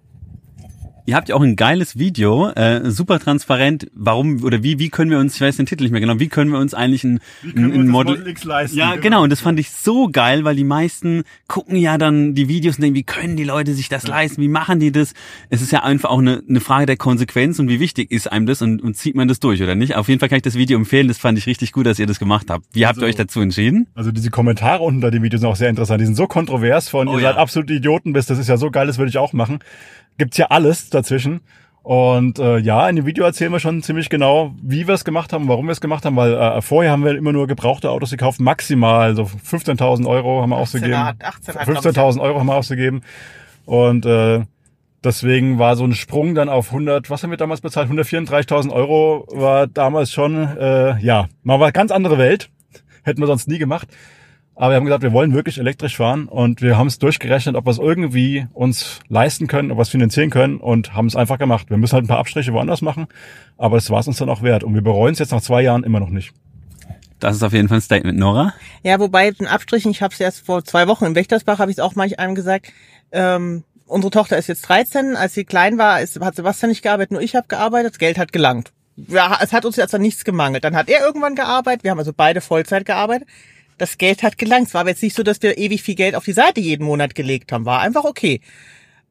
Ihr 1.08 1.16
habt 1.16 1.30
ja 1.30 1.36
auch 1.36 1.40
ein 1.40 1.56
geiles 1.56 1.98
Video, 1.98 2.50
äh, 2.50 2.90
super 2.90 3.18
transparent. 3.18 3.86
Warum 3.94 4.44
oder 4.44 4.62
wie 4.62 4.78
wie 4.78 4.90
können 4.90 5.10
wir 5.10 5.18
uns, 5.18 5.36
ich 5.36 5.40
weiß 5.40 5.56
den 5.56 5.64
Titel 5.64 5.84
nicht 5.84 5.90
mehr 5.90 6.02
genau, 6.02 6.20
wie 6.20 6.28
können 6.28 6.52
wir 6.52 6.58
uns 6.58 6.74
eigentlich 6.74 7.02
ein, 7.02 7.20
ein, 7.42 7.72
ein 7.72 7.88
Model, 7.88 8.18
Model, 8.18 8.28
X 8.28 8.44
leisten? 8.44 8.76
Ja, 8.76 8.90
genau. 8.90 9.00
genau. 9.00 9.22
Und 9.22 9.30
das 9.30 9.40
fand 9.40 9.58
ich 9.58 9.70
so 9.70 10.10
geil, 10.12 10.44
weil 10.44 10.54
die 10.54 10.64
meisten 10.64 11.22
gucken 11.46 11.76
ja 11.76 11.96
dann 11.96 12.34
die 12.34 12.48
Videos 12.48 12.76
und 12.76 12.82
denken, 12.82 12.94
wie 12.94 13.04
können 13.04 13.38
die 13.38 13.44
Leute 13.44 13.72
sich 13.72 13.88
das 13.88 14.02
ja. 14.02 14.10
leisten? 14.10 14.42
Wie 14.42 14.48
machen 14.48 14.80
die 14.80 14.92
das? 14.92 15.14
Es 15.48 15.62
ist 15.62 15.72
ja 15.72 15.82
einfach 15.82 16.10
auch 16.10 16.18
eine, 16.18 16.42
eine 16.46 16.60
Frage 16.60 16.84
der 16.84 16.98
Konsequenz 16.98 17.58
und 17.58 17.70
wie 17.70 17.80
wichtig 17.80 18.10
ist 18.10 18.30
einem 18.30 18.44
das 18.44 18.60
und, 18.60 18.82
und 18.82 18.94
zieht 18.94 19.14
man 19.14 19.28
das 19.28 19.40
durch 19.40 19.62
oder 19.62 19.74
nicht? 19.74 19.96
Auf 19.96 20.08
jeden 20.08 20.20
Fall 20.20 20.28
kann 20.28 20.36
ich 20.36 20.42
das 20.42 20.56
Video 20.56 20.76
empfehlen. 20.76 21.08
Das 21.08 21.16
fand 21.16 21.38
ich 21.38 21.46
richtig 21.46 21.72
gut, 21.72 21.86
dass 21.86 21.98
ihr 21.98 22.06
das 22.06 22.18
gemacht 22.18 22.50
habt. 22.50 22.66
Wie 22.74 22.84
habt 22.84 22.98
ihr 22.98 23.04
also, 23.04 23.06
euch 23.06 23.16
dazu 23.16 23.40
entschieden? 23.40 23.86
Also 23.94 24.12
diese 24.12 24.28
Kommentare 24.28 24.82
unter 24.82 25.10
dem 25.10 25.22
Video 25.22 25.38
sind 25.38 25.48
auch 25.48 25.56
sehr 25.56 25.70
interessant. 25.70 26.02
Die 26.02 26.04
sind 26.04 26.16
so 26.16 26.26
kontrovers 26.26 26.90
von, 26.90 27.08
oh, 27.08 27.12
ihr 27.12 27.22
ja. 27.22 27.30
seid 27.30 27.38
absolute 27.38 27.72
Idioten 27.72 28.12
bis, 28.12 28.26
das 28.26 28.38
ist 28.38 28.48
ja 28.48 28.58
so 28.58 28.70
geil, 28.70 28.86
das 28.86 28.98
würde 28.98 29.08
ich 29.08 29.16
auch 29.16 29.32
machen. 29.32 29.60
Gibt's 30.18 30.36
ja 30.36 30.46
alles 30.46 30.90
dazwischen. 30.90 31.40
Und 31.88 32.38
äh, 32.38 32.58
ja, 32.58 32.86
in 32.86 32.96
dem 32.96 33.06
Video 33.06 33.24
erzählen 33.24 33.50
wir 33.50 33.60
schon 33.60 33.82
ziemlich 33.82 34.10
genau, 34.10 34.54
wie 34.62 34.86
wir 34.86 34.94
es 34.94 35.06
gemacht 35.06 35.32
haben, 35.32 35.48
warum 35.48 35.68
wir 35.68 35.72
es 35.72 35.80
gemacht 35.80 36.04
haben, 36.04 36.16
weil 36.16 36.34
äh, 36.34 36.60
vorher 36.60 36.92
haben 36.92 37.02
wir 37.02 37.16
immer 37.16 37.32
nur 37.32 37.46
gebrauchte 37.46 37.88
Autos 37.90 38.10
gekauft, 38.10 38.40
maximal 38.40 39.16
so 39.16 39.22
15.000 39.22 40.06
Euro 40.06 40.42
haben 40.42 40.50
wir 40.50 40.58
ausgegeben. 40.58 40.92
15.000 40.92 42.20
Euro 42.20 42.40
haben 42.40 42.46
wir 42.46 42.56
ausgegeben. 42.56 43.00
Und 43.64 44.04
äh, 44.04 44.42
deswegen 45.02 45.58
war 45.58 45.76
so 45.76 45.84
ein 45.84 45.94
Sprung 45.94 46.34
dann 46.34 46.50
auf 46.50 46.72
100, 46.72 47.08
was 47.08 47.22
haben 47.22 47.30
wir 47.30 47.38
damals 47.38 47.62
bezahlt? 47.62 47.88
134.000 47.90 48.70
Euro 48.70 49.26
war 49.30 49.66
damals 49.66 50.12
schon, 50.12 50.36
äh, 50.58 50.98
ja, 50.98 51.28
mal 51.42 51.62
eine 51.62 51.72
ganz 51.72 51.90
andere 51.90 52.18
Welt. 52.18 52.50
Hätten 53.02 53.20
wir 53.20 53.26
sonst 53.26 53.48
nie 53.48 53.58
gemacht. 53.58 53.88
Aber 54.60 54.72
wir 54.72 54.76
haben 54.76 54.86
gesagt, 54.86 55.04
wir 55.04 55.12
wollen 55.12 55.34
wirklich 55.34 55.58
elektrisch 55.58 55.96
fahren 55.96 56.26
und 56.26 56.62
wir 56.62 56.76
haben 56.76 56.88
es 56.88 56.98
durchgerechnet, 56.98 57.54
ob 57.54 57.64
wir 57.64 57.70
es 57.70 57.78
irgendwie 57.78 58.48
uns 58.52 58.98
leisten 59.08 59.46
können, 59.46 59.70
ob 59.70 59.78
wir 59.78 59.82
es 59.82 59.88
finanzieren 59.88 60.30
können 60.30 60.56
und 60.56 60.94
haben 60.94 61.06
es 61.06 61.14
einfach 61.14 61.38
gemacht. 61.38 61.70
Wir 61.70 61.76
müssen 61.76 61.92
halt 61.92 62.04
ein 62.04 62.08
paar 62.08 62.18
Abstriche 62.18 62.52
woanders 62.52 62.82
machen, 62.82 63.06
aber 63.56 63.76
es 63.76 63.88
war 63.88 64.00
es 64.00 64.08
uns 64.08 64.16
dann 64.16 64.28
auch 64.28 64.42
wert. 64.42 64.64
Und 64.64 64.74
wir 64.74 64.82
bereuen 64.82 65.12
es 65.12 65.20
jetzt 65.20 65.30
nach 65.30 65.42
zwei 65.42 65.62
Jahren 65.62 65.84
immer 65.84 66.00
noch 66.00 66.10
nicht. 66.10 66.32
Das 67.20 67.36
ist 67.36 67.44
auf 67.44 67.52
jeden 67.52 67.68
Fall 67.68 67.78
ein 67.78 67.82
Statement, 67.82 68.18
Nora. 68.18 68.52
Ja, 68.82 68.98
wobei 68.98 69.30
den 69.30 69.46
Abstrichen, 69.46 69.92
ich 69.92 70.02
habe 70.02 70.12
es 70.12 70.18
erst 70.18 70.44
vor 70.44 70.64
zwei 70.64 70.88
Wochen 70.88 71.04
im 71.04 71.14
Wächtersbach, 71.14 71.60
habe 71.60 71.70
ich 71.70 71.76
es 71.76 71.80
auch 71.80 71.94
manch 71.94 72.18
einem 72.18 72.34
gesagt. 72.34 72.66
Ähm, 73.12 73.62
unsere 73.86 74.10
Tochter 74.10 74.38
ist 74.38 74.48
jetzt 74.48 74.62
13. 74.62 75.14
Als 75.14 75.34
sie 75.34 75.44
klein 75.44 75.78
war, 75.78 76.00
ist, 76.00 76.20
hat 76.20 76.34
Sebastian 76.34 76.70
nicht 76.70 76.82
gearbeitet, 76.82 77.12
nur 77.12 77.22
ich 77.22 77.36
habe 77.36 77.46
gearbeitet. 77.46 77.92
Das 77.92 77.98
Geld 77.98 78.18
hat 78.18 78.32
gelangt. 78.32 78.72
Ja, 78.96 79.38
es 79.40 79.52
hat 79.52 79.64
uns 79.64 79.76
jetzt 79.76 79.94
an 79.94 80.02
nichts 80.02 80.24
gemangelt. 80.24 80.64
Dann 80.64 80.74
hat 80.74 80.88
er 80.88 80.98
irgendwann 81.06 81.36
gearbeitet. 81.36 81.84
Wir 81.84 81.92
haben 81.92 82.00
also 82.00 82.12
beide 82.12 82.40
Vollzeit 82.40 82.84
gearbeitet 82.84 83.28
das 83.78 83.98
Geld 83.98 84.22
hat 84.22 84.38
gelangt. 84.38 84.68
Es 84.68 84.74
war 84.74 84.82
aber 84.82 84.90
jetzt 84.90 85.02
nicht 85.02 85.16
so, 85.16 85.22
dass 85.22 85.42
wir 85.42 85.56
ewig 85.58 85.82
viel 85.82 85.94
Geld 85.94 86.14
auf 86.14 86.24
die 86.24 86.32
Seite 86.32 86.60
jeden 86.60 86.84
Monat 86.84 87.14
gelegt 87.14 87.52
haben. 87.52 87.64
War 87.64 87.80
einfach 87.80 88.04
okay. 88.04 88.40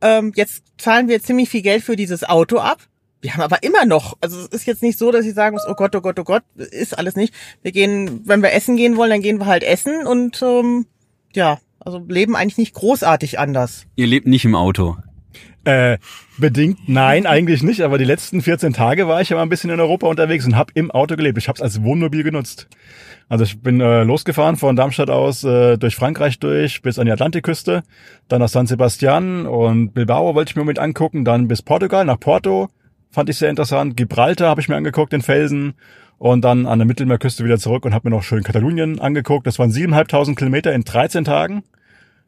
Ähm, 0.02 0.32
jetzt 0.36 0.64
zahlen 0.78 1.08
wir 1.08 1.22
ziemlich 1.22 1.50
viel 1.50 1.62
Geld 1.62 1.84
für 1.84 1.96
dieses 1.96 2.24
Auto 2.24 2.60
ab. 2.60 2.80
Wir 3.22 3.34
haben 3.34 3.42
aber 3.42 3.64
immer 3.64 3.86
noch, 3.86 4.16
also 4.22 4.40
es 4.40 4.48
ist 4.48 4.68
jetzt 4.68 4.84
nicht 4.84 5.00
so, 5.00 5.12
dass 5.12 5.26
ich 5.26 5.34
sagen 5.34 5.56
muss, 5.56 5.66
oh 5.68 5.74
Gott, 5.74 5.96
oh 5.96 6.02
Gott, 6.02 6.20
oh 6.20 6.24
Gott, 6.24 6.44
ist 6.56 6.98
alles 6.98 7.16
nicht. 7.16 7.34
Wir 7.64 7.72
gehen, 7.72 8.22
wenn 8.26 8.44
wir 8.44 8.54
essen 8.54 8.78
gehen 8.78 8.96
wollen, 8.96 9.10
dann 9.10 9.22
gehen 9.22 9.40
wir 9.40 9.48
halt 9.48 9.64
essen 9.64 10.06
und 10.06 10.40
ähm, 10.44 10.86
ja, 11.34 11.60
also 11.80 12.04
leben 12.08 12.36
eigentlich 12.36 12.58
nicht 12.58 12.76
großartig 12.76 13.40
anders. 13.40 13.88
Ihr 13.96 14.08
lebt 14.08 14.28
nicht 14.28 14.46
im 14.46 14.56
Auto. 14.56 14.98
Äh, 15.68 15.98
bedingt 16.38 16.88
nein, 16.88 17.26
eigentlich 17.26 17.62
nicht, 17.62 17.82
aber 17.82 17.98
die 17.98 18.06
letzten 18.06 18.42
14 18.42 18.72
Tage 18.72 19.10
war 19.10 19.20
ich 19.20 19.28
ja 19.28 19.36
mal 19.36 19.44
ein 19.44 19.50
bisschen 19.50 19.70
in 19.70 19.82
Europa 19.82 20.08
unterwegs 20.08 20.46
und 20.46 20.56
habe 20.56 20.72
im 20.76 20.92
Auto 20.92 21.18
gelebt. 21.18 21.38
Ich 21.38 21.50
habe 21.50 21.58
es 21.58 21.62
als 21.62 21.84
Wohnmobil 21.84 22.24
genutzt. 22.24 22.70
Also 23.28 23.44
ich 23.44 23.62
bin 23.62 23.82
äh, 23.82 24.04
losgefahren 24.04 24.56
von 24.56 24.78
Darmstadt 24.78 25.10
aus 25.10 25.44
äh, 25.44 25.76
durch 25.78 25.98
Frankreich 25.98 26.40
durch 26.40 26.82
bis 26.82 26.98
an 27.00 27.06
die 27.06 27.12
Atlantikküste, 27.12 27.84
dann 28.30 28.40
nach 28.40 28.48
San 28.48 28.66
Sebastian 28.66 29.46
und 29.46 29.94
Bilbao 29.94 30.36
wollte 30.36 30.52
ich 30.52 30.56
mir 30.56 30.64
mit 30.64 30.80
angucken, 30.80 31.26
dann 31.26 31.50
bis 31.50 31.62
Portugal, 31.62 32.06
nach 32.06 32.22
Porto, 32.22 32.70
fand 33.12 33.30
ich 33.30 33.36
sehr 33.36 33.50
interessant. 33.50 33.98
Gibraltar 33.98 34.48
habe 34.48 34.62
ich 34.62 34.70
mir 34.70 34.78
angeguckt, 34.78 35.12
den 35.12 35.22
Felsen 35.22 35.74
und 36.18 36.46
dann 36.46 36.66
an 36.66 36.80
der 36.80 36.86
Mittelmeerküste 36.86 37.44
wieder 37.44 37.58
zurück 37.58 37.84
und 37.84 37.94
habe 37.94 38.10
mir 38.10 38.16
noch 38.16 38.24
schön 38.24 38.42
Katalonien 38.42 39.02
angeguckt. 39.02 39.46
Das 39.46 39.60
waren 39.60 39.72
siebeneinhalbtausend 39.72 40.38
Kilometer 40.38 40.72
in 40.72 40.86
13 40.86 41.26
Tagen. 41.26 41.64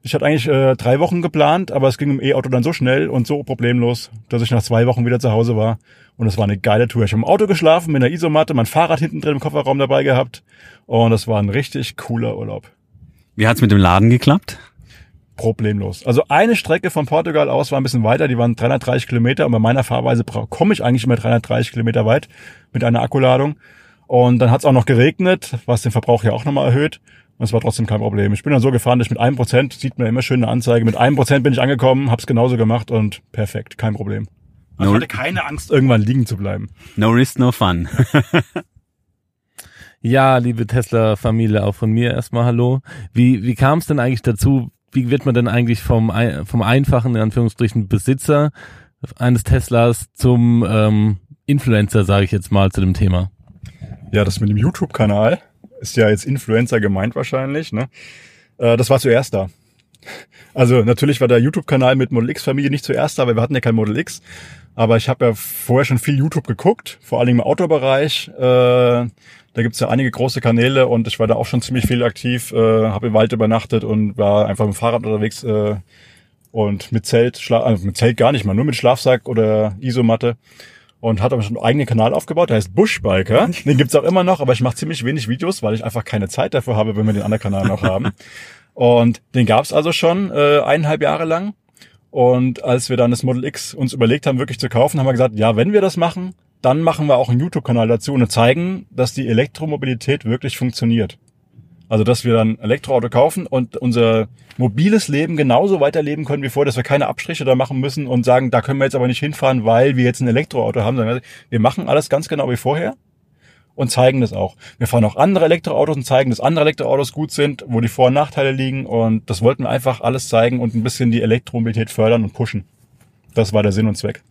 Ich 0.01 0.13
hatte 0.13 0.25
eigentlich 0.25 0.47
äh, 0.47 0.75
drei 0.75 0.99
Wochen 0.99 1.21
geplant, 1.21 1.71
aber 1.71 1.89
es 1.89 1.97
ging 1.97 2.11
im 2.11 2.21
E-Auto 2.21 2.49
dann 2.49 2.63
so 2.63 2.71
schnell 2.71 3.09
und 3.09 3.27
so 3.27 3.43
problemlos, 3.43 4.11
dass 4.29 4.41
ich 4.41 4.51
nach 4.51 4.63
zwei 4.63 4.87
Wochen 4.87 5.05
wieder 5.05 5.19
zu 5.19 5.31
Hause 5.31 5.57
war. 5.57 5.77
Und 6.15 6.27
es 6.27 6.37
war 6.37 6.45
eine 6.45 6.57
geile 6.57 6.87
Tour. 6.87 7.03
Ich 7.03 7.11
habe 7.11 7.19
im 7.19 7.25
Auto 7.25 7.47
geschlafen, 7.47 7.91
mit 7.91 8.01
einer 8.01 8.13
Isomatte, 8.13 8.53
mein 8.53 8.65
Fahrrad 8.65 8.99
hinten 8.99 9.19
drin 9.19 9.33
im 9.33 9.39
Kofferraum 9.39 9.77
dabei 9.77 10.03
gehabt. 10.03 10.43
Und 10.85 11.11
das 11.11 11.27
war 11.27 11.41
ein 11.41 11.49
richtig 11.49 11.97
cooler 11.97 12.37
Urlaub. 12.37 12.71
Wie 13.35 13.47
hat's 13.47 13.61
mit 13.61 13.71
dem 13.71 13.77
Laden 13.77 14.09
geklappt? 14.09 14.57
Problemlos. 15.35 16.05
Also 16.05 16.23
eine 16.27 16.55
Strecke 16.55 16.89
von 16.89 17.05
Portugal 17.05 17.49
aus 17.49 17.71
war 17.71 17.79
ein 17.79 17.83
bisschen 17.83 18.03
weiter, 18.03 18.27
die 18.27 18.37
waren 18.37 18.55
330 18.55 19.07
Kilometer 19.07 19.45
und 19.45 19.53
bei 19.53 19.59
meiner 19.59 19.85
Fahrweise 19.85 20.25
komme 20.25 20.73
ich 20.73 20.83
eigentlich 20.83 21.05
immer 21.05 21.15
330 21.15 21.71
Kilometer 21.71 22.05
weit 22.05 22.27
mit 22.73 22.83
einer 22.83 23.01
Akkuladung. 23.01 23.55
Und 24.07 24.39
dann 24.39 24.51
hat 24.51 24.59
es 24.59 24.65
auch 24.65 24.73
noch 24.73 24.85
geregnet, 24.85 25.57
was 25.65 25.83
den 25.83 25.91
Verbrauch 25.91 26.23
ja 26.23 26.31
auch 26.31 26.43
nochmal 26.43 26.67
erhöht. 26.67 26.99
Und 27.39 27.45
es 27.45 27.53
war 27.53 27.61
trotzdem 27.61 27.85
kein 27.85 27.99
Problem. 27.99 28.33
Ich 28.33 28.43
bin 28.43 28.51
dann 28.51 28.61
so 28.61 28.69
gefahren, 28.69 28.99
dass 28.99 29.05
ich 29.07 29.11
mit 29.11 29.19
einem 29.19 29.37
Prozent, 29.37 29.71
sieht 29.71 29.97
man 29.97 30.07
immer 30.07 30.21
schön 30.21 30.43
eine 30.43 30.51
Anzeige, 30.51 30.83
mit 30.83 30.97
einem 30.97 31.15
Prozent 31.15 31.41
bin 31.41 31.53
ich 31.53 31.61
angekommen, 31.61 32.11
hab's 32.11 32.27
genauso 32.27 32.57
gemacht 32.57 32.91
und 32.91 33.21
perfekt, 33.31 33.77
kein 33.77 33.93
Problem. 33.93 34.27
Also 34.75 34.91
ich 34.91 34.95
hatte 34.97 35.07
keine 35.07 35.45
Angst, 35.45 35.71
irgendwann 35.71 36.01
liegen 36.01 36.25
zu 36.25 36.35
bleiben. 36.35 36.69
No 36.97 37.11
risk, 37.11 37.39
no 37.39 37.53
fun. 37.53 37.87
ja, 40.01 40.37
liebe 40.37 40.67
Tesla-Familie, 40.67 41.63
auch 41.63 41.75
von 41.75 41.91
mir 41.91 42.11
erstmal 42.11 42.43
hallo. 42.43 42.81
Wie, 43.13 43.41
wie 43.43 43.55
kam 43.55 43.79
es 43.79 43.85
denn 43.85 43.99
eigentlich 43.99 44.21
dazu? 44.21 44.71
Wie 44.91 45.09
wird 45.09 45.25
man 45.25 45.33
denn 45.33 45.47
eigentlich 45.47 45.81
vom, 45.81 46.11
vom 46.43 46.61
einfachen, 46.61 47.15
in 47.15 47.21
Anführungsstrichen, 47.21 47.87
Besitzer 47.87 48.51
eines 49.15 49.43
Teslas 49.43 50.11
zum 50.13 50.65
ähm, 50.69 51.17
Influencer, 51.45 52.03
sage 52.03 52.25
ich 52.25 52.31
jetzt 52.31 52.51
mal, 52.51 52.69
zu 52.69 52.81
dem 52.81 52.93
Thema? 52.93 53.31
Ja, 54.11 54.25
das 54.25 54.41
mit 54.41 54.49
dem 54.49 54.57
YouTube-Kanal 54.57 55.39
ist 55.81 55.97
ja 55.97 56.09
jetzt 56.09 56.25
Influencer 56.25 56.79
gemeint 56.79 57.15
wahrscheinlich, 57.15 57.71
ne? 57.71 57.89
Äh, 58.57 58.77
das 58.77 58.89
war 58.89 58.99
zuerst 58.99 59.33
da. 59.33 59.49
Also 60.53 60.83
natürlich 60.83 61.21
war 61.21 61.27
der 61.27 61.39
YouTube-Kanal 61.39 61.95
mit 61.95 62.11
Model 62.11 62.29
X-Familie 62.29 62.69
nicht 62.69 62.85
zuerst 62.85 63.19
da, 63.19 63.27
weil 63.27 63.35
wir 63.35 63.41
hatten 63.41 63.55
ja 63.55 63.61
kein 63.61 63.75
Model 63.75 63.97
X. 63.97 64.21
Aber 64.75 64.97
ich 64.97 65.09
habe 65.09 65.25
ja 65.25 65.33
vorher 65.33 65.85
schon 65.85 65.97
viel 65.97 66.17
YouTube 66.17 66.47
geguckt, 66.47 66.97
vor 67.01 67.19
allem 67.19 67.29
im 67.29 67.41
Autobereich. 67.41 68.29
Äh, 68.37 69.07
da 69.53 69.63
gibt's 69.63 69.79
ja 69.79 69.89
einige 69.89 70.11
große 70.11 70.41
Kanäle 70.41 70.87
und 70.87 71.07
ich 71.07 71.19
war 71.19 71.27
da 71.27 71.35
auch 71.35 71.45
schon 71.45 71.61
ziemlich 71.61 71.85
viel 71.85 72.03
aktiv, 72.03 72.51
äh, 72.53 72.87
habe 72.87 73.07
im 73.07 73.13
Wald 73.13 73.33
übernachtet 73.33 73.83
und 73.83 74.17
war 74.17 74.47
einfach 74.47 74.65
mit 74.65 74.75
dem 74.75 74.77
Fahrrad 74.77 75.05
unterwegs 75.05 75.43
äh, 75.43 75.75
und 76.51 76.91
mit 76.91 77.05
Zelt, 77.05 77.37
Schla 77.37 77.61
also 77.61 77.85
mit 77.85 77.97
Zelt 77.97 78.17
gar 78.17 78.31
nicht 78.31 78.45
mal, 78.45 78.53
nur 78.53 78.65
mit 78.65 78.75
Schlafsack 78.75 79.27
oder 79.27 79.75
Isomatte 79.81 80.37
und 81.01 81.21
hat 81.21 81.33
aber 81.33 81.41
schon 81.41 81.57
einen 81.57 81.65
eigenen 81.65 81.87
Kanal 81.87 82.13
aufgebaut, 82.13 82.49
der 82.49 82.57
heißt 82.57 82.75
Bushbiker. 82.75 83.49
Den 83.65 83.77
gibt's 83.77 83.95
auch 83.95 84.03
immer 84.03 84.23
noch, 84.23 84.41
aber 84.41 84.53
ich 84.53 84.61
mache 84.61 84.75
ziemlich 84.75 85.05
wenig 85.05 85.27
Videos, 85.27 85.63
weil 85.63 85.73
ich 85.73 85.83
einfach 85.83 86.03
keine 86.03 86.27
Zeit 86.27 86.53
dafür 86.53 86.75
habe, 86.75 86.95
wenn 86.95 87.05
wir 87.05 87.13
den 87.13 87.23
anderen 87.23 87.41
Kanal 87.41 87.67
noch 87.67 87.83
haben. 87.83 88.11
Und 88.73 89.21
den 89.35 89.45
gab's 89.45 89.73
also 89.73 89.91
schon 89.91 90.31
äh, 90.31 90.59
eineinhalb 90.59 91.01
Jahre 91.01 91.25
lang. 91.25 91.53
Und 92.11 92.63
als 92.63 92.89
wir 92.89 92.97
dann 92.97 93.11
das 93.11 93.23
Model 93.23 93.43
X 93.43 93.73
uns 93.73 93.93
überlegt 93.93 94.25
haben, 94.25 94.39
wirklich 94.39 94.59
zu 94.59 94.69
kaufen, 94.69 94.99
haben 94.99 95.05
wir 95.05 95.11
gesagt, 95.11 95.37
ja, 95.37 95.55
wenn 95.55 95.73
wir 95.73 95.81
das 95.81 95.97
machen, 95.97 96.33
dann 96.61 96.81
machen 96.81 97.07
wir 97.07 97.17
auch 97.17 97.29
einen 97.29 97.39
YouTube-Kanal 97.39 97.87
dazu 97.87 98.13
und 98.13 98.31
zeigen, 98.31 98.85
dass 98.89 99.13
die 99.13 99.27
Elektromobilität 99.27 100.25
wirklich 100.25 100.57
funktioniert. 100.57 101.17
Also, 101.89 102.03
dass 102.03 102.23
wir 102.23 102.35
dann 102.35 102.59
Elektroauto 102.59 103.09
kaufen 103.09 103.47
und 103.47 103.75
unser 103.75 104.27
mobiles 104.57 105.07
Leben 105.07 105.35
genauso 105.35 105.79
weiterleben 105.79 106.23
können 106.23 106.43
wie 106.43 106.49
vorher, 106.49 106.67
dass 106.67 106.75
wir 106.75 106.83
keine 106.83 107.07
Abstriche 107.07 107.45
da 107.45 107.55
machen 107.55 107.79
müssen 107.79 108.05
und 108.05 108.23
sagen, 108.23 108.51
da 108.51 108.61
können 108.61 108.79
wir 108.79 108.85
jetzt 108.85 108.95
aber 108.95 109.07
nicht 109.07 109.19
hinfahren, 109.19 109.65
weil 109.65 109.97
wir 109.97 110.03
jetzt 110.03 110.21
ein 110.21 110.27
Elektroauto 110.27 110.81
haben. 110.81 111.21
Wir 111.49 111.59
machen 111.59 111.89
alles 111.89 112.09
ganz 112.09 112.29
genau 112.29 112.49
wie 112.49 112.57
vorher 112.57 112.93
und 113.73 113.89
zeigen 113.89 114.21
das 114.21 114.33
auch. 114.33 114.55
Wir 114.77 114.87
fahren 114.87 115.05
auch 115.05 115.15
andere 115.15 115.45
Elektroautos 115.45 115.95
und 115.95 116.03
zeigen, 116.03 116.29
dass 116.29 116.39
andere 116.39 116.65
Elektroautos 116.65 117.11
gut 117.11 117.31
sind, 117.31 117.65
wo 117.67 117.81
die 117.81 117.87
Vor- 117.87 118.07
und 118.07 118.13
Nachteile 118.13 118.51
liegen 118.51 118.85
und 118.85 119.27
das 119.29 119.41
wollten 119.41 119.63
wir 119.63 119.69
einfach 119.69 120.01
alles 120.01 120.29
zeigen 120.29 120.59
und 120.59 120.75
ein 120.75 120.83
bisschen 120.83 121.11
die 121.11 121.21
Elektromobilität 121.21 121.89
fördern 121.89 122.23
und 122.23 122.33
pushen. 122.33 122.65
Das 123.33 123.51
war 123.51 123.63
der 123.63 123.71
Sinn 123.71 123.87
und 123.87 123.95
Zweck. 123.95 124.21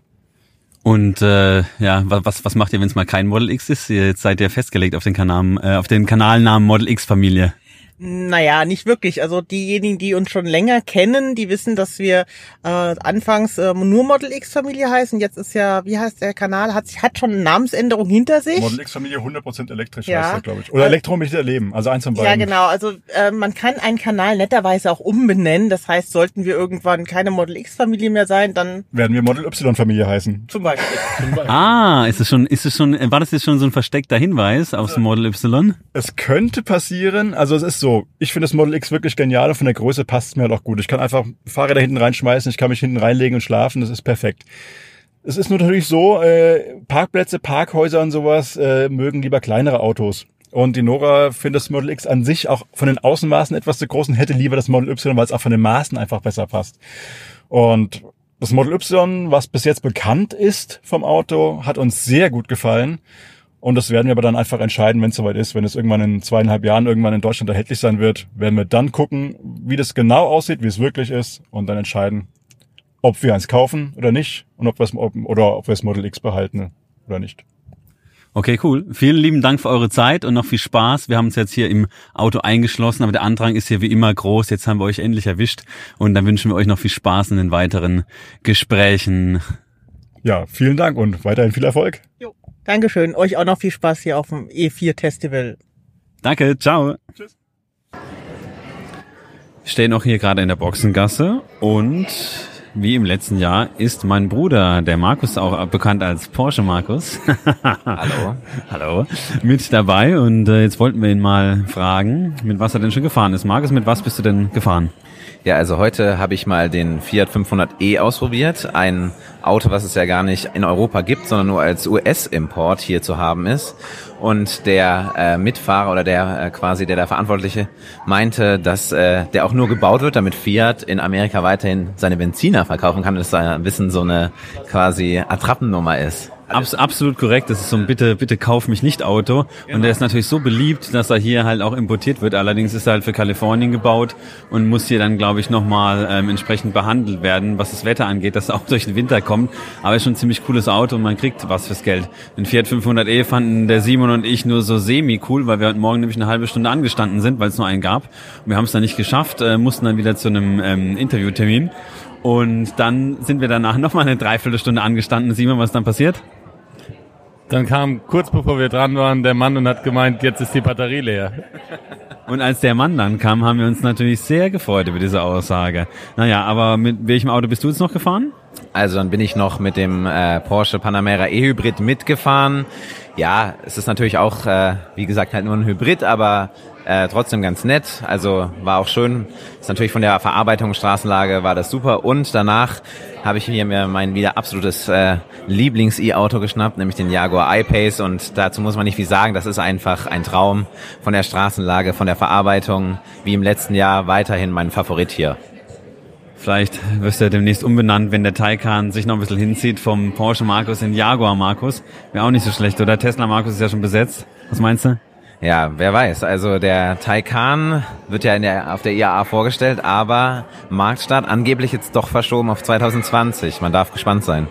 Und 0.83 1.21
äh, 1.23 1.59
ja, 1.79 2.03
was, 2.05 2.45
was 2.45 2.55
macht 2.55 2.73
ihr, 2.73 2.81
wenn 2.81 2.87
es 2.89 2.95
mal 2.95 3.05
kein 3.05 3.27
Model 3.27 3.51
X 3.51 3.69
ist? 3.69 3.91
Ihr 3.91 4.15
seid 4.17 4.41
ja 4.41 4.49
festgelegt 4.49 4.95
auf 4.95 5.05
den, 5.05 5.13
Kanal, 5.13 5.59
äh, 5.63 5.77
auf 5.77 5.89
den 5.89 6.07
Kanalnamen 6.07 6.67
Model 6.67 6.89
X 6.89 7.05
Familie. 7.05 7.53
Naja, 8.01 8.65
nicht 8.65 8.87
wirklich. 8.87 9.23
Also 9.23 9.41
diejenigen, 9.41 9.99
die 9.99 10.15
uns 10.15 10.31
schon 10.31 10.47
länger 10.47 10.81
kennen, 10.81 11.35
die 11.35 11.49
wissen, 11.49 11.75
dass 11.75 11.99
wir 11.99 12.27
äh, 12.63 12.69
anfangs 12.69 13.59
äh, 13.59 13.75
nur 13.75 14.05
Model 14.05 14.31
X 14.31 14.53
Familie 14.53 14.89
heißen. 14.89 15.19
Jetzt 15.19 15.37
ist 15.37 15.55
ja, 15.55 15.85
wie 15.85 15.99
heißt 15.99 16.23
der 16.23 16.33
Kanal? 16.33 16.75
Hat, 16.75 16.85
hat 17.03 17.19
schon 17.19 17.33
eine 17.33 17.43
Namensänderung 17.43 18.09
hinter 18.09 18.41
sich. 18.41 18.61
Model 18.61 18.81
X 18.81 18.93
Familie 18.93 19.19
100% 19.19 19.73
elektrisch 19.73 20.07
ja. 20.07 20.23
heißt 20.23 20.35
der, 20.35 20.41
glaube 20.43 20.61
ich. 20.61 20.73
Oder 20.73 20.85
also, 20.85 20.93
Elektromobilität 20.93 21.39
erleben, 21.39 21.75
also 21.75 21.91
eins 21.91 22.05
von 22.05 22.15
beiden. 22.15 22.29
Ja, 22.29 22.37
genau. 22.37 22.67
Also 22.67 22.93
äh, 23.15 23.33
man 23.33 23.55
kann 23.55 23.75
einen 23.75 23.99
Kanal 23.99 24.37
netterweise 24.37 24.93
auch 24.93 25.01
umbenennen. 25.01 25.69
Das 25.69 25.89
heißt, 25.89 26.13
sollten 26.13 26.45
wir 26.45 26.55
irgendwann 26.55 27.05
keine 27.05 27.33
Model 27.33 27.57
X 27.57 27.75
Familie 27.75 28.11
mehr 28.11 28.27
sein, 28.27 28.55
dann 28.55 28.85
werden 28.93 29.13
wir 29.15 29.23
Model 29.23 29.45
Y 29.45 29.75
Familie 29.75 30.07
heißen. 30.07 30.47
Zum 30.47 30.63
Beispiel. 30.63 30.99
Zum 31.19 31.31
Beispiel. 31.33 31.51
Ah, 31.51 32.07
ist 32.07 32.21
es 32.21 32.29
schon, 32.29 32.47
ist 32.47 32.65
es 32.65 32.77
schon, 32.77 32.97
war 33.11 33.19
das 33.19 33.33
jetzt 33.33 33.45
schon 33.45 33.59
so 33.59 33.67
ein 33.67 33.73
versteckter 33.73 34.17
Hinweis 34.19 34.73
aufs 34.73 34.97
Model 34.97 35.27
Y? 35.27 35.75
Es 35.93 36.15
könnte 36.15 36.63
passieren. 36.63 37.35
Also 37.35 37.57
es 37.57 37.65
ist 37.65 37.81
so 37.81 37.88
so, 37.89 38.07
ich 38.19 38.35
finde 38.35 38.45
das 38.45 38.53
Model 38.53 38.75
X 38.75 38.91
wirklich 38.91 39.17
genial 39.17 39.49
und 39.49 39.55
von 39.55 39.65
der 39.65 39.73
Größe 39.73 40.05
passt 40.05 40.29
es 40.29 40.37
mir 40.37 40.43
halt 40.43 40.53
auch 40.53 40.63
gut. 40.63 40.79
Ich 40.79 40.89
kann 40.89 41.01
einfach 41.01 41.25
Fahrräder 41.47 41.81
hinten 41.81 41.97
reinschmeißen, 41.97 42.51
ich 42.51 42.59
kann 42.59 42.69
mich 42.69 42.81
hinten 42.81 42.99
reinlegen 42.99 43.37
und 43.37 43.41
schlafen, 43.41 43.81
das 43.81 43.89
ist 43.89 44.03
perfekt. 44.03 44.45
Es 45.23 45.39
ist 45.39 45.49
nur 45.49 45.59
natürlich 45.59 45.87
so, 45.87 46.21
äh, 46.21 46.83
Parkplätze, 46.87 47.39
Parkhäuser 47.39 48.03
und 48.03 48.11
sowas 48.11 48.57
äh, 48.57 48.91
mögen 48.91 49.23
lieber 49.23 49.41
kleinere 49.41 49.81
Autos. 49.81 50.27
Und 50.51 50.77
die 50.77 50.83
Nora 50.83 51.31
findet 51.31 51.63
das 51.63 51.71
Model 51.71 51.89
X 51.89 52.07
an 52.07 52.25
sich 52.25 52.49
auch 52.51 52.67
von 52.75 52.89
den 52.89 52.99
Außenmaßen 52.99 53.57
etwas 53.57 53.79
zu 53.79 53.87
groß 53.87 54.11
und 54.11 54.17
hätte 54.17 54.35
lieber 54.35 54.57
das 54.57 54.69
Model 54.69 54.91
Y, 54.91 55.17
weil 55.17 55.25
es 55.25 55.33
auch 55.33 55.41
von 55.41 55.53
den 55.53 55.63
Maßen 55.63 55.97
einfach 55.97 56.21
besser 56.21 56.47
passt. 56.47 56.79
Und 57.49 58.03
das 58.39 58.53
Model 58.53 58.75
Y, 58.75 59.31
was 59.31 59.47
bis 59.47 59.65
jetzt 59.65 59.81
bekannt 59.81 60.35
ist 60.35 60.81
vom 60.83 61.05
Auto, 61.05 61.65
hat 61.65 61.79
uns 61.79 62.05
sehr 62.05 62.29
gut 62.29 62.49
gefallen. 62.49 63.01
Und 63.61 63.75
das 63.75 63.91
werden 63.91 64.07
wir 64.07 64.13
aber 64.13 64.23
dann 64.23 64.37
einfach 64.37 64.61
entscheiden, 64.61 65.03
wenn 65.03 65.11
es 65.11 65.17
soweit 65.17 65.37
ist. 65.37 65.55
Wenn 65.55 65.65
es 65.65 65.75
irgendwann 65.75 66.01
in 66.01 66.23
zweieinhalb 66.23 66.65
Jahren 66.65 66.87
irgendwann 66.87 67.15
in 67.15 67.21
Deutschland 67.21 67.51
erhältlich 67.51 67.81
sein 67.81 67.99
wird, 67.99 68.29
werden 68.35 68.55
wir 68.55 68.65
dann 68.65 68.93
gucken, 68.93 69.37
wie 69.43 69.77
das 69.77 69.95
genau 69.95 70.27
aussieht, 70.27 70.63
wie 70.63 70.69
es 70.69 70.79
wirklich 70.79 71.11
ist 71.11 71.43
und 71.51 71.67
dann 71.67 71.77
entscheiden, 71.77 72.29
ob 73.03 73.21
wir 73.23 73.35
eins 73.35 73.49
kaufen 73.49 73.93
oder 73.97 74.13
nicht 74.13 74.47
und 74.57 74.69
ob 74.69 74.79
wir 74.79 74.85
es, 74.85 74.95
oder 74.95 75.57
ob 75.57 75.67
wir 75.67 75.73
das 75.73 75.83
Model 75.83 76.05
X 76.05 76.21
behalten 76.21 76.71
oder 77.07 77.19
nicht. 77.19 77.45
Okay, 78.35 78.61
cool. 78.63 78.87
Vielen 78.93 79.17
lieben 79.17 79.41
Dank 79.41 79.61
für 79.61 79.69
eure 79.69 79.89
Zeit 79.89 80.25
und 80.25 80.35
noch 80.35 80.45
viel 80.45 80.59
Spaß. 80.59 81.09
Wir 81.09 81.17
haben 81.17 81.27
uns 81.27 81.35
jetzt 81.35 81.53
hier 81.53 81.69
im 81.69 81.89
Auto 82.15 82.39
eingeschlossen, 82.41 83.03
aber 83.03 83.11
der 83.11 83.23
Andrang 83.23 83.57
ist 83.57 83.67
hier 83.67 83.81
wie 83.81 83.91
immer 83.91 84.15
groß. 84.15 84.51
Jetzt 84.51 84.69
haben 84.69 84.79
wir 84.79 84.85
euch 84.85 85.01
endlich 85.01 85.27
erwischt 85.27 85.63
und 85.97 86.15
dann 86.15 86.27
wünschen 86.27 86.51
wir 86.51 86.55
euch 86.55 86.67
noch 86.67 86.79
viel 86.79 86.91
Spaß 86.91 87.33
in 87.33 87.39
den 87.39 87.51
weiteren 87.51 88.05
Gesprächen. 88.45 89.41
Ja, 90.23 90.47
vielen 90.47 90.77
Dank 90.77 90.97
und 90.99 91.25
weiterhin 91.25 91.53
viel 91.53 91.65
Erfolg. 91.65 92.03
Jo. 92.21 92.35
Dankeschön. 92.69 93.15
Euch 93.15 93.39
auch 93.39 93.47
noch 93.47 93.57
viel 93.57 93.71
Spaß 93.71 94.01
hier 94.01 94.19
auf 94.19 94.29
dem 94.29 94.47
E4 94.49 95.01
Festival. 95.01 95.57
Danke, 96.21 96.59
ciao. 96.59 96.97
Tschüss. 97.15 97.35
Ich 99.65 99.73
stehe 99.73 99.89
noch 99.89 100.05
hier 100.05 100.19
gerade 100.19 100.43
in 100.43 100.49
der 100.49 100.57
Boxengasse 100.57 101.41
und 101.61 102.09
wie 102.75 102.95
im 102.95 103.07
letzten 103.07 103.39
Jahr 103.39 103.71
ist 103.79 104.05
mein 104.05 104.29
Bruder, 104.29 104.83
der 104.83 104.99
Markus, 104.99 105.39
auch 105.39 105.67
bekannt 105.69 106.03
als 106.03 106.29
Porsche 106.29 106.61
Markus. 106.61 107.19
Hallo. 107.65 108.37
Hallo. 108.71 109.07
Mit 109.43 109.73
dabei 109.73 110.19
und 110.19 110.47
äh, 110.51 110.61
jetzt 110.61 110.79
wollten 110.79 111.01
wir 111.01 111.09
ihn 111.09 111.21
mal 111.21 111.65
fragen, 111.69 112.37
mit 112.45 112.59
was 112.59 112.75
er 112.75 112.81
denn 112.81 112.93
schon 112.93 113.03
gefahren 113.03 113.33
ist. 113.33 113.47
Markus, 113.47 113.71
mit 113.71 113.87
was 113.87 114.03
bist 114.03 114.19
du 114.19 114.23
denn 114.23 114.53
gefahren? 114.53 114.91
Ja, 115.45 115.57
also 115.57 115.79
heute 115.79 116.19
habe 116.19 116.35
ich 116.35 116.47
mal 116.47 116.69
den 116.69 117.01
Fiat 117.01 117.31
500e 117.31 117.99
ausprobiert. 118.01 118.75
Ein 118.75 119.13
Auto, 119.49 119.71
was 119.71 119.85
es 119.85 119.95
ja 119.95 120.05
gar 120.05 120.23
nicht 120.23 120.51
in 120.55 120.65
Europa 120.65 121.01
gibt, 121.01 121.27
sondern 121.27 121.49
nur 121.49 121.61
als 121.61 121.87
US-Import 121.87 122.81
hier 122.81 123.03
zu 123.03 123.17
haben 123.17 123.47
ist. 123.47 123.75
Und 124.21 124.67
der 124.67 125.13
äh, 125.17 125.39
Mitfahrer 125.39 125.93
oder 125.93 126.05
der 126.05 126.43
äh, 126.43 126.51
quasi, 126.51 126.87
der 126.87 126.97
da 126.97 127.07
Verantwortliche 127.07 127.69
meinte, 128.07 128.59
dass 128.59 128.93
äh, 128.93 129.25
der 129.33 129.45
auch 129.47 129.53
nur 129.53 129.69
gebaut 129.69 130.01
wird, 130.01 130.17
damit 130.17 130.35
Fiat 130.35 130.83
in 130.83 131.01
Amerika 131.01 131.43
weiterhin 131.43 131.91
seine 131.97 132.17
Benziner 132.17 132.65
verkaufen 132.65 133.03
kann. 133.03 133.15
Das 133.15 133.29
ist 133.29 133.35
ein 133.35 133.63
bisschen 133.63 133.91
so 133.91 134.01
eine 134.01 134.33
quasi 134.69 135.23
Attrappennummer 135.27 135.99
ist. 135.99 136.33
Abs 136.49 136.75
absolut 136.75 137.19
korrekt. 137.19 137.51
Das 137.51 137.61
ist 137.61 137.71
so 137.71 137.77
ein 137.77 137.87
bitte, 137.87 138.17
bitte 138.17 138.37
kauf 138.37 138.69
mich 138.69 138.83
nicht 138.83 139.03
Auto. 139.03 139.45
Genau. 139.67 139.77
Und 139.77 139.83
der 139.83 139.91
ist 139.91 140.01
natürlich 140.01 140.27
so 140.27 140.41
beliebt, 140.41 140.95
dass 140.95 141.11
er 141.11 141.19
hier 141.19 141.45
halt 141.45 141.61
auch 141.61 141.75
importiert 141.75 142.23
wird. 142.23 142.35
Allerdings 142.35 142.75
ist 142.75 142.87
er 142.87 142.95
halt 142.95 143.05
für 143.05 143.13
Kalifornien 143.13 143.71
gebaut 143.71 144.17
und 144.51 144.69
muss 144.69 144.89
hier 144.89 144.99
dann, 144.99 145.19
glaube 145.19 145.41
ich, 145.41 145.51
nochmal 145.51 146.09
ähm, 146.11 146.31
entsprechend 146.31 146.73
behandelt 146.73 147.23
werden, 147.23 147.59
was 147.59 147.71
das 147.71 147.85
Wetter 147.85 148.07
angeht, 148.07 148.35
dass 148.35 148.49
er 148.49 148.55
auch 148.55 148.65
durch 148.69 148.87
den 148.87 148.95
Winter 148.95 149.21
kommt. 149.21 149.51
Aber 149.83 149.95
ist 149.95 150.05
schon 150.05 150.15
ein 150.15 150.17
ziemlich 150.17 150.45
cooles 150.45 150.69
Auto 150.69 150.97
und 150.97 151.03
man 151.03 151.17
kriegt 151.17 151.49
was 151.49 151.67
fürs 151.67 151.83
Geld. 151.83 152.09
Den 152.37 152.47
Fiat 152.47 152.67
500e 152.67 153.25
fanden 153.25 153.69
der 153.69 153.81
Simon 153.81 154.11
und 154.11 154.25
ich 154.25 154.45
nur 154.45 154.63
so 154.63 154.79
semi 154.79 155.21
cool, 155.29 155.47
weil 155.47 155.61
wir 155.61 155.69
heute 155.69 155.79
Morgen 155.79 156.01
nämlich 156.01 156.17
eine 156.17 156.27
halbe 156.27 156.47
Stunde 156.47 156.71
angestanden 156.71 157.21
sind, 157.21 157.39
weil 157.39 157.49
es 157.49 157.59
nur 157.59 157.67
einen 157.67 157.81
gab. 157.83 158.05
Und 158.05 158.51
wir 158.51 158.57
haben 158.57 158.65
es 158.65 158.73
dann 158.73 158.83
nicht 158.83 158.97
geschafft, 158.97 159.41
äh, 159.41 159.59
mussten 159.59 159.85
dann 159.85 159.97
wieder 159.97 160.17
zu 160.17 160.29
einem 160.29 160.61
ähm, 160.63 160.97
Interviewtermin. 160.97 161.71
Und 162.23 162.73
dann 162.79 163.23
sind 163.23 163.41
wir 163.41 163.49
danach 163.49 163.77
nochmal 163.79 164.07
eine 164.07 164.17
Dreiviertelstunde 164.17 164.83
angestanden. 164.83 165.35
Simon, 165.35 165.59
was 165.59 165.73
dann 165.73 165.85
passiert? 165.85 166.23
Dann 167.49 167.67
kam 167.67 168.07
kurz 168.07 168.31
bevor 168.31 168.59
wir 168.59 168.69
dran 168.69 168.95
waren 168.97 169.23
der 169.23 169.35
Mann 169.35 169.57
und 169.57 169.67
hat 169.67 169.83
gemeint, 169.83 170.23
jetzt 170.23 170.41
ist 170.41 170.55
die 170.55 170.61
Batterie 170.61 171.01
leer. 171.01 171.33
Und 172.27 172.43
als 172.43 172.61
der 172.61 172.75
Mann 172.75 172.99
dann 172.99 173.19
kam, 173.19 173.43
haben 173.43 173.59
wir 173.59 173.67
uns 173.67 173.81
natürlich 173.81 174.21
sehr 174.21 174.51
gefreut 174.51 174.87
über 174.87 174.99
diese 174.99 175.23
Aussage. 175.23 175.87
Naja, 176.17 176.45
aber 176.45 176.77
mit 176.77 176.99
welchem 177.01 177.31
Auto 177.31 177.49
bist 177.49 177.65
du 177.65 177.69
jetzt 177.69 177.81
noch 177.81 177.93
gefahren? 177.93 178.33
Also 178.75 178.97
dann 178.97 179.09
bin 179.09 179.21
ich 179.21 179.35
noch 179.35 179.61
mit 179.61 179.79
dem 179.79 180.05
äh, 180.05 180.41
Porsche 180.41 180.79
Panamera 180.79 181.29
E-Hybrid 181.29 181.81
mitgefahren. 181.81 182.67
Ja, 183.17 183.55
es 183.65 183.79
ist 183.79 183.87
natürlich 183.87 184.19
auch, 184.19 184.45
äh, 184.45 184.75
wie 184.95 185.07
gesagt, 185.07 185.33
halt 185.33 185.47
nur 185.47 185.55
ein 185.55 185.65
Hybrid, 185.65 186.05
aber 186.05 186.51
äh, 186.89 187.07
trotzdem 187.09 187.43
ganz 187.43 187.65
nett. 187.65 188.03
Also 188.07 188.51
war 188.63 188.79
auch 188.79 188.89
schön. 188.89 189.27
Ist 189.61 189.69
natürlich 189.69 189.93
von 189.93 190.01
der 190.01 190.19
Verarbeitung 190.21 190.73
Straßenlage 190.73 191.43
war 191.43 191.55
das 191.55 191.71
super. 191.71 192.03
Und 192.05 192.35
danach 192.35 192.81
habe 193.23 193.37
ich 193.37 193.47
mir 193.47 193.87
mein 193.87 194.15
wieder 194.15 194.39
absolutes 194.39 194.89
äh, 194.89 195.19
Lieblings-E-Auto 195.49 196.41
geschnappt, 196.41 196.79
nämlich 196.79 196.97
den 196.97 197.11
Jaguar 197.11 197.55
I-Pace. 197.59 198.01
Und 198.01 198.39
dazu 198.39 198.63
muss 198.63 198.75
man 198.75 198.85
nicht 198.85 198.97
viel 198.97 199.07
sagen. 199.07 199.35
Das 199.35 199.45
ist 199.45 199.59
einfach 199.59 200.07
ein 200.07 200.23
Traum 200.23 200.67
von 201.03 201.13
der 201.13 201.23
Straßenlage, 201.23 201.93
von 201.93 202.07
der 202.07 202.17
Verarbeitung, 202.17 202.99
wie 203.23 203.35
im 203.35 203.43
letzten 203.43 203.75
Jahr 203.75 204.07
weiterhin 204.07 204.51
mein 204.51 204.71
Favorit 204.71 205.11
hier. 205.11 205.37
Vielleicht 206.37 206.81
wirst 207.03 207.21
du 207.21 207.25
ja 207.25 207.31
demnächst 207.31 207.65
umbenannt, 207.65 208.13
wenn 208.13 208.23
der 208.23 208.33
Taycan 208.33 208.93
sich 208.93 209.05
noch 209.05 209.17
ein 209.17 209.21
bisschen 209.21 209.39
hinzieht 209.39 209.79
vom 209.79 210.13
Porsche 210.13 210.45
Markus 210.45 210.81
in 210.81 210.95
Jaguar 210.95 211.35
Markus. 211.35 211.83
Wäre 212.15 212.25
auch 212.25 212.31
nicht 212.31 212.45
so 212.45 212.51
schlecht, 212.51 212.81
oder? 212.81 212.99
Tesla 212.99 213.27
Markus 213.27 213.55
ist 213.55 213.61
ja 213.61 213.69
schon 213.69 213.83
besetzt. 213.83 214.27
Was 214.49 214.61
meinst 214.61 214.87
du? 214.87 214.99
Ja, 215.41 215.71
wer 215.77 215.93
weiß. 215.93 216.25
Also 216.25 216.59
der 216.59 216.99
Taycan 216.99 217.85
wird 218.09 218.25
ja 218.25 218.37
der, 218.39 218.75
auf 218.75 218.83
der 218.83 218.93
IAA 218.93 219.23
vorgestellt, 219.25 219.85
aber 219.85 220.47
Marktstart 220.69 221.29
angeblich 221.29 221.71
jetzt 221.71 221.95
doch 221.95 222.09
verschoben 222.09 222.51
auf 222.51 222.63
2020. 222.63 223.61
Man 223.61 223.73
darf 223.73 223.93
gespannt 223.93 224.25
sein. 224.25 224.49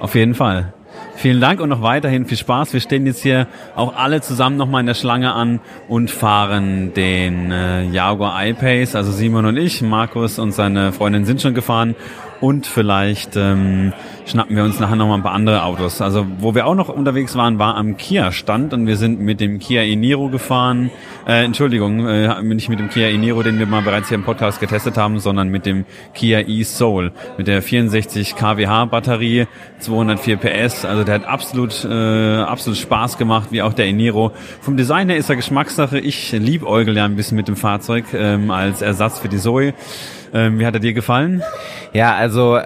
Auf 0.00 0.14
jeden 0.14 0.34
Fall. 0.34 0.72
Vielen 1.16 1.40
Dank 1.40 1.60
und 1.60 1.68
noch 1.68 1.82
weiterhin 1.82 2.24
viel 2.24 2.36
Spaß. 2.38 2.72
Wir 2.72 2.80
stehen 2.80 3.06
jetzt 3.06 3.22
hier 3.22 3.46
auch 3.74 3.94
alle 3.96 4.22
zusammen 4.22 4.56
nochmal 4.56 4.80
in 4.80 4.86
der 4.86 4.94
Schlange 4.94 5.32
an 5.34 5.60
und 5.88 6.10
fahren 6.10 6.94
den 6.94 7.50
äh, 7.50 7.84
Jaguar 7.84 8.42
I-Pace. 8.46 8.94
Also 8.94 9.12
Simon 9.12 9.44
und 9.44 9.56
ich, 9.56 9.82
Markus 9.82 10.38
und 10.38 10.52
seine 10.52 10.92
Freundin 10.92 11.26
sind 11.26 11.42
schon 11.42 11.54
gefahren 11.54 11.94
und 12.40 12.66
vielleicht 12.66 13.36
ähm, 13.36 13.92
schnappen 14.26 14.56
wir 14.56 14.64
uns 14.64 14.80
nachher 14.80 14.96
noch 14.96 15.08
mal 15.08 15.14
ein 15.14 15.22
paar 15.22 15.32
andere 15.32 15.62
Autos. 15.62 16.00
Also 16.00 16.26
wo 16.38 16.54
wir 16.54 16.66
auch 16.66 16.74
noch 16.74 16.88
unterwegs 16.88 17.36
waren, 17.36 17.58
war 17.58 17.76
am 17.76 17.96
Kia-Stand 17.96 18.74
und 18.74 18.86
wir 18.86 18.96
sind 18.96 19.20
mit 19.20 19.40
dem 19.40 19.58
Kia 19.58 19.82
e-Niro 19.82 20.28
gefahren. 20.28 20.90
Äh, 21.26 21.44
Entschuldigung, 21.44 22.06
äh, 22.06 22.42
nicht 22.42 22.68
mit 22.68 22.78
dem 22.78 22.90
Kia 22.90 23.08
e-Niro, 23.08 23.42
den 23.42 23.58
wir 23.58 23.66
mal 23.66 23.82
bereits 23.82 24.08
hier 24.08 24.16
im 24.16 24.24
Podcast 24.24 24.60
getestet 24.60 24.96
haben, 24.96 25.18
sondern 25.18 25.48
mit 25.48 25.64
dem 25.64 25.86
Kia 26.14 26.40
e-Soul 26.40 27.12
mit 27.38 27.46
der 27.46 27.62
64 27.62 28.36
kWh 28.36 28.86
Batterie, 28.86 29.46
204 29.78 30.36
PS. 30.36 30.84
Also 30.84 31.04
der 31.04 31.16
hat 31.16 31.24
absolut 31.24 31.84
äh, 31.84 32.36
absolut 32.36 32.78
Spaß 32.78 33.18
gemacht, 33.18 33.48
wie 33.50 33.62
auch 33.62 33.72
der 33.72 33.86
e-Niro. 33.86 34.32
Vom 34.60 34.76
Design 34.76 35.08
her 35.08 35.16
ist 35.16 35.30
er 35.30 35.36
Geschmackssache. 35.36 35.98
Ich 35.98 36.32
liebäugel 36.32 36.96
ja 36.96 37.04
ein 37.04 37.16
bisschen 37.16 37.36
mit 37.36 37.48
dem 37.48 37.56
Fahrzeug 37.56 38.04
ähm, 38.14 38.50
als 38.50 38.82
Ersatz 38.82 39.18
für 39.18 39.28
die 39.28 39.38
Zoe. 39.38 39.74
Ähm, 40.32 40.58
wie 40.58 40.66
hat 40.66 40.74
er 40.74 40.80
dir 40.80 40.92
gefallen? 40.92 41.42
Ja, 41.92 42.14
also 42.14 42.56
äh, 42.56 42.64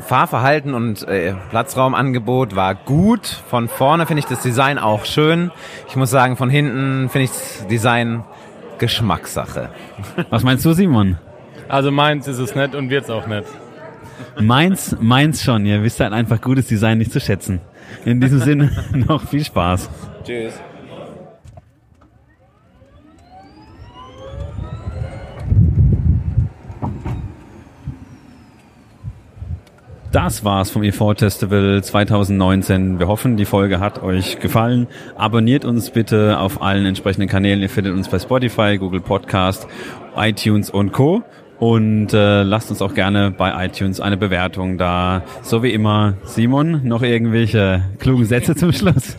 Fahrverhalten 0.00 0.74
und 0.74 1.06
äh, 1.06 1.34
Platzraumangebot 1.50 2.56
war 2.56 2.74
gut. 2.74 3.26
Von 3.26 3.68
vorne 3.68 4.06
finde 4.06 4.20
ich 4.20 4.26
das 4.26 4.40
Design 4.42 4.78
auch 4.78 5.04
schön. 5.04 5.50
Ich 5.88 5.96
muss 5.96 6.10
sagen, 6.10 6.36
von 6.36 6.50
hinten 6.50 7.08
finde 7.08 7.24
ich 7.24 7.30
das 7.30 7.66
Design 7.68 8.24
Geschmackssache. 8.78 9.70
Was 10.30 10.42
meinst 10.42 10.64
du, 10.64 10.72
Simon? 10.72 11.18
Also 11.68 11.90
meins 11.90 12.26
ist 12.26 12.38
es 12.38 12.54
nett 12.54 12.74
und 12.74 12.90
wird's 12.90 13.10
auch 13.10 13.26
nett. 13.26 13.46
Meins, 14.40 14.96
meins 15.00 15.42
schon. 15.42 15.66
Ihr 15.66 15.82
wisst 15.82 16.00
halt 16.00 16.12
einfach 16.12 16.40
gutes 16.40 16.66
Design 16.66 16.98
nicht 16.98 17.12
zu 17.12 17.20
schätzen. 17.20 17.60
In 18.04 18.20
diesem 18.20 18.40
Sinne 18.40 18.70
noch 18.92 19.26
viel 19.28 19.44
Spaß. 19.44 19.88
Tschüss. 20.24 20.54
Das 30.12 30.44
war's 30.44 30.70
vom 30.70 30.82
EV 30.82 31.14
Festival 31.16 31.82
2019. 31.82 32.98
Wir 32.98 33.08
hoffen, 33.08 33.38
die 33.38 33.46
Folge 33.46 33.80
hat 33.80 34.02
euch 34.02 34.40
gefallen. 34.40 34.86
Abonniert 35.16 35.64
uns 35.64 35.88
bitte 35.88 36.38
auf 36.38 36.60
allen 36.60 36.84
entsprechenden 36.84 37.30
Kanälen. 37.30 37.62
Ihr 37.62 37.70
findet 37.70 37.94
uns 37.94 38.10
bei 38.10 38.18
Spotify, 38.18 38.76
Google 38.76 39.00
Podcast, 39.00 39.66
iTunes 40.14 40.68
und 40.68 40.92
Co. 40.92 41.22
Und 41.58 42.12
äh, 42.12 42.42
lasst 42.42 42.68
uns 42.68 42.82
auch 42.82 42.92
gerne 42.92 43.30
bei 43.30 43.64
iTunes 43.64 44.02
eine 44.02 44.18
Bewertung 44.18 44.76
da. 44.76 45.22
So 45.40 45.62
wie 45.62 45.72
immer, 45.72 46.12
Simon, 46.24 46.86
noch 46.86 47.00
irgendwelche 47.00 47.82
klugen 47.98 48.26
Sätze 48.26 48.54
zum 48.54 48.70
Schluss? 48.74 49.16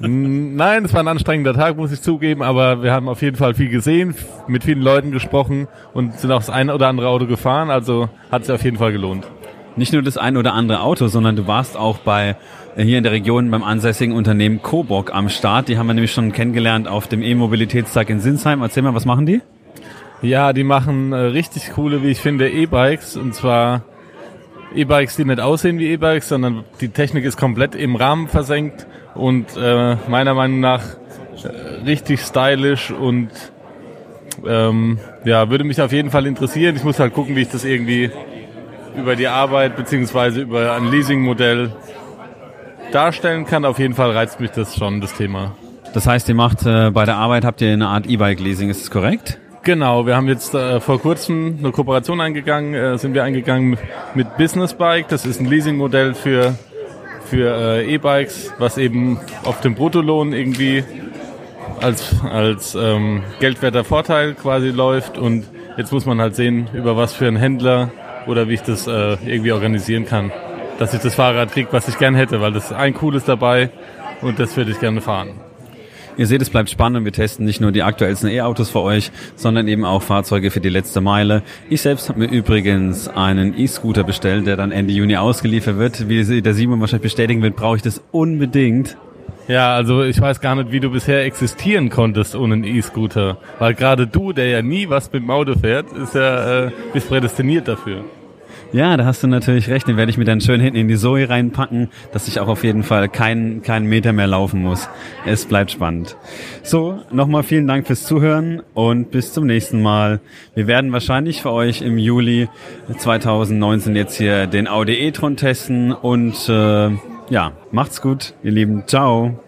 Nein, 0.00 0.84
es 0.84 0.92
war 0.92 1.04
ein 1.04 1.08
anstrengender 1.08 1.54
Tag, 1.54 1.76
muss 1.76 1.92
ich 1.92 2.02
zugeben, 2.02 2.42
aber 2.42 2.82
wir 2.82 2.92
haben 2.92 3.08
auf 3.08 3.22
jeden 3.22 3.36
Fall 3.36 3.54
viel 3.54 3.68
gesehen, 3.68 4.16
mit 4.48 4.64
vielen 4.64 4.82
Leuten 4.82 5.12
gesprochen 5.12 5.68
und 5.94 6.18
sind 6.18 6.32
auch 6.32 6.40
das 6.40 6.50
eine 6.50 6.74
oder 6.74 6.88
andere 6.88 7.06
Auto 7.06 7.28
gefahren, 7.28 7.70
also 7.70 8.08
hat 8.32 8.44
sich 8.44 8.52
auf 8.52 8.64
jeden 8.64 8.78
Fall 8.78 8.90
gelohnt 8.90 9.24
nicht 9.76 9.92
nur 9.92 10.02
das 10.02 10.16
ein 10.16 10.36
oder 10.36 10.54
andere 10.54 10.80
Auto, 10.80 11.06
sondern 11.08 11.36
du 11.36 11.46
warst 11.46 11.76
auch 11.76 11.98
bei 11.98 12.36
äh, 12.76 12.84
hier 12.84 12.98
in 12.98 13.04
der 13.04 13.12
Region 13.12 13.50
beim 13.50 13.62
ansässigen 13.62 14.14
Unternehmen 14.14 14.62
Coburg 14.62 15.14
am 15.14 15.28
Start. 15.28 15.68
Die 15.68 15.78
haben 15.78 15.86
wir 15.86 15.94
nämlich 15.94 16.12
schon 16.12 16.32
kennengelernt 16.32 16.88
auf 16.88 17.06
dem 17.08 17.22
E-Mobilitätstag 17.22 18.10
in 18.10 18.20
Sinsheim. 18.20 18.62
Erzähl 18.62 18.82
mal, 18.82 18.94
was 18.94 19.04
machen 19.04 19.26
die? 19.26 19.40
Ja, 20.22 20.52
die 20.52 20.64
machen 20.64 21.12
äh, 21.12 21.16
richtig 21.16 21.72
coole, 21.72 22.02
wie 22.02 22.10
ich 22.10 22.20
finde, 22.20 22.50
E-Bikes. 22.50 23.16
Und 23.16 23.34
zwar 23.34 23.82
E-Bikes, 24.74 25.16
die 25.16 25.24
nicht 25.24 25.40
aussehen 25.40 25.78
wie 25.78 25.88
E-Bikes, 25.92 26.28
sondern 26.28 26.64
die 26.80 26.88
Technik 26.88 27.24
ist 27.24 27.36
komplett 27.36 27.74
im 27.74 27.96
Rahmen 27.96 28.28
versenkt 28.28 28.86
und 29.14 29.56
äh, 29.56 29.96
meiner 30.08 30.34
Meinung 30.34 30.60
nach 30.60 30.82
äh, 31.44 31.84
richtig 31.84 32.20
stylisch 32.20 32.90
und 32.90 33.30
ähm, 34.46 34.98
ja, 35.24 35.50
würde 35.50 35.64
mich 35.64 35.80
auf 35.80 35.92
jeden 35.92 36.10
Fall 36.10 36.26
interessieren. 36.26 36.76
Ich 36.76 36.84
muss 36.84 36.98
halt 36.98 37.12
gucken, 37.12 37.36
wie 37.36 37.42
ich 37.42 37.48
das 37.48 37.64
irgendwie 37.64 38.10
über 38.96 39.16
die 39.16 39.28
Arbeit 39.28 39.76
beziehungsweise 39.76 40.42
über 40.42 40.74
ein 40.74 40.90
Leasingmodell 40.90 41.72
darstellen 42.92 43.46
kann. 43.46 43.64
Auf 43.64 43.78
jeden 43.78 43.94
Fall 43.94 44.10
reizt 44.12 44.40
mich 44.40 44.50
das 44.50 44.76
schon, 44.76 45.00
das 45.00 45.14
Thema. 45.14 45.52
Das 45.94 46.06
heißt, 46.06 46.28
ihr 46.28 46.34
macht 46.34 46.64
äh, 46.64 46.90
bei 46.90 47.04
der 47.04 47.16
Arbeit 47.16 47.44
habt 47.44 47.60
ihr 47.60 47.72
eine 47.72 47.88
Art 47.88 48.06
E-Bike-Leasing, 48.06 48.70
ist 48.70 48.82
das 48.82 48.90
korrekt? 48.90 49.38
Genau, 49.62 50.06
wir 50.06 50.16
haben 50.16 50.26
jetzt 50.26 50.54
äh, 50.54 50.80
vor 50.80 51.00
kurzem 51.00 51.58
eine 51.60 51.70
Kooperation 51.70 52.20
eingegangen, 52.20 52.74
äh, 52.74 52.98
sind 52.98 53.14
wir 53.14 53.22
eingegangen 53.22 53.78
mit 54.14 54.36
Business 54.36 54.74
Bike. 54.74 55.08
Das 55.08 55.24
ist 55.24 55.40
ein 55.40 55.46
Leasingmodell 55.46 56.14
für 56.14 56.54
für 57.24 57.56
äh, 57.56 57.94
E-Bikes, 57.94 58.52
was 58.58 58.76
eben 58.76 59.18
auf 59.44 59.60
dem 59.60 59.74
Bruttolohn 59.74 60.32
irgendwie 60.32 60.84
als 61.80 62.16
als 62.24 62.74
ähm, 62.74 63.22
geldwerter 63.40 63.84
Vorteil 63.84 64.34
quasi 64.34 64.68
läuft 64.68 65.16
und 65.16 65.46
jetzt 65.76 65.92
muss 65.92 66.04
man 66.04 66.20
halt 66.20 66.36
sehen, 66.36 66.68
über 66.74 66.96
was 66.96 67.14
für 67.14 67.26
einen 67.26 67.36
Händler 67.36 67.90
oder 68.26 68.48
wie 68.48 68.54
ich 68.54 68.62
das 68.62 68.86
äh, 68.86 69.16
irgendwie 69.24 69.52
organisieren 69.52 70.04
kann, 70.06 70.32
dass 70.78 70.94
ich 70.94 71.00
das 71.00 71.14
Fahrrad 71.14 71.52
kriege, 71.52 71.68
was 71.72 71.88
ich 71.88 71.98
gern 71.98 72.14
hätte, 72.14 72.40
weil 72.40 72.52
das 72.52 72.72
ein 72.72 72.94
cooles 72.94 73.24
dabei 73.24 73.70
und 74.20 74.38
das 74.38 74.56
würde 74.56 74.70
ich 74.70 74.80
gerne 74.80 75.00
fahren. 75.00 75.30
Ihr 76.18 76.26
seht, 76.26 76.42
es 76.42 76.50
bleibt 76.50 76.68
spannend 76.68 76.98
und 76.98 77.04
wir 77.06 77.12
testen 77.12 77.46
nicht 77.46 77.60
nur 77.62 77.72
die 77.72 77.82
aktuellsten 77.82 78.28
E-Autos 78.28 78.68
für 78.68 78.80
euch, 78.80 79.10
sondern 79.34 79.66
eben 79.66 79.84
auch 79.86 80.02
Fahrzeuge 80.02 80.50
für 80.50 80.60
die 80.60 80.68
letzte 80.68 81.00
Meile. 81.00 81.42
Ich 81.70 81.80
selbst 81.80 82.10
habe 82.10 82.18
mir 82.18 82.30
übrigens 82.30 83.08
einen 83.08 83.58
E-Scooter 83.58 84.04
bestellt, 84.04 84.46
der 84.46 84.56
dann 84.56 84.72
Ende 84.72 84.92
Juni 84.92 85.16
ausgeliefert 85.16 85.78
wird. 85.78 86.08
Wie 86.10 86.42
der 86.42 86.52
Simon 86.52 86.80
wahrscheinlich 86.80 87.04
bestätigen 87.04 87.40
wird, 87.40 87.56
brauche 87.56 87.76
ich 87.76 87.82
das 87.82 88.02
unbedingt. 88.12 88.98
Ja, 89.48 89.74
also 89.74 90.02
ich 90.02 90.20
weiß 90.20 90.40
gar 90.40 90.54
nicht, 90.54 90.70
wie 90.70 90.80
du 90.80 90.90
bisher 90.90 91.24
existieren 91.24 91.90
konntest 91.90 92.36
ohne 92.36 92.54
einen 92.54 92.64
E-Scooter. 92.64 93.38
Weil 93.58 93.74
gerade 93.74 94.06
du, 94.06 94.32
der 94.32 94.48
ja 94.48 94.62
nie 94.62 94.88
was 94.88 95.12
mit 95.12 95.28
Auto 95.28 95.54
fährt, 95.58 95.92
ist 95.92 96.14
ja, 96.14 96.66
äh, 96.66 96.70
bist 96.92 97.08
prädestiniert 97.08 97.66
dafür. 97.68 98.04
Ja, 98.72 98.96
da 98.96 99.04
hast 99.04 99.22
du 99.22 99.26
natürlich 99.26 99.68
recht. 99.68 99.86
Den 99.86 99.98
werde 99.98 100.10
ich 100.10 100.16
mir 100.16 100.24
dann 100.24 100.40
schön 100.40 100.58
hinten 100.58 100.78
in 100.78 100.88
die 100.88 100.96
Zoe 100.96 101.28
reinpacken, 101.28 101.90
dass 102.12 102.26
ich 102.26 102.40
auch 102.40 102.48
auf 102.48 102.64
jeden 102.64 102.84
Fall 102.84 103.10
keinen 103.10 103.60
keinen 103.60 103.86
Meter 103.86 104.14
mehr 104.14 104.26
laufen 104.26 104.62
muss. 104.62 104.88
Es 105.26 105.44
bleibt 105.44 105.72
spannend. 105.72 106.16
So, 106.62 106.98
nochmal 107.10 107.42
vielen 107.42 107.66
Dank 107.66 107.86
fürs 107.86 108.04
Zuhören 108.04 108.62
und 108.72 109.10
bis 109.10 109.34
zum 109.34 109.44
nächsten 109.44 109.82
Mal. 109.82 110.20
Wir 110.54 110.66
werden 110.66 110.90
wahrscheinlich 110.90 111.42
für 111.42 111.50
euch 111.50 111.82
im 111.82 111.98
Juli 111.98 112.48
2019 112.96 113.94
jetzt 113.94 114.16
hier 114.16 114.46
den 114.46 114.66
Audi 114.66 114.94
e-tron 114.94 115.36
testen 115.36 115.92
und 115.92 116.48
äh, 116.48 116.90
ja, 117.32 117.52
macht's 117.70 118.02
gut, 118.02 118.34
ihr 118.42 118.52
Lieben. 118.52 118.86
Ciao. 118.86 119.40